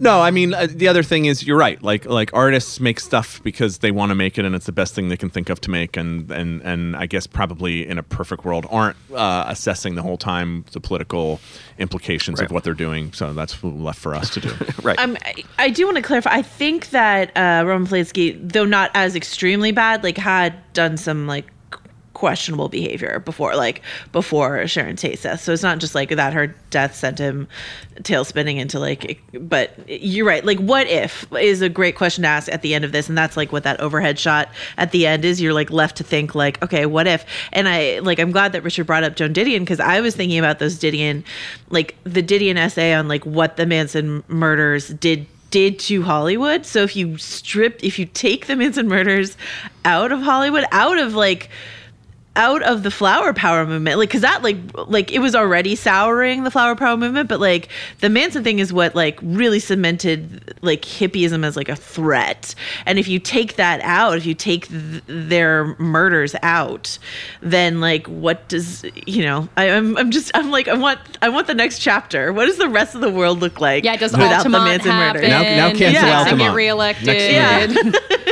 No, 0.00 0.20
I 0.20 0.30
mean 0.30 0.54
uh, 0.54 0.66
the 0.70 0.88
other 0.88 1.02
thing 1.02 1.24
is 1.26 1.46
you're 1.46 1.58
right. 1.58 1.82
Like 1.82 2.04
like 2.06 2.30
artists 2.32 2.78
make 2.80 3.00
stuff 3.00 3.42
because 3.42 3.78
they 3.78 3.90
want 3.90 4.10
to 4.10 4.14
make 4.14 4.38
it, 4.38 4.44
and 4.44 4.54
it's 4.54 4.66
the 4.66 4.72
best 4.72 4.94
thing 4.94 5.08
they 5.08 5.16
can 5.16 5.30
think 5.30 5.50
of 5.50 5.60
to 5.62 5.70
make. 5.70 5.96
And 5.96 6.30
and 6.30 6.62
and 6.62 6.96
I 6.96 7.06
guess 7.06 7.26
probably 7.26 7.86
in 7.86 7.98
a 7.98 8.02
perfect 8.02 8.44
world 8.44 8.66
aren't 8.70 8.96
uh, 9.14 9.44
assessing 9.48 9.94
the 9.94 10.02
whole 10.02 10.16
time 10.18 10.64
the 10.72 10.80
political 10.80 11.40
implications 11.78 12.38
Right. 12.40 12.46
of 12.46 12.52
what 12.52 12.64
they're 12.64 12.74
doing. 12.74 13.12
So 13.12 13.32
that's 13.32 13.62
left 13.64 13.98
for 13.98 14.14
us 14.14 14.30
to 14.30 14.40
do. 14.40 14.52
right 14.82 14.98
Um, 14.98 15.16
I, 15.24 15.44
I 15.58 15.70
do 15.70 15.84
want 15.86 15.96
to 15.96 16.02
clarify. 16.02 16.30
I 16.32 16.42
think 16.42 16.90
that 16.90 17.30
uh, 17.36 17.64
Roman 17.66 17.86
Polanski, 17.88 18.38
though 18.40 18.64
not 18.64 18.90
as 18.94 19.14
extremely 19.16 19.72
bad, 19.72 20.02
like 20.04 20.18
had 20.18 20.54
done 20.74 20.96
some 20.96 21.26
like 21.26 21.46
questionable 22.18 22.68
behavior 22.68 23.20
before, 23.20 23.54
like 23.54 23.80
before 24.10 24.66
Sharon 24.66 24.96
Tate's 24.96 25.22
death. 25.22 25.40
So 25.40 25.52
it's 25.52 25.62
not 25.62 25.78
just 25.78 25.94
like 25.94 26.10
that. 26.10 26.32
Her 26.32 26.48
death 26.70 26.96
sent 26.96 27.20
him 27.20 27.46
tail 28.02 28.24
spinning 28.24 28.56
into 28.56 28.80
like. 28.80 29.22
But 29.32 29.72
you're 29.86 30.26
right. 30.26 30.44
Like, 30.44 30.58
what 30.58 30.88
if 30.88 31.32
is 31.32 31.62
a 31.62 31.68
great 31.68 31.94
question 31.94 32.22
to 32.22 32.28
ask 32.28 32.50
at 32.52 32.62
the 32.62 32.74
end 32.74 32.84
of 32.84 32.90
this, 32.90 33.08
and 33.08 33.16
that's 33.16 33.36
like 33.36 33.52
what 33.52 33.62
that 33.62 33.78
overhead 33.78 34.18
shot 34.18 34.48
at 34.76 34.90
the 34.90 35.06
end 35.06 35.24
is. 35.24 35.40
You're 35.40 35.52
like 35.52 35.70
left 35.70 35.98
to 35.98 36.04
think 36.04 36.34
like, 36.34 36.60
okay, 36.60 36.86
what 36.86 37.06
if? 37.06 37.24
And 37.52 37.68
I 37.68 38.00
like 38.00 38.18
I'm 38.18 38.32
glad 38.32 38.52
that 38.52 38.64
Richard 38.64 38.88
brought 38.88 39.04
up 39.04 39.14
Joan 39.14 39.32
Didion 39.32 39.60
because 39.60 39.78
I 39.78 40.00
was 40.00 40.16
thinking 40.16 40.40
about 40.40 40.58
those 40.58 40.76
Didion, 40.76 41.22
like 41.70 41.94
the 42.02 42.22
Didion 42.22 42.56
essay 42.56 42.94
on 42.94 43.06
like 43.06 43.24
what 43.24 43.56
the 43.56 43.64
Manson 43.64 44.24
murders 44.26 44.88
did 44.88 45.26
did 45.50 45.78
to 45.78 46.02
Hollywood. 46.02 46.66
So 46.66 46.82
if 46.82 46.96
you 46.96 47.16
strip, 47.16 47.82
if 47.82 47.98
you 47.98 48.06
take 48.06 48.46
the 48.46 48.56
Manson 48.56 48.88
murders 48.88 49.36
out 49.84 50.12
of 50.12 50.20
Hollywood, 50.20 50.64
out 50.72 50.98
of 50.98 51.14
like 51.14 51.48
out 52.38 52.62
of 52.62 52.84
the 52.84 52.90
flower 52.90 53.32
power 53.34 53.66
movement 53.66 53.98
like 53.98 54.08
because 54.08 54.22
that 54.22 54.42
like 54.42 54.56
like 54.86 55.10
it 55.12 55.18
was 55.18 55.34
already 55.34 55.74
souring 55.74 56.44
the 56.44 56.50
flower 56.50 56.76
power 56.76 56.96
movement 56.96 57.28
but 57.28 57.40
like 57.40 57.68
the 57.98 58.08
manson 58.08 58.44
thing 58.44 58.60
is 58.60 58.72
what 58.72 58.94
like 58.94 59.18
really 59.22 59.58
cemented 59.58 60.54
like 60.62 60.82
hippieism 60.82 61.44
as 61.44 61.56
like 61.56 61.68
a 61.68 61.74
threat 61.74 62.54
and 62.86 62.96
if 62.96 63.08
you 63.08 63.18
take 63.18 63.56
that 63.56 63.80
out 63.82 64.16
if 64.16 64.24
you 64.24 64.34
take 64.34 64.68
th- 64.68 65.02
their 65.08 65.74
murders 65.80 66.36
out 66.44 66.96
then 67.42 67.80
like 67.80 68.06
what 68.06 68.48
does 68.48 68.84
you 69.04 69.22
know 69.24 69.48
I, 69.56 69.70
i'm 69.70 69.96
i'm 69.98 70.12
just 70.12 70.30
i'm 70.34 70.52
like 70.52 70.68
i 70.68 70.74
want 70.74 71.00
i 71.20 71.28
want 71.28 71.48
the 71.48 71.54
next 71.54 71.80
chapter 71.80 72.32
what 72.32 72.46
does 72.46 72.58
the 72.58 72.68
rest 72.68 72.94
of 72.94 73.00
the 73.00 73.10
world 73.10 73.40
look 73.40 73.60
like 73.60 73.82
yeah, 73.84 73.96
does 73.96 74.12
without 74.12 74.44
the 74.44 74.48
manson 74.48 74.92
happen? 74.92 75.22
murders 75.22 75.30
Now- 75.30 75.42
now 75.42 75.68
cancel 75.74 75.88
Does 75.92 76.02
Manson 76.02 76.10
Altamont. 76.14 76.50
get 76.50 76.54
reelected? 76.54 77.06
Next. 77.06 77.32
Yeah. 77.32 78.24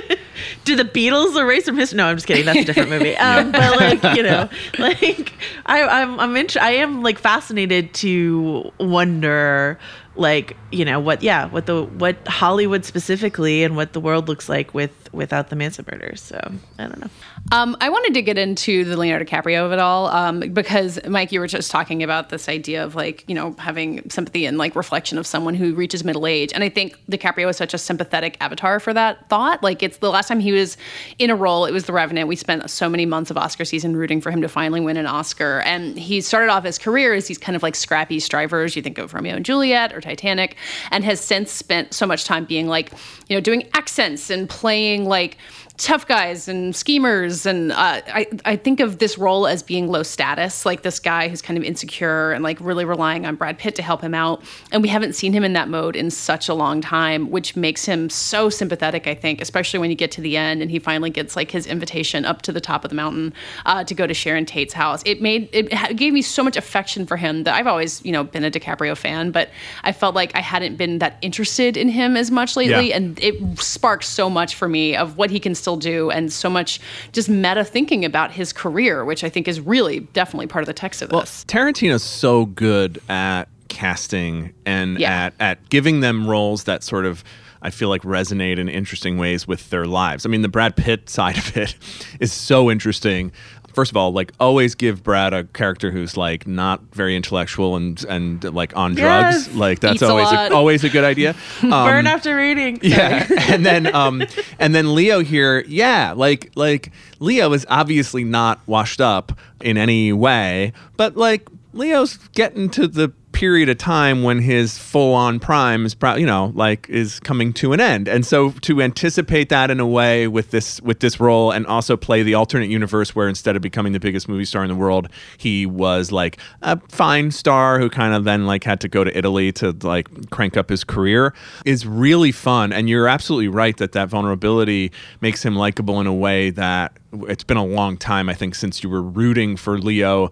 Do 0.66 0.74
the 0.76 0.84
Beatles 0.84 1.36
erase 1.40 1.64
from 1.64 1.76
history? 1.76 1.96
No, 1.96 2.06
I'm 2.06 2.16
just 2.16 2.26
kidding. 2.26 2.44
That's 2.44 2.58
a 2.58 2.64
different 2.64 2.90
movie. 2.90 3.14
Um, 3.20 3.52
But 3.52 3.76
like, 3.76 4.16
you 4.16 4.22
know, 4.22 4.48
like 4.78 5.32
I, 5.64 5.82
I'm, 5.82 6.18
I'm 6.18 6.36
int- 6.36 6.56
I 6.56 6.72
am 6.72 7.02
like 7.02 7.18
fascinated 7.18 7.94
to 7.94 8.72
wonder, 8.78 9.78
like, 10.16 10.56
you 10.72 10.84
know, 10.84 10.98
what, 10.98 11.22
yeah, 11.22 11.46
what 11.46 11.66
the, 11.66 11.84
what 11.84 12.16
Hollywood 12.26 12.84
specifically 12.84 13.62
and 13.62 13.76
what 13.76 13.92
the 13.92 14.00
world 14.00 14.26
looks 14.28 14.48
like 14.48 14.74
with, 14.74 15.05
without 15.16 15.48
the 15.48 15.56
Manson 15.56 15.84
murders. 15.90 16.20
So 16.20 16.38
I 16.78 16.82
don't 16.84 17.00
know. 17.00 17.10
Um, 17.52 17.76
I 17.80 17.88
wanted 17.88 18.14
to 18.14 18.22
get 18.22 18.38
into 18.38 18.84
the 18.84 18.96
Leonardo 18.96 19.24
DiCaprio 19.24 19.64
of 19.64 19.72
it 19.72 19.78
all 19.78 20.08
um, 20.08 20.40
because 20.40 20.98
Mike, 21.08 21.32
you 21.32 21.40
were 21.40 21.46
just 21.46 21.70
talking 21.70 22.02
about 22.02 22.28
this 22.28 22.48
idea 22.48 22.84
of 22.84 22.94
like 22.94 23.24
you 23.26 23.34
know 23.34 23.54
having 23.58 24.08
sympathy 24.10 24.46
and 24.46 24.58
like 24.58 24.76
reflection 24.76 25.18
of 25.18 25.26
someone 25.26 25.54
who 25.54 25.74
reaches 25.74 26.04
middle 26.04 26.26
age, 26.26 26.52
and 26.52 26.62
I 26.62 26.68
think 26.68 26.98
DiCaprio 27.10 27.48
is 27.48 27.56
such 27.56 27.74
a 27.74 27.78
sympathetic 27.78 28.36
avatar 28.40 28.78
for 28.78 28.92
that 28.92 29.28
thought. 29.28 29.62
Like 29.62 29.82
it's 29.82 29.98
the 29.98 30.10
last 30.10 30.28
time 30.28 30.40
he 30.40 30.52
was 30.52 30.76
in 31.18 31.30
a 31.30 31.36
role, 31.36 31.64
it 31.64 31.72
was 31.72 31.84
The 31.84 31.92
Revenant. 31.92 32.28
We 32.28 32.36
spent 32.36 32.68
so 32.70 32.88
many 32.88 33.06
months 33.06 33.30
of 33.30 33.36
Oscar 33.36 33.64
season 33.64 33.96
rooting 33.96 34.20
for 34.20 34.30
him 34.30 34.42
to 34.42 34.48
finally 34.48 34.80
win 34.80 34.96
an 34.96 35.06
Oscar, 35.06 35.60
and 35.60 35.98
he 35.98 36.20
started 36.20 36.50
off 36.50 36.64
his 36.64 36.78
career 36.78 37.14
as 37.14 37.26
these 37.26 37.38
kind 37.38 37.56
of 37.56 37.62
like 37.62 37.74
scrappy 37.74 38.20
strivers. 38.20 38.76
You 38.76 38.82
think 38.82 38.98
of 38.98 39.14
Romeo 39.14 39.36
and 39.36 39.44
Juliet 39.44 39.92
or 39.94 40.00
Titanic, 40.00 40.56
and 40.90 41.04
has 41.04 41.20
since 41.20 41.50
spent 41.50 41.94
so 41.94 42.06
much 42.06 42.24
time 42.24 42.44
being 42.44 42.66
like 42.66 42.92
you 43.28 43.36
know 43.36 43.40
doing 43.40 43.68
accents 43.74 44.30
and 44.30 44.48
playing 44.48 45.05
like 45.06 45.36
tough 45.78 46.06
guys 46.06 46.48
and 46.48 46.74
schemers 46.74 47.44
and 47.44 47.72
uh, 47.72 48.00
I, 48.06 48.26
I 48.44 48.56
think 48.56 48.80
of 48.80 48.98
this 48.98 49.18
role 49.18 49.46
as 49.46 49.62
being 49.62 49.88
low 49.88 50.02
status 50.02 50.64
like 50.64 50.82
this 50.82 50.98
guy 50.98 51.28
who's 51.28 51.42
kind 51.42 51.58
of 51.58 51.64
insecure 51.64 52.32
and 52.32 52.42
like 52.42 52.58
really 52.60 52.84
relying 52.84 53.26
on 53.26 53.36
brad 53.36 53.58
pitt 53.58 53.74
to 53.76 53.82
help 53.82 54.00
him 54.00 54.14
out. 54.14 54.42
And 54.72 54.82
we 54.82 54.88
haven't 54.88 55.14
seen 55.14 55.32
him 55.32 55.44
in 55.44 55.52
that 55.52 55.68
mode 55.68 55.96
in 55.96 56.10
such 56.10 56.48
a 56.48 56.54
long 56.54 56.80
time 56.80 57.30
which 57.30 57.56
makes 57.56 57.84
him 57.84 58.08
so 58.08 58.48
sympathetic 58.48 59.06
i 59.06 59.14
think 59.14 59.40
especially 59.40 59.78
when 59.78 59.90
you 59.90 59.96
get 59.96 60.10
to 60.12 60.20
the 60.20 60.36
end 60.36 60.62
and 60.62 60.70
he 60.70 60.78
finally 60.78 61.10
gets 61.10 61.36
like 61.36 61.50
his 61.50 61.66
invitation 61.66 62.24
up 62.24 62.42
to 62.42 62.52
the 62.52 62.60
top 62.60 62.84
of 62.84 62.90
the 62.90 62.96
mountain 62.96 63.34
uh, 63.66 63.84
to 63.84 63.94
go 63.94 64.06
to 64.06 64.14
sharon 64.14 64.46
tate's 64.46 64.72
house. 64.72 65.02
It 65.04 65.20
made 65.20 65.48
it 65.52 65.96
gave 65.96 66.12
me 66.12 66.22
so 66.22 66.42
much 66.42 66.56
affection 66.56 67.06
for 67.06 67.16
him 67.16 67.44
that 67.44 67.54
i've 67.54 67.66
always 67.66 68.04
you 68.04 68.12
know 68.12 68.24
been 68.24 68.44
a 68.44 68.50
dicaprio 68.50 68.96
fan 68.96 69.30
but 69.30 69.50
i 69.84 69.92
felt 69.92 70.14
like 70.14 70.34
i 70.34 70.40
hadn't 70.40 70.76
been 70.76 70.98
that 70.98 71.18
interested 71.22 71.76
in 71.76 71.88
him 71.88 72.16
as 72.16 72.30
much 72.30 72.56
lately. 72.56 72.88
Yeah. 72.88 72.96
and 72.96 73.18
it 73.20 73.58
sparked 73.58 74.04
so 74.04 74.30
much 74.30 74.54
for 74.54 74.68
me 74.68 74.96
of 74.96 75.16
what 75.16 75.30
he 75.30 75.40
can 75.40 75.54
still 75.66 75.76
do 75.76 76.10
and 76.12 76.32
so 76.32 76.48
much 76.48 76.78
just 77.10 77.28
meta 77.28 77.64
thinking 77.64 78.04
about 78.04 78.30
his 78.30 78.52
career 78.52 79.04
which 79.04 79.24
i 79.24 79.28
think 79.28 79.48
is 79.48 79.58
really 79.60 79.98
definitely 80.12 80.46
part 80.46 80.62
of 80.62 80.66
the 80.66 80.72
text 80.72 81.02
of 81.02 81.08
this 81.08 81.44
Tarantino's 81.48 82.04
so 82.04 82.46
good 82.46 83.00
at 83.08 83.46
casting 83.68 84.52
and 84.64 84.96
Yeah. 85.00 85.24
at 85.26 85.34
at 85.40 85.68
giving 85.68 85.98
them 86.00 86.28
roles 86.28 86.64
that 86.64 86.84
sort 86.84 87.04
of 87.04 87.24
I 87.62 87.70
feel 87.70 87.88
like 87.88 88.02
resonate 88.02 88.58
in 88.58 88.68
interesting 88.68 89.18
ways 89.18 89.48
with 89.48 89.70
their 89.70 89.86
lives. 89.86 90.24
I 90.24 90.28
mean, 90.28 90.42
the 90.42 90.48
Brad 90.48 90.76
Pitt 90.76 91.08
side 91.10 91.36
of 91.38 91.56
it 91.56 91.74
is 92.20 92.32
so 92.32 92.70
interesting. 92.70 93.32
First 93.76 93.90
of 93.92 93.96
all, 93.98 94.10
like 94.10 94.32
always 94.40 94.74
give 94.74 95.02
Brad 95.04 95.34
a 95.34 95.44
character 95.44 95.90
who's 95.90 96.16
like 96.16 96.46
not 96.46 96.80
very 96.94 97.14
intellectual 97.14 97.76
and 97.76 98.02
and 98.08 98.42
like 98.42 98.74
on 98.74 98.96
Yes. 98.96 99.44
drugs. 99.44 99.54
Like 99.56 99.80
that's 99.80 99.96
Eats 99.96 100.02
a 100.02 100.08
always 100.08 100.32
always 100.50 100.82
a 100.82 100.88
good 100.88 101.04
idea. 101.04 101.34
Um, 101.62 101.70
Burn 101.70 102.06
after 102.06 102.34
reading. 102.34 102.78
yeah 102.82 103.26
and 103.50 103.66
then 103.66 103.94
um 103.94 104.22
and 104.58 104.74
then 104.74 104.94
leo 104.94 105.20
here 105.20 105.62
yeah 105.68 106.12
like 106.16 106.52
like 106.54 106.90
leo 107.18 107.52
is 107.52 107.66
obviously 107.68 108.24
not 108.24 108.60
washed 108.66 109.00
up 109.00 109.38
in 109.60 109.76
any 109.76 110.12
way 110.12 110.72
but 110.96 111.16
like 111.16 111.48
leo's 111.72 112.16
getting 112.34 112.70
to 112.70 112.86
the 112.88 113.12
period 113.36 113.68
of 113.68 113.76
time 113.76 114.22
when 114.22 114.40
his 114.40 114.78
full-on 114.78 115.38
prime 115.38 115.84
is 115.84 115.94
pro- 115.94 116.14
you 116.14 116.24
know 116.24 116.52
like 116.54 116.88
is 116.88 117.20
coming 117.20 117.52
to 117.52 117.74
an 117.74 117.80
end. 117.80 118.08
And 118.08 118.24
so 118.24 118.52
to 118.62 118.80
anticipate 118.80 119.50
that 119.50 119.70
in 119.70 119.78
a 119.78 119.86
way 119.86 120.26
with 120.26 120.52
this 120.52 120.80
with 120.80 121.00
this 121.00 121.20
role 121.20 121.50
and 121.50 121.66
also 121.66 121.98
play 121.98 122.22
the 122.22 122.32
alternate 122.32 122.70
universe 122.70 123.14
where 123.14 123.28
instead 123.28 123.54
of 123.54 123.60
becoming 123.60 123.92
the 123.92 124.00
biggest 124.00 124.26
movie 124.26 124.46
star 124.46 124.62
in 124.64 124.70
the 124.70 124.74
world 124.74 125.10
he 125.36 125.66
was 125.66 126.10
like 126.10 126.38
a 126.62 126.80
fine 126.88 127.30
star 127.30 127.78
who 127.78 127.90
kind 127.90 128.14
of 128.14 128.24
then 128.24 128.46
like 128.46 128.64
had 128.64 128.80
to 128.80 128.88
go 128.88 129.04
to 129.04 129.14
italy 129.16 129.52
to 129.52 129.72
like 129.82 130.30
crank 130.30 130.56
up 130.56 130.70
his 130.70 130.82
career 130.82 131.34
is 131.66 131.86
really 131.86 132.32
fun. 132.32 132.72
And 132.72 132.88
you're 132.88 133.06
absolutely 133.06 133.48
right 133.48 133.76
that 133.76 133.92
that 133.92 134.08
vulnerability 134.08 134.92
makes 135.20 135.44
him 135.44 135.54
likable 135.54 136.00
in 136.00 136.06
a 136.06 136.14
way 136.14 136.48
that 136.48 136.96
it's 137.28 137.44
been 137.44 137.56
a 137.58 137.66
long 137.66 137.96
time 137.96 138.28
i 138.28 138.34
think 138.34 138.54
since 138.54 138.82
you 138.82 138.90
were 138.90 139.02
rooting 139.02 139.56
for 139.56 139.78
leo 139.78 140.30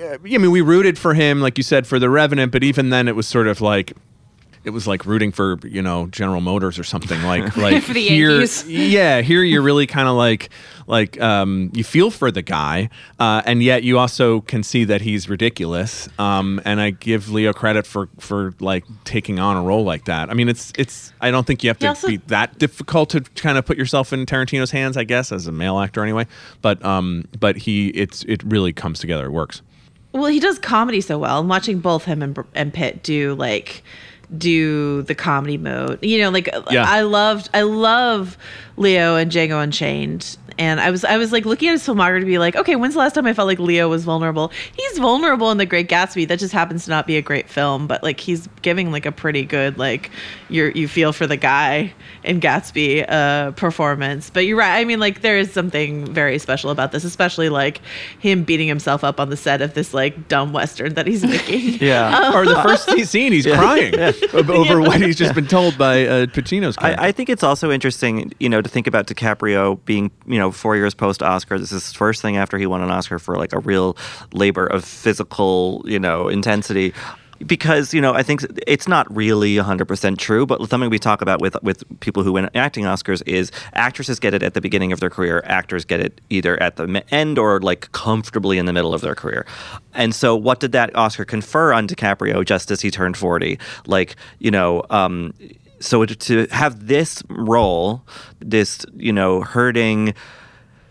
I 0.00 0.18
mean, 0.38 0.50
we 0.50 0.60
rooted 0.60 0.98
for 0.98 1.14
him, 1.14 1.40
like 1.40 1.58
you 1.58 1.64
said, 1.64 1.86
for 1.86 1.98
the 1.98 2.08
Revenant, 2.08 2.52
but 2.52 2.64
even 2.64 2.90
then, 2.90 3.08
it 3.08 3.16
was 3.16 3.26
sort 3.26 3.46
of 3.46 3.60
like 3.60 3.92
it 4.64 4.70
was 4.70 4.86
like 4.86 5.04
rooting 5.06 5.32
for 5.32 5.58
you 5.64 5.82
know 5.82 6.06
General 6.06 6.40
Motors 6.40 6.78
or 6.78 6.84
something 6.84 7.20
like 7.22 7.56
like 7.58 7.82
here, 7.82 8.30
Yankees. 8.30 8.64
yeah. 8.68 9.20
Here, 9.20 9.42
you're 9.42 9.62
really 9.62 9.86
kind 9.86 10.08
of 10.08 10.14
like 10.14 10.50
like 10.86 11.20
um, 11.20 11.70
you 11.74 11.84
feel 11.84 12.10
for 12.10 12.30
the 12.30 12.42
guy, 12.42 12.88
uh, 13.18 13.42
and 13.44 13.62
yet 13.62 13.82
you 13.82 13.98
also 13.98 14.40
can 14.42 14.62
see 14.62 14.84
that 14.84 15.00
he's 15.00 15.28
ridiculous. 15.28 16.08
Um, 16.18 16.60
and 16.64 16.80
I 16.80 16.90
give 16.90 17.30
Leo 17.30 17.52
credit 17.52 17.86
for 17.86 18.08
for 18.18 18.54
like 18.60 18.84
taking 19.04 19.38
on 19.38 19.56
a 19.56 19.62
role 19.62 19.84
like 19.84 20.04
that. 20.04 20.30
I 20.30 20.34
mean, 20.34 20.48
it's 20.48 20.72
it's. 20.78 21.12
I 21.20 21.30
don't 21.30 21.46
think 21.46 21.64
you 21.64 21.70
have 21.70 21.78
to 21.80 21.88
also- 21.88 22.08
be 22.08 22.18
that 22.28 22.58
difficult 22.58 23.10
to 23.10 23.20
kind 23.20 23.58
of 23.58 23.66
put 23.66 23.76
yourself 23.76 24.12
in 24.12 24.26
Tarantino's 24.26 24.70
hands, 24.70 24.96
I 24.96 25.04
guess, 25.04 25.32
as 25.32 25.46
a 25.46 25.52
male 25.52 25.78
actor 25.78 26.02
anyway. 26.02 26.26
But 26.60 26.84
um, 26.84 27.24
but 27.38 27.56
he 27.56 27.88
it's 27.88 28.22
it 28.24 28.42
really 28.44 28.72
comes 28.72 29.00
together. 29.00 29.26
It 29.26 29.32
works. 29.32 29.62
Well, 30.12 30.26
he 30.26 30.40
does 30.40 30.58
comedy 30.58 31.00
so 31.00 31.18
well. 31.18 31.40
And 31.40 31.48
watching 31.48 31.80
both 31.80 32.04
him 32.04 32.22
and, 32.22 32.38
and 32.54 32.72
Pitt 32.72 33.02
do 33.02 33.34
like 33.34 33.82
do 34.36 35.02
the 35.02 35.14
comedy 35.14 35.58
mode. 35.58 35.98
You 36.02 36.20
know, 36.20 36.30
like 36.30 36.48
Yeah. 36.70 36.84
I 36.88 37.02
loved 37.02 37.50
I 37.54 37.62
love 37.62 38.36
Leo 38.76 39.16
and 39.16 39.30
Django 39.30 39.62
Unchained. 39.62 40.38
And 40.58 40.80
I 40.80 40.90
was 40.90 41.02
I 41.02 41.16
was 41.16 41.32
like 41.32 41.46
looking 41.46 41.68
at 41.70 41.72
his 41.72 41.82
filmography 41.82 42.20
to 42.20 42.26
be 42.26 42.38
like, 42.38 42.56
okay, 42.56 42.76
when's 42.76 42.92
the 42.92 43.00
last 43.00 43.14
time 43.14 43.24
I 43.24 43.32
felt 43.32 43.46
like 43.46 43.58
Leo 43.58 43.88
was 43.88 44.04
vulnerable? 44.04 44.52
He's 44.76 44.98
vulnerable 44.98 45.50
in 45.50 45.56
The 45.56 45.64
Great 45.64 45.88
Gatsby. 45.88 46.28
That 46.28 46.38
just 46.38 46.52
happens 46.52 46.84
to 46.84 46.90
not 46.90 47.06
be 47.06 47.16
a 47.16 47.22
great 47.22 47.48
film, 47.48 47.86
but 47.86 48.02
like 48.02 48.20
he's 48.20 48.48
giving 48.60 48.92
like 48.92 49.06
a 49.06 49.12
pretty 49.12 49.44
good 49.44 49.78
like 49.78 50.10
you're 50.50 50.68
you 50.70 50.88
feel 50.88 51.14
for 51.14 51.26
the 51.26 51.38
guy 51.38 51.94
in 52.22 52.38
Gatsby 52.38 53.06
uh 53.08 53.52
performance. 53.52 54.28
But 54.28 54.40
you're 54.44 54.58
right. 54.58 54.78
I 54.78 54.84
mean, 54.84 55.00
like 55.00 55.22
there 55.22 55.38
is 55.38 55.50
something 55.50 56.12
very 56.12 56.38
special 56.38 56.68
about 56.70 56.92
this, 56.92 57.04
especially 57.04 57.48
like 57.48 57.80
him 58.18 58.44
beating 58.44 58.68
himself 58.68 59.04
up 59.04 59.20
on 59.20 59.30
the 59.30 59.38
set 59.38 59.62
of 59.62 59.72
this 59.72 59.94
like 59.94 60.28
dumb 60.28 60.52
western 60.52 60.94
that 60.94 61.06
he's 61.06 61.24
making. 61.24 61.78
Yeah. 61.82 62.32
or 62.34 62.44
the 62.44 62.62
first 62.62 62.90
scene, 63.08 63.32
he's 63.32 63.46
crying 63.46 63.94
over 64.32 64.80
what 64.80 65.00
he's 65.00 65.16
just 65.16 65.34
been 65.34 65.46
told 65.46 65.76
by 65.76 66.06
uh, 66.06 66.26
Pacino's 66.26 66.76
character. 66.76 67.00
I, 67.00 67.08
I 67.08 67.12
think 67.12 67.28
it's 67.28 67.42
also 67.42 67.70
interesting, 67.70 68.32
you 68.38 68.48
know, 68.48 68.62
to 68.62 68.68
think 68.68 68.86
about 68.86 69.06
DiCaprio 69.06 69.82
being, 69.84 70.10
you 70.26 70.38
know, 70.38 70.50
four 70.50 70.76
years 70.76 70.94
post 70.94 71.22
Oscar. 71.22 71.58
This 71.58 71.72
is 71.72 71.84
his 71.86 71.92
first 71.92 72.22
thing 72.22 72.36
after 72.36 72.58
he 72.58 72.66
won 72.66 72.82
an 72.82 72.90
Oscar 72.90 73.18
for 73.18 73.36
like 73.36 73.52
a 73.52 73.58
real 73.58 73.96
labor 74.32 74.66
of 74.66 74.84
physical, 74.84 75.82
you 75.84 75.98
know, 75.98 76.28
intensity. 76.28 76.94
Because 77.46 77.92
you 77.92 78.00
know, 78.00 78.14
I 78.14 78.22
think 78.22 78.42
it's 78.66 78.86
not 78.86 79.14
really 79.14 79.56
100% 79.56 80.18
true, 80.18 80.46
but 80.46 80.68
something 80.68 80.90
we 80.90 80.98
talk 80.98 81.22
about 81.22 81.40
with 81.40 81.56
with 81.62 81.82
people 82.00 82.22
who 82.22 82.32
win 82.32 82.48
acting 82.54 82.84
Oscars 82.84 83.22
is 83.26 83.50
actresses 83.74 84.18
get 84.18 84.34
it 84.34 84.42
at 84.42 84.54
the 84.54 84.60
beginning 84.60 84.92
of 84.92 85.00
their 85.00 85.10
career, 85.10 85.42
actors 85.46 85.84
get 85.84 86.00
it 86.00 86.20
either 86.30 86.60
at 86.62 86.76
the 86.76 87.04
end 87.10 87.38
or 87.38 87.60
like 87.60 87.90
comfortably 87.92 88.58
in 88.58 88.66
the 88.66 88.72
middle 88.72 88.94
of 88.94 89.00
their 89.00 89.14
career. 89.14 89.46
And 89.94 90.14
so, 90.14 90.36
what 90.36 90.60
did 90.60 90.72
that 90.72 90.94
Oscar 90.96 91.24
confer 91.24 91.72
on 91.72 91.86
DiCaprio 91.86 92.44
just 92.44 92.70
as 92.70 92.80
he 92.80 92.90
turned 92.90 93.16
40? 93.16 93.58
Like, 93.86 94.16
you 94.38 94.50
know, 94.50 94.84
um, 94.90 95.34
so 95.82 96.04
to- 96.04 96.46
have 96.50 96.86
this 96.86 97.22
role, 97.28 98.02
this 98.40 98.84
you 98.94 99.12
know 99.12 99.42
hurting, 99.42 100.14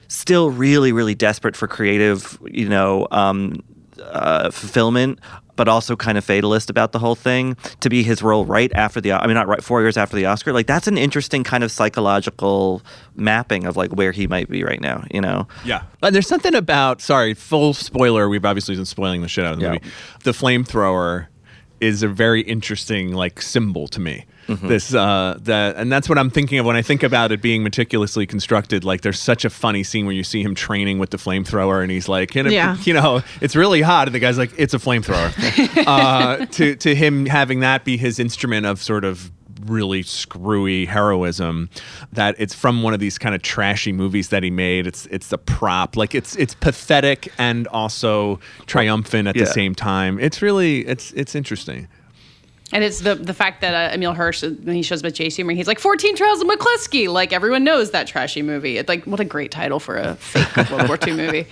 still 0.08 0.52
really 0.52 0.92
really 0.92 1.16
desperate 1.16 1.56
for 1.56 1.68
creative 1.68 2.38
you 2.46 2.68
know 2.68 3.08
um, 3.12 3.64
uh, 4.02 4.50
fulfillment, 4.52 5.20
but 5.56 5.68
also 5.68 5.96
kind 5.96 6.18
of 6.18 6.24
fatalist 6.26 6.70
about 6.70 6.92
the 6.92 7.00
whole 7.00 7.16
thing. 7.16 7.56
To 7.82 7.90
be 7.90 8.04
his 8.04 8.22
role 8.24 8.46
right 8.46 8.72
after 8.74 9.00
the 9.02 9.14
I 9.14 9.28
mean 9.28 9.36
not 9.36 9.48
right 9.48 9.64
four 9.64 9.82
years 9.82 9.98
after 9.98 10.16
the 10.16 10.26
Oscar, 10.26 10.54
like 10.54 10.68
that's 10.68 10.88
an 10.88 10.98
interesting 10.98 11.44
kind 11.44 11.64
of 11.64 11.72
psychological 11.72 12.82
mapping 13.16 13.66
of 13.66 13.78
like 13.78 13.92
where 13.92 14.12
he 14.12 14.28
might 14.28 14.50
be 14.50 14.64
right 14.64 14.82
now. 14.82 15.06
You 15.12 15.22
know. 15.22 15.48
Yeah. 15.66 15.84
And 16.02 16.16
there's 16.16 16.28
something 16.28 16.56
about, 16.56 17.02
sorry, 17.02 17.34
full 17.34 17.74
spoiler. 17.74 18.28
We've 18.30 18.46
obviously 18.46 18.76
been 18.76 18.86
spoiling 18.86 19.22
the 19.22 19.28
shit 19.28 19.46
out 19.46 19.54
of 19.54 19.60
the 19.60 19.66
Yeah. 19.66 19.72
movie. 19.74 19.86
The 20.24 20.32
flamethrower 20.32 21.28
is 21.80 22.04
a 22.04 22.08
very 22.08 22.42
interesting 22.42 23.14
like 23.14 23.42
symbol 23.42 23.88
to 23.90 24.00
me. 24.00 24.26
This 24.56 24.94
uh 24.94 25.38
that 25.42 25.76
and 25.78 25.92
that's 25.92 26.08
what 26.10 26.18
I'm 26.18 26.30
thinking 26.30 26.60
of 26.60 26.66
when 26.66 26.76
I 26.76 26.82
think 26.82 27.04
about 27.04 27.32
it 27.32 27.42
being 27.42 27.64
meticulously 27.64 28.26
constructed. 28.26 28.84
Like 28.84 29.02
there's 29.02 29.20
such 29.20 29.46
a 29.46 29.50
funny 29.50 29.84
scene 29.84 30.06
where 30.06 30.16
you 30.16 30.24
see 30.24 30.42
him 30.44 30.56
training 30.56 31.00
with 31.00 31.10
the 31.12 31.18
flamethrower 31.18 31.82
and 31.82 31.92
he's 31.92 32.08
like, 32.10 32.32
"Can 32.32 32.48
it- 32.48 32.54
Yeah. 32.54 32.78
you 32.84 32.94
know, 32.94 33.22
it's 33.42 33.56
really 33.56 33.82
hot, 33.82 34.08
and 34.08 34.16
the 34.16 34.20
guy's 34.20 34.38
like, 34.38 34.52
it's 34.58 34.74
a 34.74 34.80
flamethrower. 34.80 35.32
uh, 35.88 36.46
to 36.48 36.76
to 36.76 36.96
him 36.96 37.26
having 37.26 37.60
that 37.62 37.86
be 37.86 37.98
his 37.98 38.20
instrument 38.20 38.66
of 38.66 38.82
sort 38.82 39.04
of 39.06 39.32
really 39.66 40.02
screwy 40.02 40.86
heroism 40.88 41.70
that 42.12 42.34
it's 42.40 42.56
from 42.56 42.82
one 42.82 42.96
of 42.96 43.00
these 43.00 43.20
kind 43.20 43.36
of 43.36 43.44
trashy 43.44 43.92
movies 43.92 44.30
that 44.30 44.42
he 44.42 44.50
made 44.50 44.88
it's 44.88 45.06
it's 45.12 45.28
the 45.28 45.38
prop 45.38 45.96
like 45.96 46.16
it's 46.16 46.36
it's 46.38 46.56
pathetic 46.56 47.32
and 47.38 47.68
also 47.68 48.40
triumphant 48.66 49.28
at 49.28 49.36
Yeah. 49.36 49.44
the 49.44 49.52
same 49.52 49.76
time 49.76 50.18
it's 50.20 50.42
really 50.42 50.80
it's 50.88 51.12
it's 51.12 51.36
interesting 51.36 51.88
And 52.74 52.84
it's 52.84 53.00
the 53.00 53.16
the 53.16 53.34
fact 53.34 53.62
that 53.62 53.74
uh, 53.74 53.94
Emile 53.94 54.14
Hirsch, 54.14 54.44
when 54.44 54.76
he 54.76 54.82
shows 54.82 55.02
up 55.02 55.08
at 55.08 55.16
J. 55.16 55.30
Humor, 55.30 55.54
he's 55.54 55.68
like 55.68 55.80
14 55.80 56.16
Trials 56.16 56.42
of 56.42 56.48
McCluskey. 56.48 57.08
Like 57.08 57.34
everyone 57.34 57.64
knows 57.64 57.92
that 57.92 58.08
trashy 58.08 58.42
movie. 58.42 58.78
It's 58.78 58.90
like 58.90 59.06
what 59.06 59.20
a 59.20 59.26
great 59.26 59.52
title 59.52 59.80
for 59.80 59.98
a 59.98 60.16
fake 60.16 60.70
World 60.72 60.88
War 60.88 60.98
II 61.06 61.14
movie. 61.14 61.48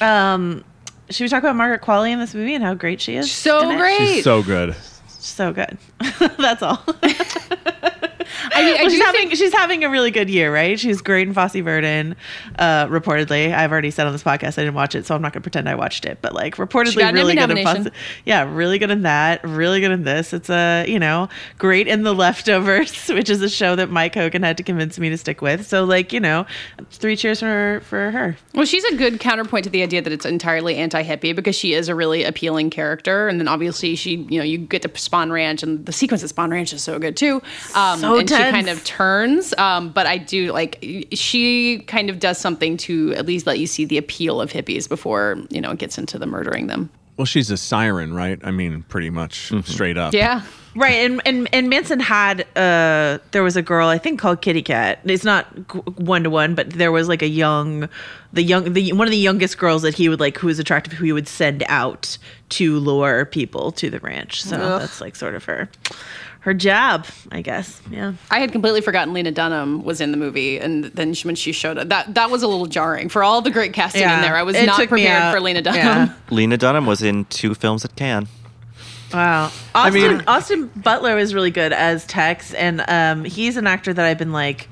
Um 0.00 0.64
should 1.10 1.24
we 1.24 1.28
talk 1.28 1.42
about 1.42 1.56
Margaret 1.56 1.82
Qualley 1.82 2.10
in 2.10 2.18
this 2.18 2.34
movie 2.34 2.54
and 2.54 2.64
how 2.64 2.74
great 2.74 3.00
she 3.00 3.16
is? 3.16 3.30
So 3.30 3.60
in 3.60 3.72
it? 3.72 3.76
great. 3.76 3.98
she's 3.98 4.24
so 4.24 4.42
good 4.42 4.74
so 5.22 5.52
good. 5.52 5.78
That's 6.38 6.62
all. 6.62 6.84
I 8.52 8.64
mean, 8.64 8.74
Well, 8.74 8.84
she's 8.90 8.92
think- 9.02 9.04
having 9.04 9.30
she's 9.30 9.52
having 9.52 9.84
a 9.84 9.90
really 9.90 10.10
good 10.10 10.28
year, 10.30 10.52
right? 10.52 10.78
She's 10.78 11.00
great 11.00 11.28
in 11.28 11.34
Fosse 11.34 11.52
Verdon, 11.54 12.16
uh, 12.58 12.86
reportedly. 12.86 13.54
I've 13.54 13.72
already 13.72 13.90
said 13.90 14.06
on 14.06 14.12
this 14.12 14.22
podcast 14.22 14.58
I 14.58 14.62
didn't 14.62 14.74
watch 14.74 14.94
it, 14.94 15.06
so 15.06 15.14
I'm 15.14 15.22
not 15.22 15.32
gonna 15.32 15.42
pretend 15.42 15.68
I 15.68 15.74
watched 15.74 16.04
it. 16.04 16.18
But 16.22 16.34
like 16.34 16.56
reportedly 16.56 17.12
really 17.12 17.34
good 17.34 17.50
in 17.50 17.64
Fosse. 17.64 17.88
Yeah, 18.24 18.48
really 18.52 18.78
good 18.78 18.90
in 18.90 19.02
that. 19.02 19.40
Really 19.46 19.80
good 19.80 19.92
in 19.92 20.04
this. 20.04 20.32
It's 20.32 20.50
a 20.50 20.84
you 20.88 20.98
know 20.98 21.28
great 21.58 21.86
in 21.88 22.02
the 22.02 22.14
leftovers, 22.22 23.08
which 23.08 23.30
is 23.30 23.42
a 23.42 23.48
show 23.48 23.76
that 23.76 23.90
Mike 23.90 24.14
Hogan 24.14 24.42
had 24.42 24.56
to 24.56 24.62
convince 24.62 24.98
me 24.98 25.08
to 25.10 25.18
stick 25.18 25.42
with. 25.42 25.66
So 25.66 25.84
like 25.84 26.12
you 26.12 26.20
know, 26.20 26.46
three 26.90 27.16
cheers 27.16 27.40
for 27.40 27.80
for 27.84 28.10
her. 28.10 28.36
Well, 28.54 28.66
she's 28.66 28.84
a 28.84 28.96
good 28.96 29.20
counterpoint 29.20 29.64
to 29.64 29.70
the 29.70 29.82
idea 29.82 30.02
that 30.02 30.12
it's 30.12 30.26
entirely 30.26 30.76
anti-hippie 30.76 31.34
because 31.34 31.54
she 31.56 31.74
is 31.74 31.88
a 31.88 31.94
really 31.94 32.24
appealing 32.24 32.70
character, 32.70 33.28
and 33.28 33.38
then 33.40 33.48
obviously 33.48 33.94
she, 33.94 34.16
you 34.16 34.38
know, 34.38 34.44
you 34.44 34.58
get 34.58 34.82
to 34.82 34.88
Spahn 34.88 35.30
Ranch, 35.30 35.62
and 35.62 35.84
the 35.86 35.92
sequence 35.92 36.22
at 36.22 36.30
Spahn 36.30 36.50
Ranch 36.50 36.72
is 36.72 36.82
so 36.82 36.98
good 36.98 37.16
too. 37.16 37.42
Um, 37.74 37.98
So 38.00 38.18
she 38.36 38.50
kind 38.50 38.68
of 38.68 38.82
turns. 38.84 39.54
Um, 39.58 39.90
but 39.90 40.06
I 40.06 40.18
do 40.18 40.52
like 40.52 40.84
she 41.12 41.80
kind 41.86 42.10
of 42.10 42.18
does 42.18 42.38
something 42.38 42.76
to 42.78 43.14
at 43.14 43.26
least 43.26 43.46
let 43.46 43.58
you 43.58 43.66
see 43.66 43.84
the 43.84 43.98
appeal 43.98 44.40
of 44.40 44.50
hippies 44.52 44.88
before 44.88 45.38
you 45.50 45.60
know 45.60 45.70
it 45.72 45.78
gets 45.78 45.98
into 45.98 46.18
the 46.18 46.26
murdering 46.26 46.66
them. 46.66 46.90
Well, 47.18 47.26
she's 47.26 47.50
a 47.50 47.58
siren, 47.58 48.14
right? 48.14 48.40
I 48.42 48.50
mean, 48.50 48.84
pretty 48.88 49.10
much 49.10 49.50
Mm-hmm. 49.50 49.70
straight 49.70 49.98
up. 49.98 50.14
Yeah. 50.14 50.42
Right, 50.74 50.94
and, 51.04 51.20
and 51.26 51.50
and 51.52 51.68
Manson 51.68 52.00
had 52.00 52.46
uh 52.56 53.18
there 53.32 53.42
was 53.42 53.56
a 53.56 53.62
girl 53.62 53.88
I 53.88 53.98
think 53.98 54.18
called 54.18 54.40
Kitty 54.40 54.62
Cat. 54.62 55.00
It's 55.04 55.22
not 55.22 55.44
one 56.00 56.22
to 56.24 56.30
one, 56.30 56.54
but 56.54 56.70
there 56.70 56.90
was 56.90 57.08
like 57.08 57.20
a 57.20 57.28
young, 57.28 57.90
the 58.32 58.42
young 58.42 58.72
the 58.72 58.90
one 58.94 59.06
of 59.06 59.10
the 59.10 59.18
youngest 59.18 59.58
girls 59.58 59.82
that 59.82 59.94
he 59.94 60.08
would 60.08 60.18
like 60.18 60.38
who 60.38 60.46
was 60.46 60.58
attractive 60.58 60.94
who 60.94 61.04
he 61.04 61.12
would 61.12 61.28
send 61.28 61.62
out 61.68 62.16
to 62.50 62.78
lure 62.78 63.26
people 63.26 63.70
to 63.72 63.90
the 63.90 64.00
ranch. 64.00 64.42
So 64.42 64.56
Ugh. 64.56 64.80
that's 64.80 65.02
like 65.02 65.14
sort 65.14 65.34
of 65.34 65.44
her 65.44 65.68
her 66.42 66.52
job, 66.54 67.06
I 67.30 67.40
guess. 67.40 67.80
Yeah. 67.90 68.14
I 68.30 68.40
had 68.40 68.50
completely 68.52 68.80
forgotten 68.80 69.14
Lena 69.14 69.30
Dunham 69.30 69.84
was 69.84 70.00
in 70.00 70.10
the 70.10 70.16
movie, 70.16 70.58
and 70.58 70.84
then 70.84 71.14
she, 71.14 71.26
when 71.26 71.34
she 71.36 71.52
showed 71.52 71.78
up, 71.78 71.88
that 71.88 72.14
that 72.14 72.30
was 72.30 72.42
a 72.42 72.48
little 72.48 72.66
jarring. 72.66 73.08
For 73.08 73.22
all 73.22 73.40
the 73.42 73.50
great 73.50 73.72
casting 73.72 74.02
Yeah, 74.02 74.16
in 74.16 74.22
there, 74.22 74.36
I 74.36 74.42
was 74.42 74.56
it 74.56 74.66
not 74.66 74.76
prepared 74.88 75.32
for 75.34 75.40
Lena 75.40 75.62
Dunham. 75.62 75.80
Yeah. 75.86 76.14
Lena 76.30 76.56
Dunham 76.56 76.84
was 76.86 77.00
in 77.02 77.24
two 77.26 77.54
films 77.54 77.84
at 77.84 77.94
Cannes. 77.96 78.28
Wow. 79.12 79.52
Austin, 79.74 79.92
mean- 80.16 80.24
Austin 80.26 80.66
Butler 80.74 81.14
was 81.16 81.34
really 81.34 81.50
good 81.50 81.72
as 81.72 82.04
Tex, 82.06 82.54
and 82.54 82.82
um, 82.88 83.24
he's 83.24 83.56
an 83.56 83.66
actor 83.66 83.92
that 83.92 84.04
I've 84.04 84.18
been 84.18 84.32
like 84.32 84.68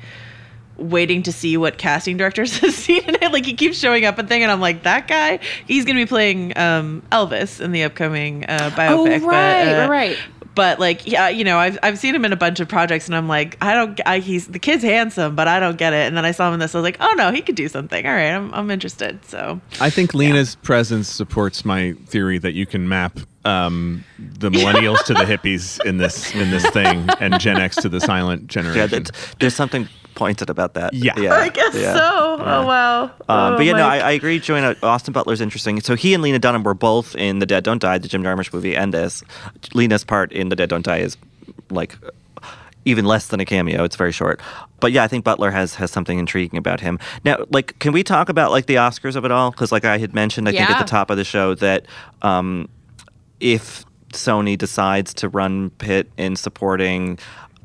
waiting 0.76 1.22
to 1.24 1.30
see 1.32 1.58
what 1.58 1.76
casting 1.76 2.16
directors 2.16 2.56
have 2.60 2.72
seen 2.72 3.02
in 3.04 3.16
it. 3.16 3.32
Like 3.32 3.44
he 3.44 3.54
keeps 3.54 3.78
showing 3.78 4.04
up 4.06 4.18
and 4.18 4.28
thing, 4.28 4.42
and 4.42 4.50
I'm 4.50 4.60
like, 4.60 4.84
that 4.84 5.06
guy, 5.08 5.40
he's 5.66 5.84
gonna 5.84 6.00
be 6.00 6.06
playing 6.06 6.56
um, 6.56 7.02
Elvis 7.12 7.60
in 7.60 7.72
the 7.72 7.82
upcoming 7.84 8.44
uh, 8.46 8.70
Oh, 8.72 8.76
biopic. 9.06 9.22
right, 9.22 9.64
but, 9.66 9.74
uh, 9.84 9.88
right, 9.88 9.88
right. 9.90 10.18
But 10.54 10.80
like, 10.80 11.06
yeah, 11.06 11.28
you 11.28 11.44
know, 11.44 11.58
I've 11.58 11.78
I've 11.82 11.98
seen 11.98 12.14
him 12.14 12.24
in 12.24 12.32
a 12.32 12.36
bunch 12.36 12.60
of 12.60 12.68
projects, 12.68 13.06
and 13.06 13.14
I'm 13.14 13.28
like, 13.28 13.56
I 13.60 13.74
don't, 13.74 14.00
I, 14.04 14.18
he's 14.18 14.48
the 14.48 14.58
kid's 14.58 14.82
handsome, 14.82 15.36
but 15.36 15.46
I 15.48 15.60
don't 15.60 15.78
get 15.78 15.92
it. 15.92 16.08
And 16.08 16.16
then 16.16 16.24
I 16.24 16.32
saw 16.32 16.48
him 16.48 16.54
in 16.54 16.60
this, 16.60 16.74
I 16.74 16.78
was 16.78 16.82
like, 16.82 16.96
oh 17.00 17.14
no, 17.16 17.30
he 17.30 17.40
could 17.40 17.54
do 17.54 17.68
something. 17.68 18.04
All 18.04 18.12
right, 18.12 18.30
I'm 18.30 18.52
I'm 18.52 18.70
interested. 18.70 19.24
So 19.24 19.60
I 19.80 19.90
think 19.90 20.12
Lena's 20.12 20.56
presence 20.56 21.08
supports 21.08 21.64
my 21.64 21.92
theory 22.06 22.38
that 22.38 22.52
you 22.52 22.66
can 22.66 22.88
map 22.88 23.18
um, 23.44 24.04
the 24.18 24.50
millennials 24.50 25.04
to 25.04 25.14
the 25.14 25.24
hippies 25.24 25.82
in 25.84 25.98
this 25.98 26.34
in 26.34 26.50
this 26.50 26.68
thing, 26.70 27.08
and 27.20 27.38
Gen 27.40 27.58
X 27.58 27.76
to 27.76 27.88
the 27.88 28.00
silent 28.00 28.48
generation. 28.48 29.04
Yeah, 29.04 29.32
there's 29.38 29.54
something 29.54 29.88
pointed 30.20 30.50
about 30.50 30.74
that. 30.74 30.92
Yeah. 30.92 31.18
yeah. 31.18 31.32
I 31.32 31.48
guess 31.48 31.74
yeah. 31.74 31.94
so. 31.94 32.36
Oh 32.38 32.66
wow. 32.66 33.04
Um, 33.04 33.10
Oh, 33.28 33.56
but 33.56 33.64
yeah, 33.64 33.72
no, 33.72 33.86
I, 33.86 33.96
I 33.96 34.10
agree. 34.10 34.38
Joanna 34.38 34.76
Austin 34.82 35.12
Butler's 35.14 35.40
interesting. 35.40 35.80
So 35.80 35.96
he 35.96 36.12
and 36.12 36.22
Lena 36.22 36.38
Dunham 36.38 36.62
were 36.62 36.74
both 36.74 37.16
in 37.16 37.38
The 37.38 37.46
Dead 37.46 37.64
Don't 37.64 37.80
Die, 37.80 37.96
the 37.96 38.06
Jim 38.06 38.22
Jarmusch 38.22 38.52
movie, 38.52 38.76
and 38.76 38.92
this. 38.92 39.24
Lena's 39.72 40.04
part 40.04 40.30
in 40.30 40.50
The 40.50 40.56
Dead 40.56 40.68
Don't 40.68 40.84
Die 40.84 40.98
is 40.98 41.16
like 41.70 41.96
even 42.84 43.06
less 43.06 43.28
than 43.28 43.40
a 43.40 43.46
cameo. 43.46 43.82
It's 43.82 43.96
very 43.96 44.12
short. 44.12 44.42
But 44.78 44.92
yeah, 44.92 45.04
I 45.04 45.08
think 45.08 45.24
Butler 45.24 45.50
has 45.50 45.74
has 45.76 45.90
something 45.90 46.18
intriguing 46.18 46.58
about 46.58 46.80
him. 46.80 46.98
Now, 47.24 47.46
like, 47.50 47.78
can 47.78 47.92
we 47.92 48.02
talk 48.02 48.28
about 48.28 48.50
like 48.50 48.66
the 48.66 48.74
Oscars 48.74 49.16
of 49.16 49.24
it 49.24 49.30
all? 49.30 49.50
Because 49.52 49.72
like 49.72 49.86
I 49.86 49.96
had 49.96 50.14
mentioned, 50.14 50.48
I 50.48 50.52
think 50.52 50.68
at 50.68 50.78
the 50.78 50.84
top 50.84 51.08
of 51.08 51.16
the 51.16 51.24
show 51.24 51.54
that 51.54 51.86
um, 52.20 52.68
if 53.40 53.86
Sony 54.12 54.58
decides 54.58 55.14
to 55.14 55.30
run 55.30 55.70
Pitt 55.70 56.10
in 56.18 56.36
supporting. 56.36 57.18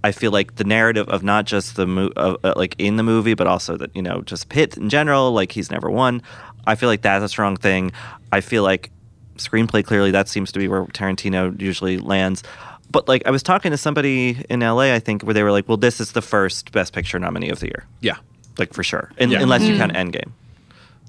I 0.06 0.12
feel 0.12 0.32
like 0.32 0.56
the 0.56 0.64
narrative 0.64 1.10
of 1.10 1.24
not 1.24 1.46
just 1.46 1.76
the 1.76 1.88
mo- 1.88 2.12
uh, 2.16 2.38
uh, 2.44 2.54
like 2.56 2.76
in 2.78 2.96
the 2.98 3.04
movie, 3.04 3.34
but 3.34 3.48
also 3.48 3.76
that 3.78 3.90
you 3.96 4.04
know 4.04 4.22
just 4.22 4.50
Pitt 4.50 4.78
in 4.78 4.88
general, 4.90 5.32
like 5.32 5.52
he's 5.52 5.72
never 5.72 5.90
won. 5.90 6.22
I 6.68 6.76
feel 6.76 6.90
like 6.90 7.02
that's 7.02 7.24
a 7.24 7.30
strong 7.30 7.58
thing. 7.58 7.92
I 8.32 8.42
feel 8.42 8.62
like 8.64 8.92
screenplay 9.38 9.84
clearly 9.84 10.12
that 10.12 10.28
seems 10.30 10.52
to 10.52 10.60
be 10.60 10.68
where 10.68 10.86
Tarantino 10.86 11.60
usually 11.60 11.98
lands. 11.98 12.44
But 12.92 13.08
like 13.08 13.24
I 13.26 13.32
was 13.32 13.42
talking 13.42 13.72
to 13.72 13.78
somebody 13.78 14.46
in 14.50 14.60
LA, 14.60 14.94
I 14.94 15.00
think, 15.00 15.24
where 15.24 15.34
they 15.34 15.42
were 15.44 15.52
like, 15.52 15.68
"Well, 15.68 15.78
this 15.78 16.00
is 16.00 16.12
the 16.12 16.22
first 16.22 16.72
Best 16.72 16.94
Picture 16.94 17.18
nominee 17.20 17.50
of 17.50 17.60
the 17.60 17.66
year, 17.68 17.86
yeah. 18.02 18.18
like 18.60 18.74
for 18.74 18.84
sure, 18.84 19.12
In, 19.18 19.32
Yeah. 19.32 19.42
unless 19.42 19.64
you 19.64 19.76
count 19.76 19.94
Endgame." 19.94 20.32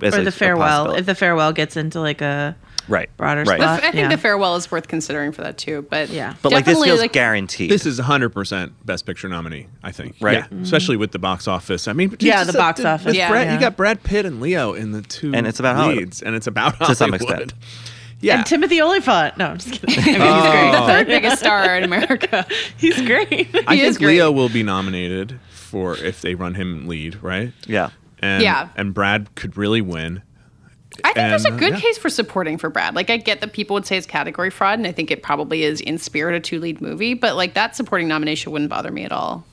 As 0.02 0.14
or 0.14 0.20
a- 0.20 0.22
the 0.22 0.28
a 0.28 0.32
farewell. 0.32 0.68
possibility. 0.68 1.00
If 1.00 1.06
the 1.06 1.14
farewell 1.14 1.52
gets 1.52 1.76
into 1.76 2.00
like 2.00 2.20
a 2.20 2.56
right, 2.88 3.08
broader 3.16 3.42
right. 3.44 3.60
spot. 3.60 3.78
I 3.82 3.90
think 3.90 3.94
yeah. 3.96 4.08
the 4.08 4.18
farewell 4.18 4.56
is 4.56 4.70
worth 4.70 4.88
considering 4.88 5.32
for 5.32 5.42
that 5.42 5.58
too. 5.58 5.86
But 5.90 6.10
Yeah. 6.10 6.34
But 6.42 6.52
like 6.52 6.64
this 6.64 6.74
definitely, 6.74 6.88
feels 6.88 7.00
like, 7.00 7.12
guaranteed. 7.12 7.70
This 7.70 7.86
is 7.86 7.98
100% 7.98 8.72
Best 8.84 9.06
Picture 9.06 9.28
nominee, 9.28 9.66
I 9.82 9.92
think. 9.92 10.16
Right. 10.20 10.44
Yeah. 10.50 10.58
Especially 10.62 10.96
with 10.96 11.12
the 11.12 11.18
box 11.18 11.48
office. 11.48 11.88
I 11.88 11.92
mean, 11.92 12.10
Yeah, 12.20 12.38
Jesus, 12.40 12.52
the 12.54 12.58
box 12.58 12.80
uh, 12.84 12.88
office. 12.90 13.14
Yeah. 13.16 13.28
Brad- 13.30 13.46
Yeah. 13.48 13.54
You 13.54 13.60
got 13.60 13.76
Brad 13.76 14.02
Pitt 14.02 14.24
and 14.26 14.40
Leo 14.40 14.72
in 14.74 14.92
the 14.92 15.02
two 15.02 15.32
And 15.34 15.46
it's 15.46 15.58
about 15.60 15.76
Hollywood. 15.76 15.98
leads, 16.04 16.22
and 16.22 16.34
it's 16.36 16.46
about 16.46 16.78
To 16.86 16.94
some 16.94 17.14
extent. 17.14 17.54
Yeah. 18.22 18.38
And 18.38 18.46
Timothy 18.46 18.80
Olyphant. 18.80 19.36
No, 19.36 19.48
I'm 19.48 19.58
just 19.58 19.72
kidding. 19.82 20.14
I 20.14 20.18
mean, 20.18 20.22
Oh. 20.22 20.40
he's 20.42 20.50
great. 20.50 20.72
the 20.72 20.86
third 20.86 21.06
biggest 21.06 21.38
star 21.38 21.76
in 21.76 21.84
America. 21.90 22.46
He's 22.78 22.96
great. 23.02 23.54
I 23.68 23.74
He 23.76 23.82
is 23.82 23.96
think 23.96 24.04
great. 24.06 24.14
Leo 24.14 24.32
will 24.32 24.48
be 24.48 24.62
nominated 24.62 25.38
for 25.50 25.98
if 25.98 26.22
they 26.22 26.34
run 26.34 26.54
him 26.54 26.88
lead, 26.88 27.22
right? 27.22 27.52
yeah. 27.66 27.90
And, 28.26 28.42
Yeah. 28.42 28.68
And 28.76 28.92
Brad 28.92 29.34
could 29.36 29.56
really 29.56 29.80
win. 29.80 30.22
I 31.04 31.12
think 31.12 31.28
there's 31.28 31.44
a 31.44 31.48
And, 31.48 31.56
uh, 31.56 31.58
good 31.60 31.72
yeah. 31.74 31.80
case 31.80 31.98
for 31.98 32.08
supporting 32.08 32.56
for 32.56 32.70
Brad. 32.70 32.94
Like 32.94 33.10
I 33.10 33.18
get 33.18 33.40
that 33.42 33.52
people 33.52 33.74
would 33.74 33.84
say 33.86 33.96
it's 33.98 34.06
category 34.06 34.48
fraud, 34.50 34.78
and 34.78 34.86
I 34.86 34.92
think 34.92 35.10
it 35.10 35.22
probably 35.22 35.62
is 35.62 35.80
in 35.82 35.98
spirit 35.98 36.34
a 36.34 36.40
two 36.40 36.58
lead 36.58 36.80
movie. 36.80 37.12
But 37.14 37.36
like 37.36 37.54
that 37.54 37.76
supporting 37.76 38.08
nomination 38.08 38.50
wouldn't 38.52 38.70
bother 38.70 38.90
me 38.90 39.04
at 39.04 39.12
all. 39.12 39.44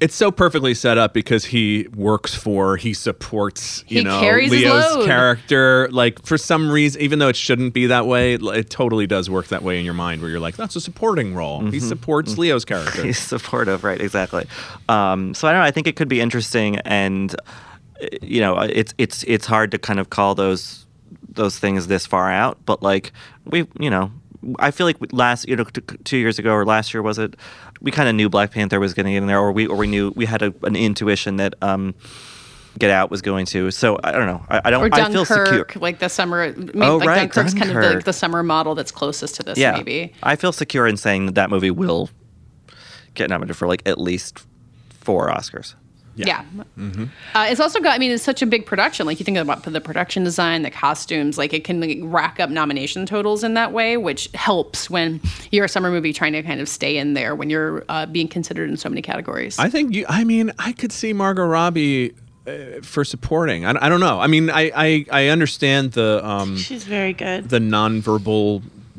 It's 0.00 0.16
so 0.16 0.32
perfectly 0.32 0.74
set 0.74 0.98
up 0.98 1.14
because 1.14 1.44
he 1.44 1.86
works 1.94 2.34
for, 2.34 2.76
he 2.76 2.92
supports, 2.92 3.84
you 3.86 3.98
He 3.98 4.04
know, 4.04 4.18
carries 4.18 4.50
Leo's 4.50 5.06
character. 5.06 5.88
Like 5.92 6.20
for 6.26 6.36
some 6.36 6.68
reason, 6.72 7.00
even 7.00 7.20
though 7.20 7.28
it 7.28 7.36
shouldn't 7.36 7.72
be 7.72 7.86
that 7.86 8.06
way, 8.08 8.34
it 8.34 8.68
totally 8.68 9.06
does 9.06 9.30
work 9.30 9.46
that 9.48 9.62
way 9.62 9.78
in 9.78 9.84
your 9.84 9.94
mind, 9.94 10.20
where 10.20 10.28
you're 10.28 10.40
like, 10.40 10.56
that's 10.56 10.74
a 10.74 10.80
supporting 10.80 11.34
role. 11.36 11.60
He 11.60 11.76
Mm-hmm. 11.78 11.86
supports 11.88 12.36
Leo's 12.36 12.64
character. 12.64 13.02
He's 13.06 13.16
supportive, 13.18 13.84
right? 13.84 14.00
Exactly. 14.00 14.44
Um, 14.88 15.34
so 15.34 15.46
I 15.46 15.52
don't 15.52 15.60
know. 15.60 15.66
I 15.66 15.70
think 15.70 15.86
it 15.86 15.94
could 15.94 16.08
be 16.08 16.20
interesting, 16.20 16.78
and 16.80 17.32
you 18.22 18.40
know, 18.40 18.58
it's 18.58 18.94
it's 18.98 19.22
it's 19.24 19.46
hard 19.46 19.70
to 19.72 19.78
kind 19.78 19.98
of 20.00 20.10
call 20.10 20.34
those 20.34 20.86
those 21.28 21.58
things 21.58 21.86
this 21.86 22.06
far 22.06 22.30
out. 22.30 22.58
But 22.66 22.82
like 22.82 23.12
we, 23.44 23.66
you 23.78 23.90
know, 23.90 24.10
I 24.58 24.70
feel 24.70 24.86
like 24.86 24.96
last 25.12 25.48
you 25.48 25.56
know 25.56 25.64
t- 25.64 25.80
two 26.04 26.16
years 26.18 26.38
ago 26.38 26.52
or 26.52 26.64
last 26.64 26.92
year 26.94 27.02
was 27.02 27.18
it? 27.18 27.34
We 27.80 27.90
kind 27.90 28.08
of 28.08 28.14
knew 28.14 28.28
Black 28.28 28.52
Panther 28.52 28.78
was 28.80 28.94
going 28.94 29.06
to 29.06 29.12
get 29.12 29.18
in 29.18 29.26
there, 29.26 29.38
or 29.40 29.50
we 29.52 29.66
or 29.66 29.76
we 29.76 29.86
knew 29.86 30.12
we 30.14 30.26
had 30.26 30.42
a, 30.42 30.54
an 30.62 30.76
intuition 30.76 31.36
that. 31.36 31.54
Um, 31.62 31.94
Get 32.78 32.88
Out 32.88 33.10
was 33.10 33.20
going 33.20 33.44
to, 33.48 33.70
so 33.70 34.00
I 34.02 34.12
don't 34.12 34.24
know. 34.24 34.46
I, 34.48 34.62
I 34.64 34.70
don't. 34.70 34.82
Or 34.90 34.94
I 34.94 35.12
feel 35.12 35.26
secure. 35.26 35.44
Dunkirk, 35.44 35.76
like 35.76 35.98
the 35.98 36.08
summer. 36.08 36.54
Maybe, 36.56 36.80
Oh, 36.80 36.96
like 36.96 37.06
right, 37.06 37.16
Dunkirk's 37.30 37.52
kind 37.52 37.68
of 37.68 37.74
the, 37.76 37.82
Dunkirk. 37.82 38.04
the 38.04 38.12
summer 38.14 38.42
model 38.42 38.74
that's 38.74 38.90
closest 38.90 39.34
to 39.34 39.42
this. 39.42 39.58
yeah, 39.58 39.72
maybe. 39.72 40.14
I 40.22 40.36
feel 40.36 40.52
secure 40.52 40.86
in 40.86 40.96
saying 40.96 41.26
that 41.26 41.34
that 41.34 41.50
movie 41.50 41.70
will 41.70 42.08
get 43.12 43.28
nominated 43.28 43.58
for 43.58 43.68
like 43.68 43.82
at 43.84 43.98
least 43.98 44.46
four 44.88 45.28
Oscars. 45.28 45.74
Yeah. 46.14 46.44
Mm-hmm. 46.78 47.04
Uh, 47.34 47.46
it's 47.48 47.60
also 47.60 47.80
got, 47.80 47.94
I 47.94 47.98
mean, 47.98 48.10
it's 48.10 48.22
such 48.22 48.42
a 48.42 48.46
big 48.46 48.66
production. 48.66 49.06
Like, 49.06 49.18
you 49.18 49.24
think 49.24 49.38
about 49.38 49.62
the 49.64 49.80
production 49.80 50.24
design, 50.24 50.62
the 50.62 50.70
costumes, 50.70 51.38
like, 51.38 51.52
it 51.54 51.64
can 51.64 51.80
like, 51.80 51.98
rack 52.02 52.38
up 52.38 52.50
nomination 52.50 53.06
totals 53.06 53.42
in 53.42 53.54
that 53.54 53.72
way, 53.72 53.96
which 53.96 54.28
helps 54.34 54.90
when 54.90 55.20
you're 55.50 55.64
a 55.64 55.68
summer 55.68 55.90
movie 55.90 56.12
trying 56.12 56.34
to 56.34 56.42
kind 56.42 56.60
of 56.60 56.68
stay 56.68 56.98
in 56.98 57.14
there 57.14 57.34
when 57.34 57.48
you're 57.48 57.84
uh, 57.88 58.04
being 58.06 58.28
considered 58.28 58.68
in 58.68 58.76
so 58.76 58.88
many 58.88 59.00
categories. 59.00 59.58
I 59.58 59.70
think 59.70 59.94
you. 59.94 60.04
I 60.08 60.24
mean, 60.24 60.52
I 60.58 60.72
could 60.72 60.92
see 60.92 61.12
Margot 61.12 61.46
Robbie 61.46 62.14
uh, 62.46 62.82
for 62.82 63.04
supporting. 63.04 63.64
I, 63.64 63.86
I 63.86 63.88
don't 63.88 64.00
know. 64.00 64.20
I 64.20 64.26
mean, 64.26 64.50
I 64.50 64.70
I, 64.74 65.06
I 65.10 65.26
understand 65.28 65.92
the 65.92 66.20
um, 66.26 66.58
She's 66.58 66.84
very 66.84 67.14
good. 67.14 67.48
the 67.48 67.60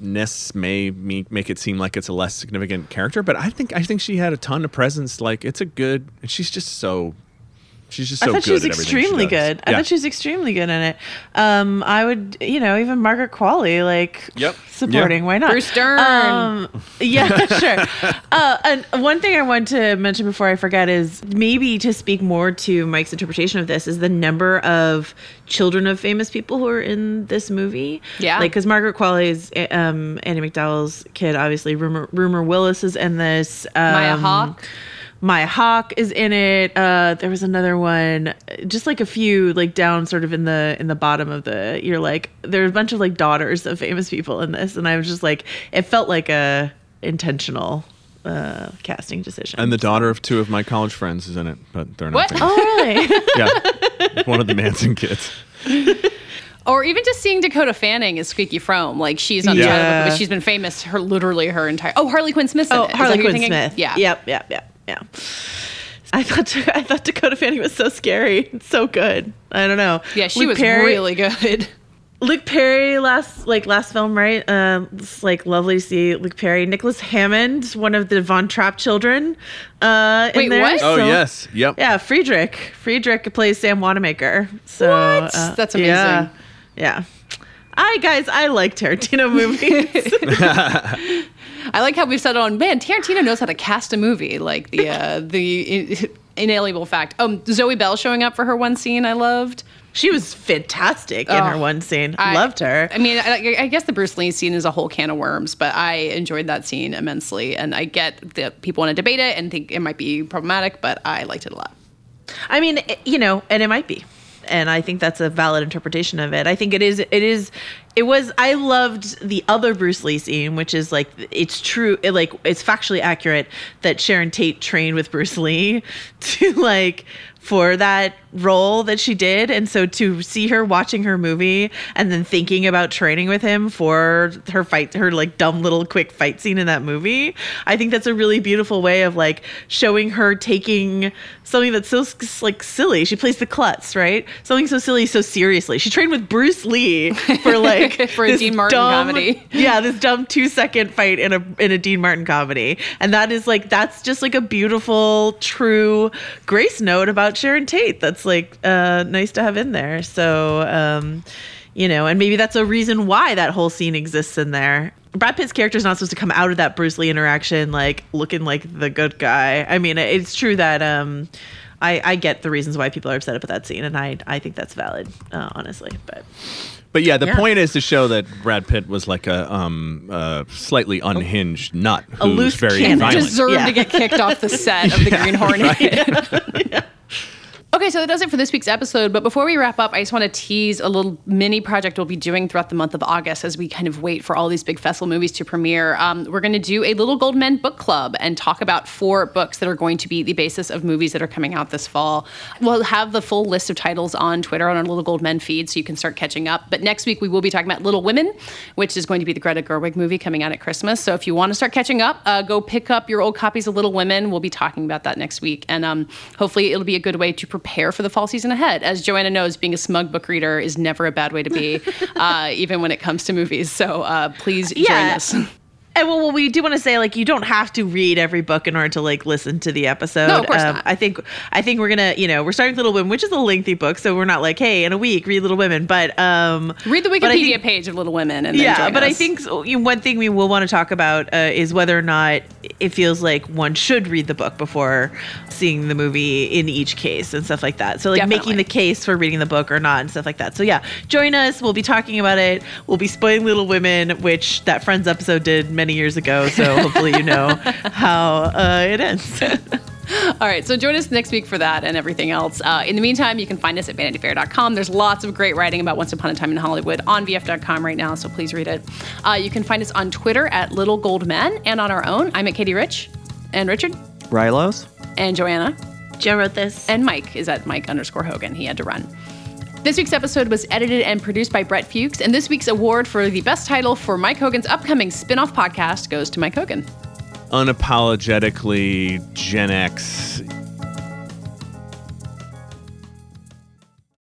nonverbalness 0.04 0.56
may 0.56 0.92
make 0.92 1.50
it 1.50 1.60
seem 1.60 1.78
like 1.78 1.98
it's 1.98 2.08
a 2.08 2.14
less 2.14 2.36
significant 2.36 2.90
character, 2.90 3.24
but 3.24 3.36
I 3.36 3.50
think 3.50 3.74
I 3.74 3.84
think 3.84 4.02
she 4.02 4.18
had 4.18 4.34
a 4.34 4.38
ton 4.38 4.66
of 4.66 4.72
presence. 4.72 5.22
Like 5.22 5.46
it's 5.46 5.62
a 5.62 5.66
good. 5.66 6.08
And 6.22 6.30
she's 6.30 6.50
just 6.50 6.78
so. 6.78 7.16
She's 7.94 8.10
just 8.10 8.24
so 8.24 8.30
I 8.30 8.34
thought 8.34 8.36
good 8.38 8.44
she 8.46 8.52
was 8.54 8.66
at 8.66 8.72
extremely 8.72 9.26
does. 9.28 9.30
good. 9.30 9.62
I 9.68 9.72
Yeah. 9.72 9.78
thought 9.78 9.86
she 9.86 9.94
was 9.96 10.04
extremely 10.06 10.54
good 10.54 10.64
in 10.64 10.70
it. 10.82 10.98
Um, 11.36 11.84
I 11.84 12.06
would, 12.06 12.38
you 12.42 12.60
know, 12.60 12.78
even 12.78 13.00
Margaret 13.00 13.32
Qualley, 13.32 13.86
like 13.86 14.30
Yep. 14.36 14.56
supporting. 14.70 15.20
Yeah. 15.24 15.28
Why 15.28 15.38
not? 15.38 15.52
Bruce 15.52 15.72
Dern. 15.74 16.00
Um, 16.00 16.82
yeah, 17.00 17.46
sure. 17.60 17.86
Uh, 18.32 18.58
and 18.64 18.86
one 19.04 19.20
thing 19.20 19.38
I 19.38 19.42
want 19.44 19.68
to 19.70 19.96
mention 19.96 20.26
before 20.26 20.48
I 20.50 20.56
forget 20.56 20.90
is 20.90 21.24
maybe 21.26 21.78
to 21.80 21.94
speak 21.94 22.22
more 22.22 22.52
to 22.52 22.86
Mike's 22.88 23.14
interpretation 23.14 23.60
of 23.60 23.68
this 23.68 23.88
is 23.88 24.00
the 24.00 24.10
number 24.10 24.60
of 24.60 25.14
children 25.46 25.86
of 25.86 26.00
famous 26.00 26.30
people 26.32 26.58
who 26.58 26.68
are 26.68 26.82
in 26.82 27.28
this 27.28 27.52
movie. 27.52 28.02
Yeah. 28.20 28.40
like 28.40 28.52
because 28.52 28.66
Margaret 28.66 28.96
Qualley's 28.96 29.52
um, 29.72 30.20
Andie 30.24 30.42
MacDowell's 30.42 31.06
kid, 31.14 31.36
obviously. 31.36 31.76
Rumor, 31.76 32.10
Rumor 32.12 32.42
Willis 32.44 32.84
is 32.84 32.96
in 32.96 33.18
this. 33.18 33.68
Um, 33.76 33.94
Maya 33.94 34.18
Hawke. 34.18 34.64
Maya 35.24 35.48
Hawke 35.48 35.94
is 35.96 36.12
in 36.12 36.34
it. 36.34 36.76
Uh, 36.76 37.16
there 37.18 37.30
was 37.30 37.44
another 37.44 37.78
one, 37.78 38.34
just 38.68 38.86
like 38.86 39.00
a 39.00 39.06
few, 39.06 39.54
like 39.54 39.74
down 39.74 40.06
sort 40.06 40.26
of 40.26 40.34
in 40.34 40.44
the 40.44 40.76
in 40.82 40.88
the 40.88 40.96
bottom 40.96 41.30
of 41.30 41.46
the. 41.46 41.80
You're 41.82 42.00
like, 42.00 42.30
there's 42.42 42.72
a 42.72 42.74
bunch 42.74 42.92
of 42.92 43.00
like 43.00 43.16
daughters 43.16 43.66
of 43.66 43.80
famous 43.80 44.10
people 44.10 44.42
in 44.42 44.52
this, 44.52 44.76
and 44.76 44.86
I 44.86 44.98
was 44.98 45.08
just 45.08 45.24
like, 45.24 45.46
it 45.72 45.84
felt 45.84 46.10
like 46.10 46.28
a 46.28 46.74
intentional 47.02 47.86
uh, 48.26 48.72
casting 48.84 49.22
decision. 49.22 49.62
And 49.62 49.72
the 49.72 49.78
daughter 49.78 50.10
of 50.10 50.22
two 50.22 50.40
of 50.40 50.50
my 50.50 50.62
college 50.62 50.94
friends 50.94 51.30
is 51.30 51.38
in 51.38 51.48
it, 51.48 51.58
but 51.72 51.98
they're 51.98 52.12
not. 52.12 52.30
What? 52.30 52.30
famous. 52.30 52.44
oh 52.44 52.56
really? 52.58 53.22
Yeah, 53.38 54.24
one 54.26 54.42
of 54.42 54.48
the 54.48 54.56
Manson 54.56 54.94
kids. 54.94 55.32
or 56.66 56.84
even 56.84 57.02
just 57.06 57.22
seeing 57.22 57.40
Dakota 57.40 57.74
Fanning 57.74 58.20
as 58.20 58.28
Squeaky 58.28 58.60
Fromme. 58.60 58.98
Like, 58.98 59.20
she's 59.20 59.48
on 59.48 59.56
Yeah. 59.56 59.68
Child, 59.68 60.10
but 60.10 60.18
she's 60.18 60.28
been 60.28 60.42
famous 60.42 60.84
her 60.84 61.00
literally 61.00 61.48
her 61.48 61.70
entire. 61.70 61.94
Oh, 61.96 62.10
Harley 62.10 62.34
Quinn 62.34 62.50
Smith. 62.50 62.68
oh, 62.72 62.88
Harley 62.90 63.20
Quinn? 63.20 63.42
Smith. 63.42 63.78
Yeah. 63.78 63.96
Yep. 63.96 64.28
Yep. 64.28 64.52
Yep. 64.52 64.73
Yeah. 64.88 65.00
I 66.12 66.22
thought 66.24 66.56
I 66.76 66.84
thought 66.84 67.04
Dakota 67.04 67.36
Fanning 67.36 67.60
was 67.60 67.74
so 67.74 67.90
scary. 67.90 68.50
It's 68.54 68.68
so 68.68 68.86
good. 68.88 69.34
I 69.52 69.68
don't 69.68 69.78
know. 69.78 70.02
Yeah, 70.16 70.28
she 70.28 70.42
Luke 70.42 70.50
was 70.50 70.58
Perry- 70.60 70.86
really 70.86 71.16
good. 71.16 71.68
Luke 72.22 72.46
Perry 72.46 73.00
last 73.00 73.48
like 73.48 73.66
last 73.66 73.92
film, 73.92 74.16
right? 74.18 74.48
Um, 74.50 74.88
it's 74.94 75.24
like 75.24 75.46
lovely 75.46 75.76
to 75.76 75.82
see 75.82 76.16
Luke 76.16 76.38
Perry. 76.38 76.66
Nicholas 76.66 77.00
Hammond, 77.02 77.66
one 77.74 77.96
of 77.96 78.08
the 78.10 78.22
Von 78.22 78.48
Trapp 78.48 78.78
children. 78.78 79.36
Uh, 79.82 80.30
in 80.34 80.40
Wait, 80.40 80.50
there, 80.50 80.62
what? 80.62 80.82
Oh 80.84 80.96
yes, 80.98 81.48
yep. 81.54 81.76
Yeah, 81.78 81.98
Friedrich. 81.98 82.56
Friedrich 82.80 83.34
plays 83.34 83.58
Sam 83.58 83.82
Wanamaker. 83.82 84.48
So 84.66 84.90
What? 84.90 85.36
uh, 85.36 85.56
That's 85.56 85.76
amazing. 85.76 85.94
Yeah. 85.96 86.30
yeah. 86.78 87.04
I 87.76 87.98
guys, 88.02 88.28
I 88.30 88.48
like 88.48 88.76
Tarantino 88.76 89.32
movies. 89.32 90.14
I 91.74 91.82
like 91.82 91.96
how 91.96 92.06
we've 92.06 92.22
said 92.22 92.36
on 92.38 92.58
man, 92.58 92.80
Tarantino 92.80 93.24
knows 93.24 93.40
how 93.40 93.46
to 93.46 93.54
cast 93.54 93.94
a 93.94 93.98
movie. 93.98 94.40
Like 94.40 94.70
the 94.72 94.90
uh, 94.90 95.20
the 95.22 96.10
inalienable 96.36 96.86
fact. 96.86 97.16
Um, 97.20 97.44
Zoe 97.46 97.76
Bell 97.76 97.96
showing 97.96 98.24
up 98.24 98.36
for 98.36 98.46
her 98.46 98.56
one 98.56 98.76
scene, 98.76 99.06
I 99.06 99.14
loved. 99.14 99.64
she 99.94 100.10
was 100.12 100.34
fantastic 100.34 101.30
in 101.30 101.36
her 101.44 101.58
one 101.58 101.80
scene. 101.82 102.16
I 102.18 102.34
Loved 102.34 102.60
her. 102.60 102.90
I 102.92 102.98
mean, 102.98 103.20
I, 103.20 103.56
I 103.60 103.68
guess 103.68 103.84
the 103.84 103.94
Bruce 103.94 104.18
Lee 104.18 104.32
scene 104.32 104.54
is 104.54 104.66
a 104.66 104.72
whole 104.72 104.90
can 104.90 105.10
of 105.12 105.18
worms, 105.18 105.54
but 105.56 105.74
I 105.76 105.94
enjoyed 105.94 106.48
that 106.48 106.66
scene 106.66 106.94
immensely, 106.96 107.56
and 107.56 107.76
I 107.76 107.86
get 107.86 108.20
that 108.36 108.62
people 108.64 108.82
want 108.82 108.90
to 108.90 108.96
debate 108.96 109.20
it 109.20 109.38
and 109.38 109.52
think 109.52 109.72
it 109.72 109.80
might 109.80 109.98
be 109.98 110.24
problematic, 110.24 110.82
but 110.82 111.00
I 111.06 111.24
liked 111.24 111.46
it 111.46 111.52
a 111.54 111.56
lot. 111.56 111.76
I 112.50 112.60
mean, 112.60 112.80
it- 112.80 113.00
you 113.06 113.20
know, 113.20 113.44
and 113.52 113.62
it 113.62 113.68
might 113.68 113.88
be. 113.88 114.04
And 114.48 114.70
I 114.70 114.82
think 114.82 115.00
that's 115.00 115.20
a 115.20 115.30
valid 115.30 115.64
interpretation 115.64 116.20
of 116.20 116.34
it. 116.34 116.48
I 116.48 116.56
think 116.56 116.74
it 116.74 116.82
is 116.82 117.00
it 117.00 117.12
is 117.12 117.52
it 117.96 118.04
was 118.04 118.32
I 118.38 118.54
loved 118.54 119.20
the 119.22 119.44
other 119.48 119.74
Bruce 119.76 120.04
Lee 120.04 120.18
scene, 120.18 120.56
which 120.56 120.74
is 120.74 120.92
like 120.92 121.10
it's 121.32 121.62
true 121.62 121.98
it 122.04 122.12
like 122.12 122.34
it's 122.44 122.64
factually 122.64 123.00
accurate 123.02 123.48
that 123.82 124.00
Sharon 124.00 124.32
Tate 124.32 124.62
trained 124.62 124.96
with 124.96 125.12
Bruce 125.12 125.38
Lee 125.38 125.84
to 126.20 126.54
like 126.54 127.06
for 127.44 127.76
that 127.76 128.16
role 128.32 128.84
that 128.84 129.00
she 129.00 129.14
did. 129.14 129.52
And 129.52 129.68
so 129.70 129.86
to 129.86 130.22
see 130.22 130.48
her 130.48 130.64
watching 130.64 131.04
her 131.04 131.18
movie 131.18 131.70
and 131.96 132.12
then 132.12 132.24
thinking 132.24 132.66
about 132.66 132.90
training 132.90 133.28
with 133.28 133.42
him 133.42 133.70
for 133.70 134.32
her 134.52 134.64
fight, 134.64 134.94
her 134.94 135.12
like 135.12 135.38
dumb 135.38 135.62
little 135.62 135.86
quick 135.86 136.12
fight 136.12 136.40
scene 136.40 136.58
in 136.58 136.66
that 136.68 136.82
movie, 136.82 137.36
I 137.68 137.76
think 137.78 137.92
that's 137.92 138.08
a 138.08 138.14
really 138.14 138.40
beautiful 138.40 138.82
way 138.82 139.04
of 139.04 139.16
like 139.16 139.44
showing 139.68 140.10
her 140.12 140.36
taking 140.36 141.12
something 141.44 141.74
that's 141.74 141.90
so 141.90 142.06
like 142.42 142.64
silly. 142.64 143.04
She 143.06 143.16
plays 143.18 143.38
the 143.38 143.46
klutz, 143.46 143.96
right? 143.96 144.26
Something 144.44 144.68
so 144.68 144.80
silly, 144.80 145.06
so 145.06 145.22
seriously. 145.22 145.78
She 145.78 145.90
trained 145.90 146.12
with 146.12 146.28
Bruce 146.30 146.66
Lee 146.66 147.12
for 147.44 147.58
like 147.58 148.10
For 148.16 148.26
a 148.26 148.38
Dean 148.38 148.56
Martin 148.56 148.78
dumb- 148.78 149.08
comedy. 149.08 149.44
Yeah, 149.52 149.82
this 149.82 150.00
dumb 150.00 150.26
two 150.26 150.48
second 150.48 150.92
fight 150.94 151.20
in 151.20 151.34
a 151.34 151.44
in 151.60 151.72
a 151.72 151.78
Dean 151.78 152.02
Martin 152.02 152.26
comedy, 152.26 152.78
and 153.00 153.14
that 153.14 153.32
is 153.32 153.48
like 153.48 153.70
that's 153.70 154.02
just 154.02 154.22
like 154.22 154.34
a 154.34 154.42
beautiful, 154.42 155.34
true 155.40 156.10
grace 156.46 156.82
note 156.82 157.10
about 157.10 157.33
Sharon 157.38 157.66
Tate. 157.66 158.00
That's 158.00 158.26
like 158.26 158.58
uh, 158.64 159.04
nice 159.08 159.32
to 159.34 159.44
have 159.44 159.58
in 159.58 159.72
there. 159.72 160.02
So, 160.04 160.62
um, 160.62 161.24
you 161.74 161.88
know, 161.88 162.06
and 162.08 162.20
maybe 162.20 162.36
that's 162.36 162.56
a 162.56 162.66
reason 162.66 163.08
why 163.08 163.36
that 163.36 163.52
whole 163.52 163.70
scene 163.70 163.96
exists 163.96 164.38
in 164.38 164.52
there. 164.52 164.94
Brad 165.14 165.38
Pitt's 165.38 165.52
character 165.54 165.78
is 165.78 165.84
not 165.84 165.98
supposed 165.98 166.10
to 166.12 166.16
come 166.16 166.32
out 166.32 166.50
of 166.52 166.58
that 166.58 166.76
Bruce 166.76 166.98
Lee 166.98 167.10
interaction 167.10 167.72
like 167.72 168.04
looking 168.14 168.46
like 168.46 168.64
the 168.80 168.90
good 168.90 169.20
guy. 169.20 169.64
I 169.68 169.78
mean, 169.78 169.98
it's 170.00 170.34
true 170.34 170.56
that 170.56 170.82
um, 170.82 171.30
I, 171.82 172.02
I 172.04 172.16
get 172.16 172.42
the 172.42 172.50
reasons 172.50 172.78
why 172.78 172.90
people 172.90 173.12
are 173.12 173.16
upset 173.16 173.36
about 173.36 173.48
that 173.50 173.68
scene, 173.68 173.84
and 173.84 173.96
I 173.98 174.18
I 174.26 174.40
think 174.40 174.56
that's 174.56 174.74
valid, 174.74 175.08
uh, 175.32 175.50
honestly. 175.54 175.92
But 176.08 176.24
But 176.94 177.04
yeah, 177.04 177.18
the 177.18 177.28
Yeah. 177.28 177.36
point 177.36 177.60
is 177.60 177.74
to 177.74 177.82
show 177.82 178.08
that 178.08 178.26
Brad 178.42 178.68
Pitt 178.68 178.88
was 178.88 179.08
like 179.08 179.28
a 179.28 179.52
um, 179.54 180.10
uh, 180.12 180.46
slightly 180.50 181.00
unhinged 181.00 181.76
nut 181.76 182.06
A 182.20 182.28
who's 182.28 182.36
loose 182.38 182.56
very 182.56 182.80
cannon. 182.80 183.00
violent. 183.00 183.20
Deserved 183.26 183.54
Yeah. 183.54 183.66
to 183.68 183.72
get 183.72 183.90
kicked 183.90 184.20
off 184.20 184.42
the 184.42 184.50
set 184.50 184.94
of 184.94 185.04
the 185.04 185.12
Green 185.12 185.34
Hornet. 185.36 186.86
Okay, 187.84 187.90
so 187.90 188.00
that 188.00 188.08
does 188.08 188.22
it 188.22 188.30
for 188.30 188.38
this 188.38 188.54
week's 188.54 188.70
episode. 188.70 189.12
But 189.12 189.24
before 189.24 189.44
we 189.44 189.58
wrap 189.58 189.78
up, 189.78 189.92
I 189.92 190.00
just 190.00 190.14
want 190.14 190.24
to 190.24 190.30
tease 190.30 190.80
a 190.80 190.88
little 190.88 191.18
mini 191.26 191.60
project 191.60 191.98
we'll 191.98 192.06
be 192.06 192.16
doing 192.16 192.48
throughout 192.48 192.70
the 192.70 192.76
month 192.76 192.94
of 192.94 193.04
August 193.04 193.44
as 193.44 193.58
we 193.58 193.68
kind 193.68 193.90
of 193.90 194.02
wait 194.02 194.24
for 194.24 194.38
all 194.38 194.48
these 194.48 194.64
big 194.64 194.80
festival 194.80 195.06
movies 195.06 195.34
to 195.34 195.44
premiere. 195.44 195.96
Um, 195.96 196.24
we're 196.32 196.40
going 196.40 196.54
to 196.54 196.60
do 196.60 196.86
a 196.86 196.94
Little 196.94 197.18
Gold 197.18 197.36
Men 197.36 197.58
book 197.58 197.76
club 197.76 198.16
and 198.22 198.38
talk 198.38 198.62
about 198.62 198.88
four 198.88 199.26
books 199.26 199.58
that 199.58 199.68
are 199.68 199.76
going 199.76 199.98
to 199.98 200.08
be 200.08 200.24
the 200.24 200.32
basis 200.32 200.70
of 200.70 200.86
movies 200.86 201.12
that 201.12 201.22
are 201.22 201.28
coming 201.28 201.56
out 201.56 201.72
this 201.72 201.86
fall. 201.86 202.26
We'll 202.62 202.84
have 202.84 203.12
the 203.12 203.22
full 203.22 203.44
list 203.44 203.70
of 203.70 203.76
titles 203.76 204.16
on 204.16 204.42
Twitter 204.42 204.70
on 204.70 204.78
our 204.78 204.84
Little 204.84 205.04
Gold 205.04 205.22
Men 205.22 205.40
feed 205.40 205.70
so 205.70 205.78
you 205.78 205.84
can 205.84 205.98
start 205.98 206.16
catching 206.16 206.48
up. 206.48 206.70
But 206.70 206.84
next 206.84 207.06
week, 207.06 207.20
we 207.20 207.28
will 207.28 207.42
be 207.42 207.50
talking 207.50 207.70
about 207.70 207.84
Little 207.84 208.02
Women, 208.02 208.34
which 208.76 208.96
is 208.96 209.06
going 209.06 209.20
to 209.20 209.26
be 209.26 209.34
the 209.34 209.42
Greta 209.42 209.62
Gerwig 209.62 209.98
movie 209.98 210.18
coming 210.18 210.42
out 210.42 210.54
at 210.54 210.62
Christmas. 210.62 211.02
So 211.02 211.16
if 211.16 211.28
you 211.28 211.36
want 211.36 211.50
to 211.50 211.54
start 211.54 211.74
catching 211.74 212.02
up, 212.02 212.22
uh, 212.26 212.44
go 212.44 212.62
pick 212.62 212.90
up 212.90 213.10
your 213.10 213.20
old 213.20 213.36
copies 213.36 213.68
of 213.68 213.76
Little 213.76 213.92
Women. 213.92 214.32
We'll 214.32 214.40
be 214.40 214.50
talking 214.50 214.86
about 214.86 215.04
that 215.04 215.18
next 215.18 215.42
week. 215.42 215.66
And 215.68 215.84
um, 215.84 216.08
hopefully, 216.38 216.72
it'll 216.72 216.86
be 216.86 216.96
a 216.96 217.00
good 217.00 217.18
way 217.18 217.34
to 217.34 217.46
prepare 217.46 217.73
for 217.92 218.04
the 218.04 218.10
fall 218.10 218.28
season 218.28 218.52
ahead. 218.52 218.84
As 218.84 219.02
Joanna 219.02 219.30
knows, 219.30 219.58
being 219.58 219.74
a 219.74 219.78
smug 219.78 220.12
book 220.12 220.28
reader 220.28 220.60
is 220.60 220.78
never 220.78 221.06
a 221.06 221.12
bad 221.12 221.32
way 221.32 221.44
to 221.44 221.50
be, 221.50 221.82
uh, 222.16 222.52
even 222.54 222.82
when 222.82 222.92
it 222.92 223.00
comes 223.00 223.24
to 223.26 223.34
movies. 223.34 223.72
So 223.72 224.04
uh, 224.04 224.30
please 224.38 224.72
join 224.74 224.86
us. 224.88 225.36
And 225.96 226.08
well, 226.08 226.18
well, 226.18 226.32
we 226.32 226.50
do 226.50 226.64
want 226.64 226.74
to 226.74 226.80
say 226.80 226.98
like 226.98 227.16
you 227.16 227.24
don't 227.24 227.44
have 227.44 227.72
to 227.74 227.84
read 227.86 228.18
every 228.18 228.42
book 228.42 228.68
in 228.68 228.76
order 228.76 228.90
to 228.90 229.02
like 229.02 229.28
listen 229.28 229.60
to 229.60 229.72
the 229.72 229.86
episode. 229.86 230.28
No, 230.28 230.40
of 230.40 230.48
course 230.48 230.62
um, 230.62 230.76
not. 230.78 230.84
I 230.88 230.96
think 230.96 231.20
I 231.52 231.62
think 231.62 231.80
we're 231.80 231.90
gonna 231.90 232.16
you 232.18 232.28
know 232.28 232.44
we're 232.44 232.52
starting 232.52 232.72
with 232.74 232.78
Little 232.78 232.94
Women, 232.94 233.10
which 233.10 233.24
is 233.24 233.32
a 233.32 233.38
lengthy 233.38 233.76
book, 233.76 234.00
so 234.00 234.16
we're 234.16 234.26
not 234.26 234.42
like 234.42 234.58
hey 234.58 234.86
in 234.86 234.92
a 234.92 234.98
week 234.98 235.28
read 235.28 235.42
Little 235.42 235.58
Women, 235.58 235.86
but 235.86 236.18
um 236.18 236.74
Read 236.88 237.04
the 237.04 237.10
Wikipedia 237.10 237.52
think- 237.52 237.62
page 237.62 237.88
of 237.88 237.94
Little 237.94 238.14
Women. 238.14 238.48
And 238.48 238.58
yeah, 238.58 238.90
but 238.90 239.04
I 239.04 239.14
think 239.14 239.42
so, 239.42 239.64
one 239.78 240.02
thing 240.02 240.18
we 240.18 240.30
will 240.30 240.50
want 240.50 240.64
to 240.64 240.68
talk 240.68 240.90
about 240.90 241.32
uh, 241.32 241.38
is 241.54 241.76
whether 241.76 241.98
or 241.98 242.02
not 242.02 242.42
it 242.80 242.90
feels 242.90 243.22
like 243.22 243.46
one 243.50 243.76
should 243.76 244.08
read 244.08 244.26
the 244.26 244.34
book 244.34 244.58
before 244.58 245.12
seeing 245.50 245.90
the 245.90 245.96
movie 245.96 246.46
in 246.46 246.70
each 246.70 246.96
case 246.96 247.36
and 247.36 247.46
stuff 247.46 247.62
like 247.62 247.78
that. 247.78 248.02
So 248.02 248.10
like 248.10 248.20
Definitely. 248.22 248.38
making 248.40 248.58
the 248.58 248.64
case 248.64 249.06
for 249.06 249.16
reading 249.16 249.38
the 249.38 249.46
book 249.46 249.72
or 249.72 249.80
not 249.80 250.02
and 250.02 250.10
stuff 250.10 250.26
like 250.26 250.38
that. 250.38 250.56
So 250.56 250.64
yeah, 250.64 250.84
join 251.08 251.36
us. 251.36 251.62
We'll 251.62 251.74
be 251.74 251.84
talking 251.84 252.20
about 252.20 252.40
it. 252.40 252.64
We'll 252.88 252.98
be 252.98 253.08
spoiling 253.08 253.46
Little 253.46 253.68
Women, 253.68 254.22
which 254.22 254.66
that 254.66 254.84
Friends 254.84 255.08
episode 255.08 255.44
did 255.44 255.70
many 255.84 255.94
years 255.94 256.16
ago. 256.16 256.48
So 256.48 256.64
hopefully 256.80 257.12
you 257.12 257.24
know 257.24 257.56
how 257.92 258.44
uh, 258.44 258.88
it 258.90 259.02
ends. 259.02 259.42
All 260.42 260.48
right, 260.48 260.66
so 260.66 260.78
join 260.78 260.96
us 260.96 261.12
next 261.12 261.32
week 261.32 261.46
for 261.46 261.58
that 261.58 261.84
and 261.84 261.98
everything 261.98 262.32
else. 262.32 262.62
Uh, 262.64 262.84
in 262.86 262.96
the 262.96 263.02
meantime, 263.02 263.40
you 263.40 263.48
can 263.48 263.58
find 263.58 263.78
us 263.80 263.90
at 263.90 263.96
vanityfair.com. 263.96 264.76
There's 264.76 264.90
lots 264.90 265.24
of 265.24 265.34
great 265.34 265.56
writing 265.56 265.82
about 265.82 265.98
Once 265.98 266.14
Upon 266.14 266.30
a 266.30 266.36
Time 266.36 266.52
in 266.52 266.58
Hollywood 266.58 267.02
on 267.08 267.26
vf.com 267.26 267.86
right 267.86 267.98
now, 267.98 268.16
so 268.16 268.30
please 268.30 268.54
read 268.54 268.68
it. 268.68 268.82
Uh, 269.26 269.34
you 269.34 269.50
can 269.50 269.64
find 269.64 269.82
us 269.82 269.92
on 269.92 270.12
Twitter 270.12 270.48
at 270.48 270.72
Little 270.72 270.98
Gold 270.98 271.26
Men 271.26 271.62
and 271.66 271.80
on 271.82 271.90
our 271.92 272.06
own. 272.06 272.32
I'm 272.34 272.48
at 272.48 272.54
Katey 272.54 272.76
Rich 272.76 273.10
and 273.54 273.68
Richard 273.70 273.94
Rylos? 274.30 274.88
and 275.18 275.36
Joanna. 275.36 275.76
Joe 276.18 276.38
wrote 276.38 276.54
this. 276.54 276.88
And 276.90 277.04
Mike 277.06 277.36
is 277.36 277.50
at 277.50 277.66
Mike 277.66 277.90
underscore 277.90 278.24
Hogan. 278.24 278.56
He 278.56 278.66
had 278.66 278.78
to 278.78 278.84
run. 278.84 279.08
This 279.84 279.98
week's 279.98 280.14
episode 280.14 280.48
was 280.48 280.66
edited 280.72 281.02
and 281.02 281.22
produced 281.22 281.52
by 281.52 281.62
Brett 281.64 281.86
Fuchs, 281.92 282.22
and 282.22 282.34
this 282.34 282.48
week's 282.48 282.70
award 282.70 283.06
for 283.06 283.30
the 283.30 283.42
best 283.42 283.68
title 283.68 283.98
for 283.98 284.18
Mike 284.18 284.38
Hogan's 284.38 284.66
upcoming 284.66 285.12
spin 285.12 285.38
off 285.38 285.54
podcast 285.54 286.10
goes 286.10 286.30
to 286.30 286.40
Mike 286.40 286.56
Hogan. 286.56 286.84
Unapologetically 287.52 289.34
Gen 289.34 289.72
X 289.72 290.42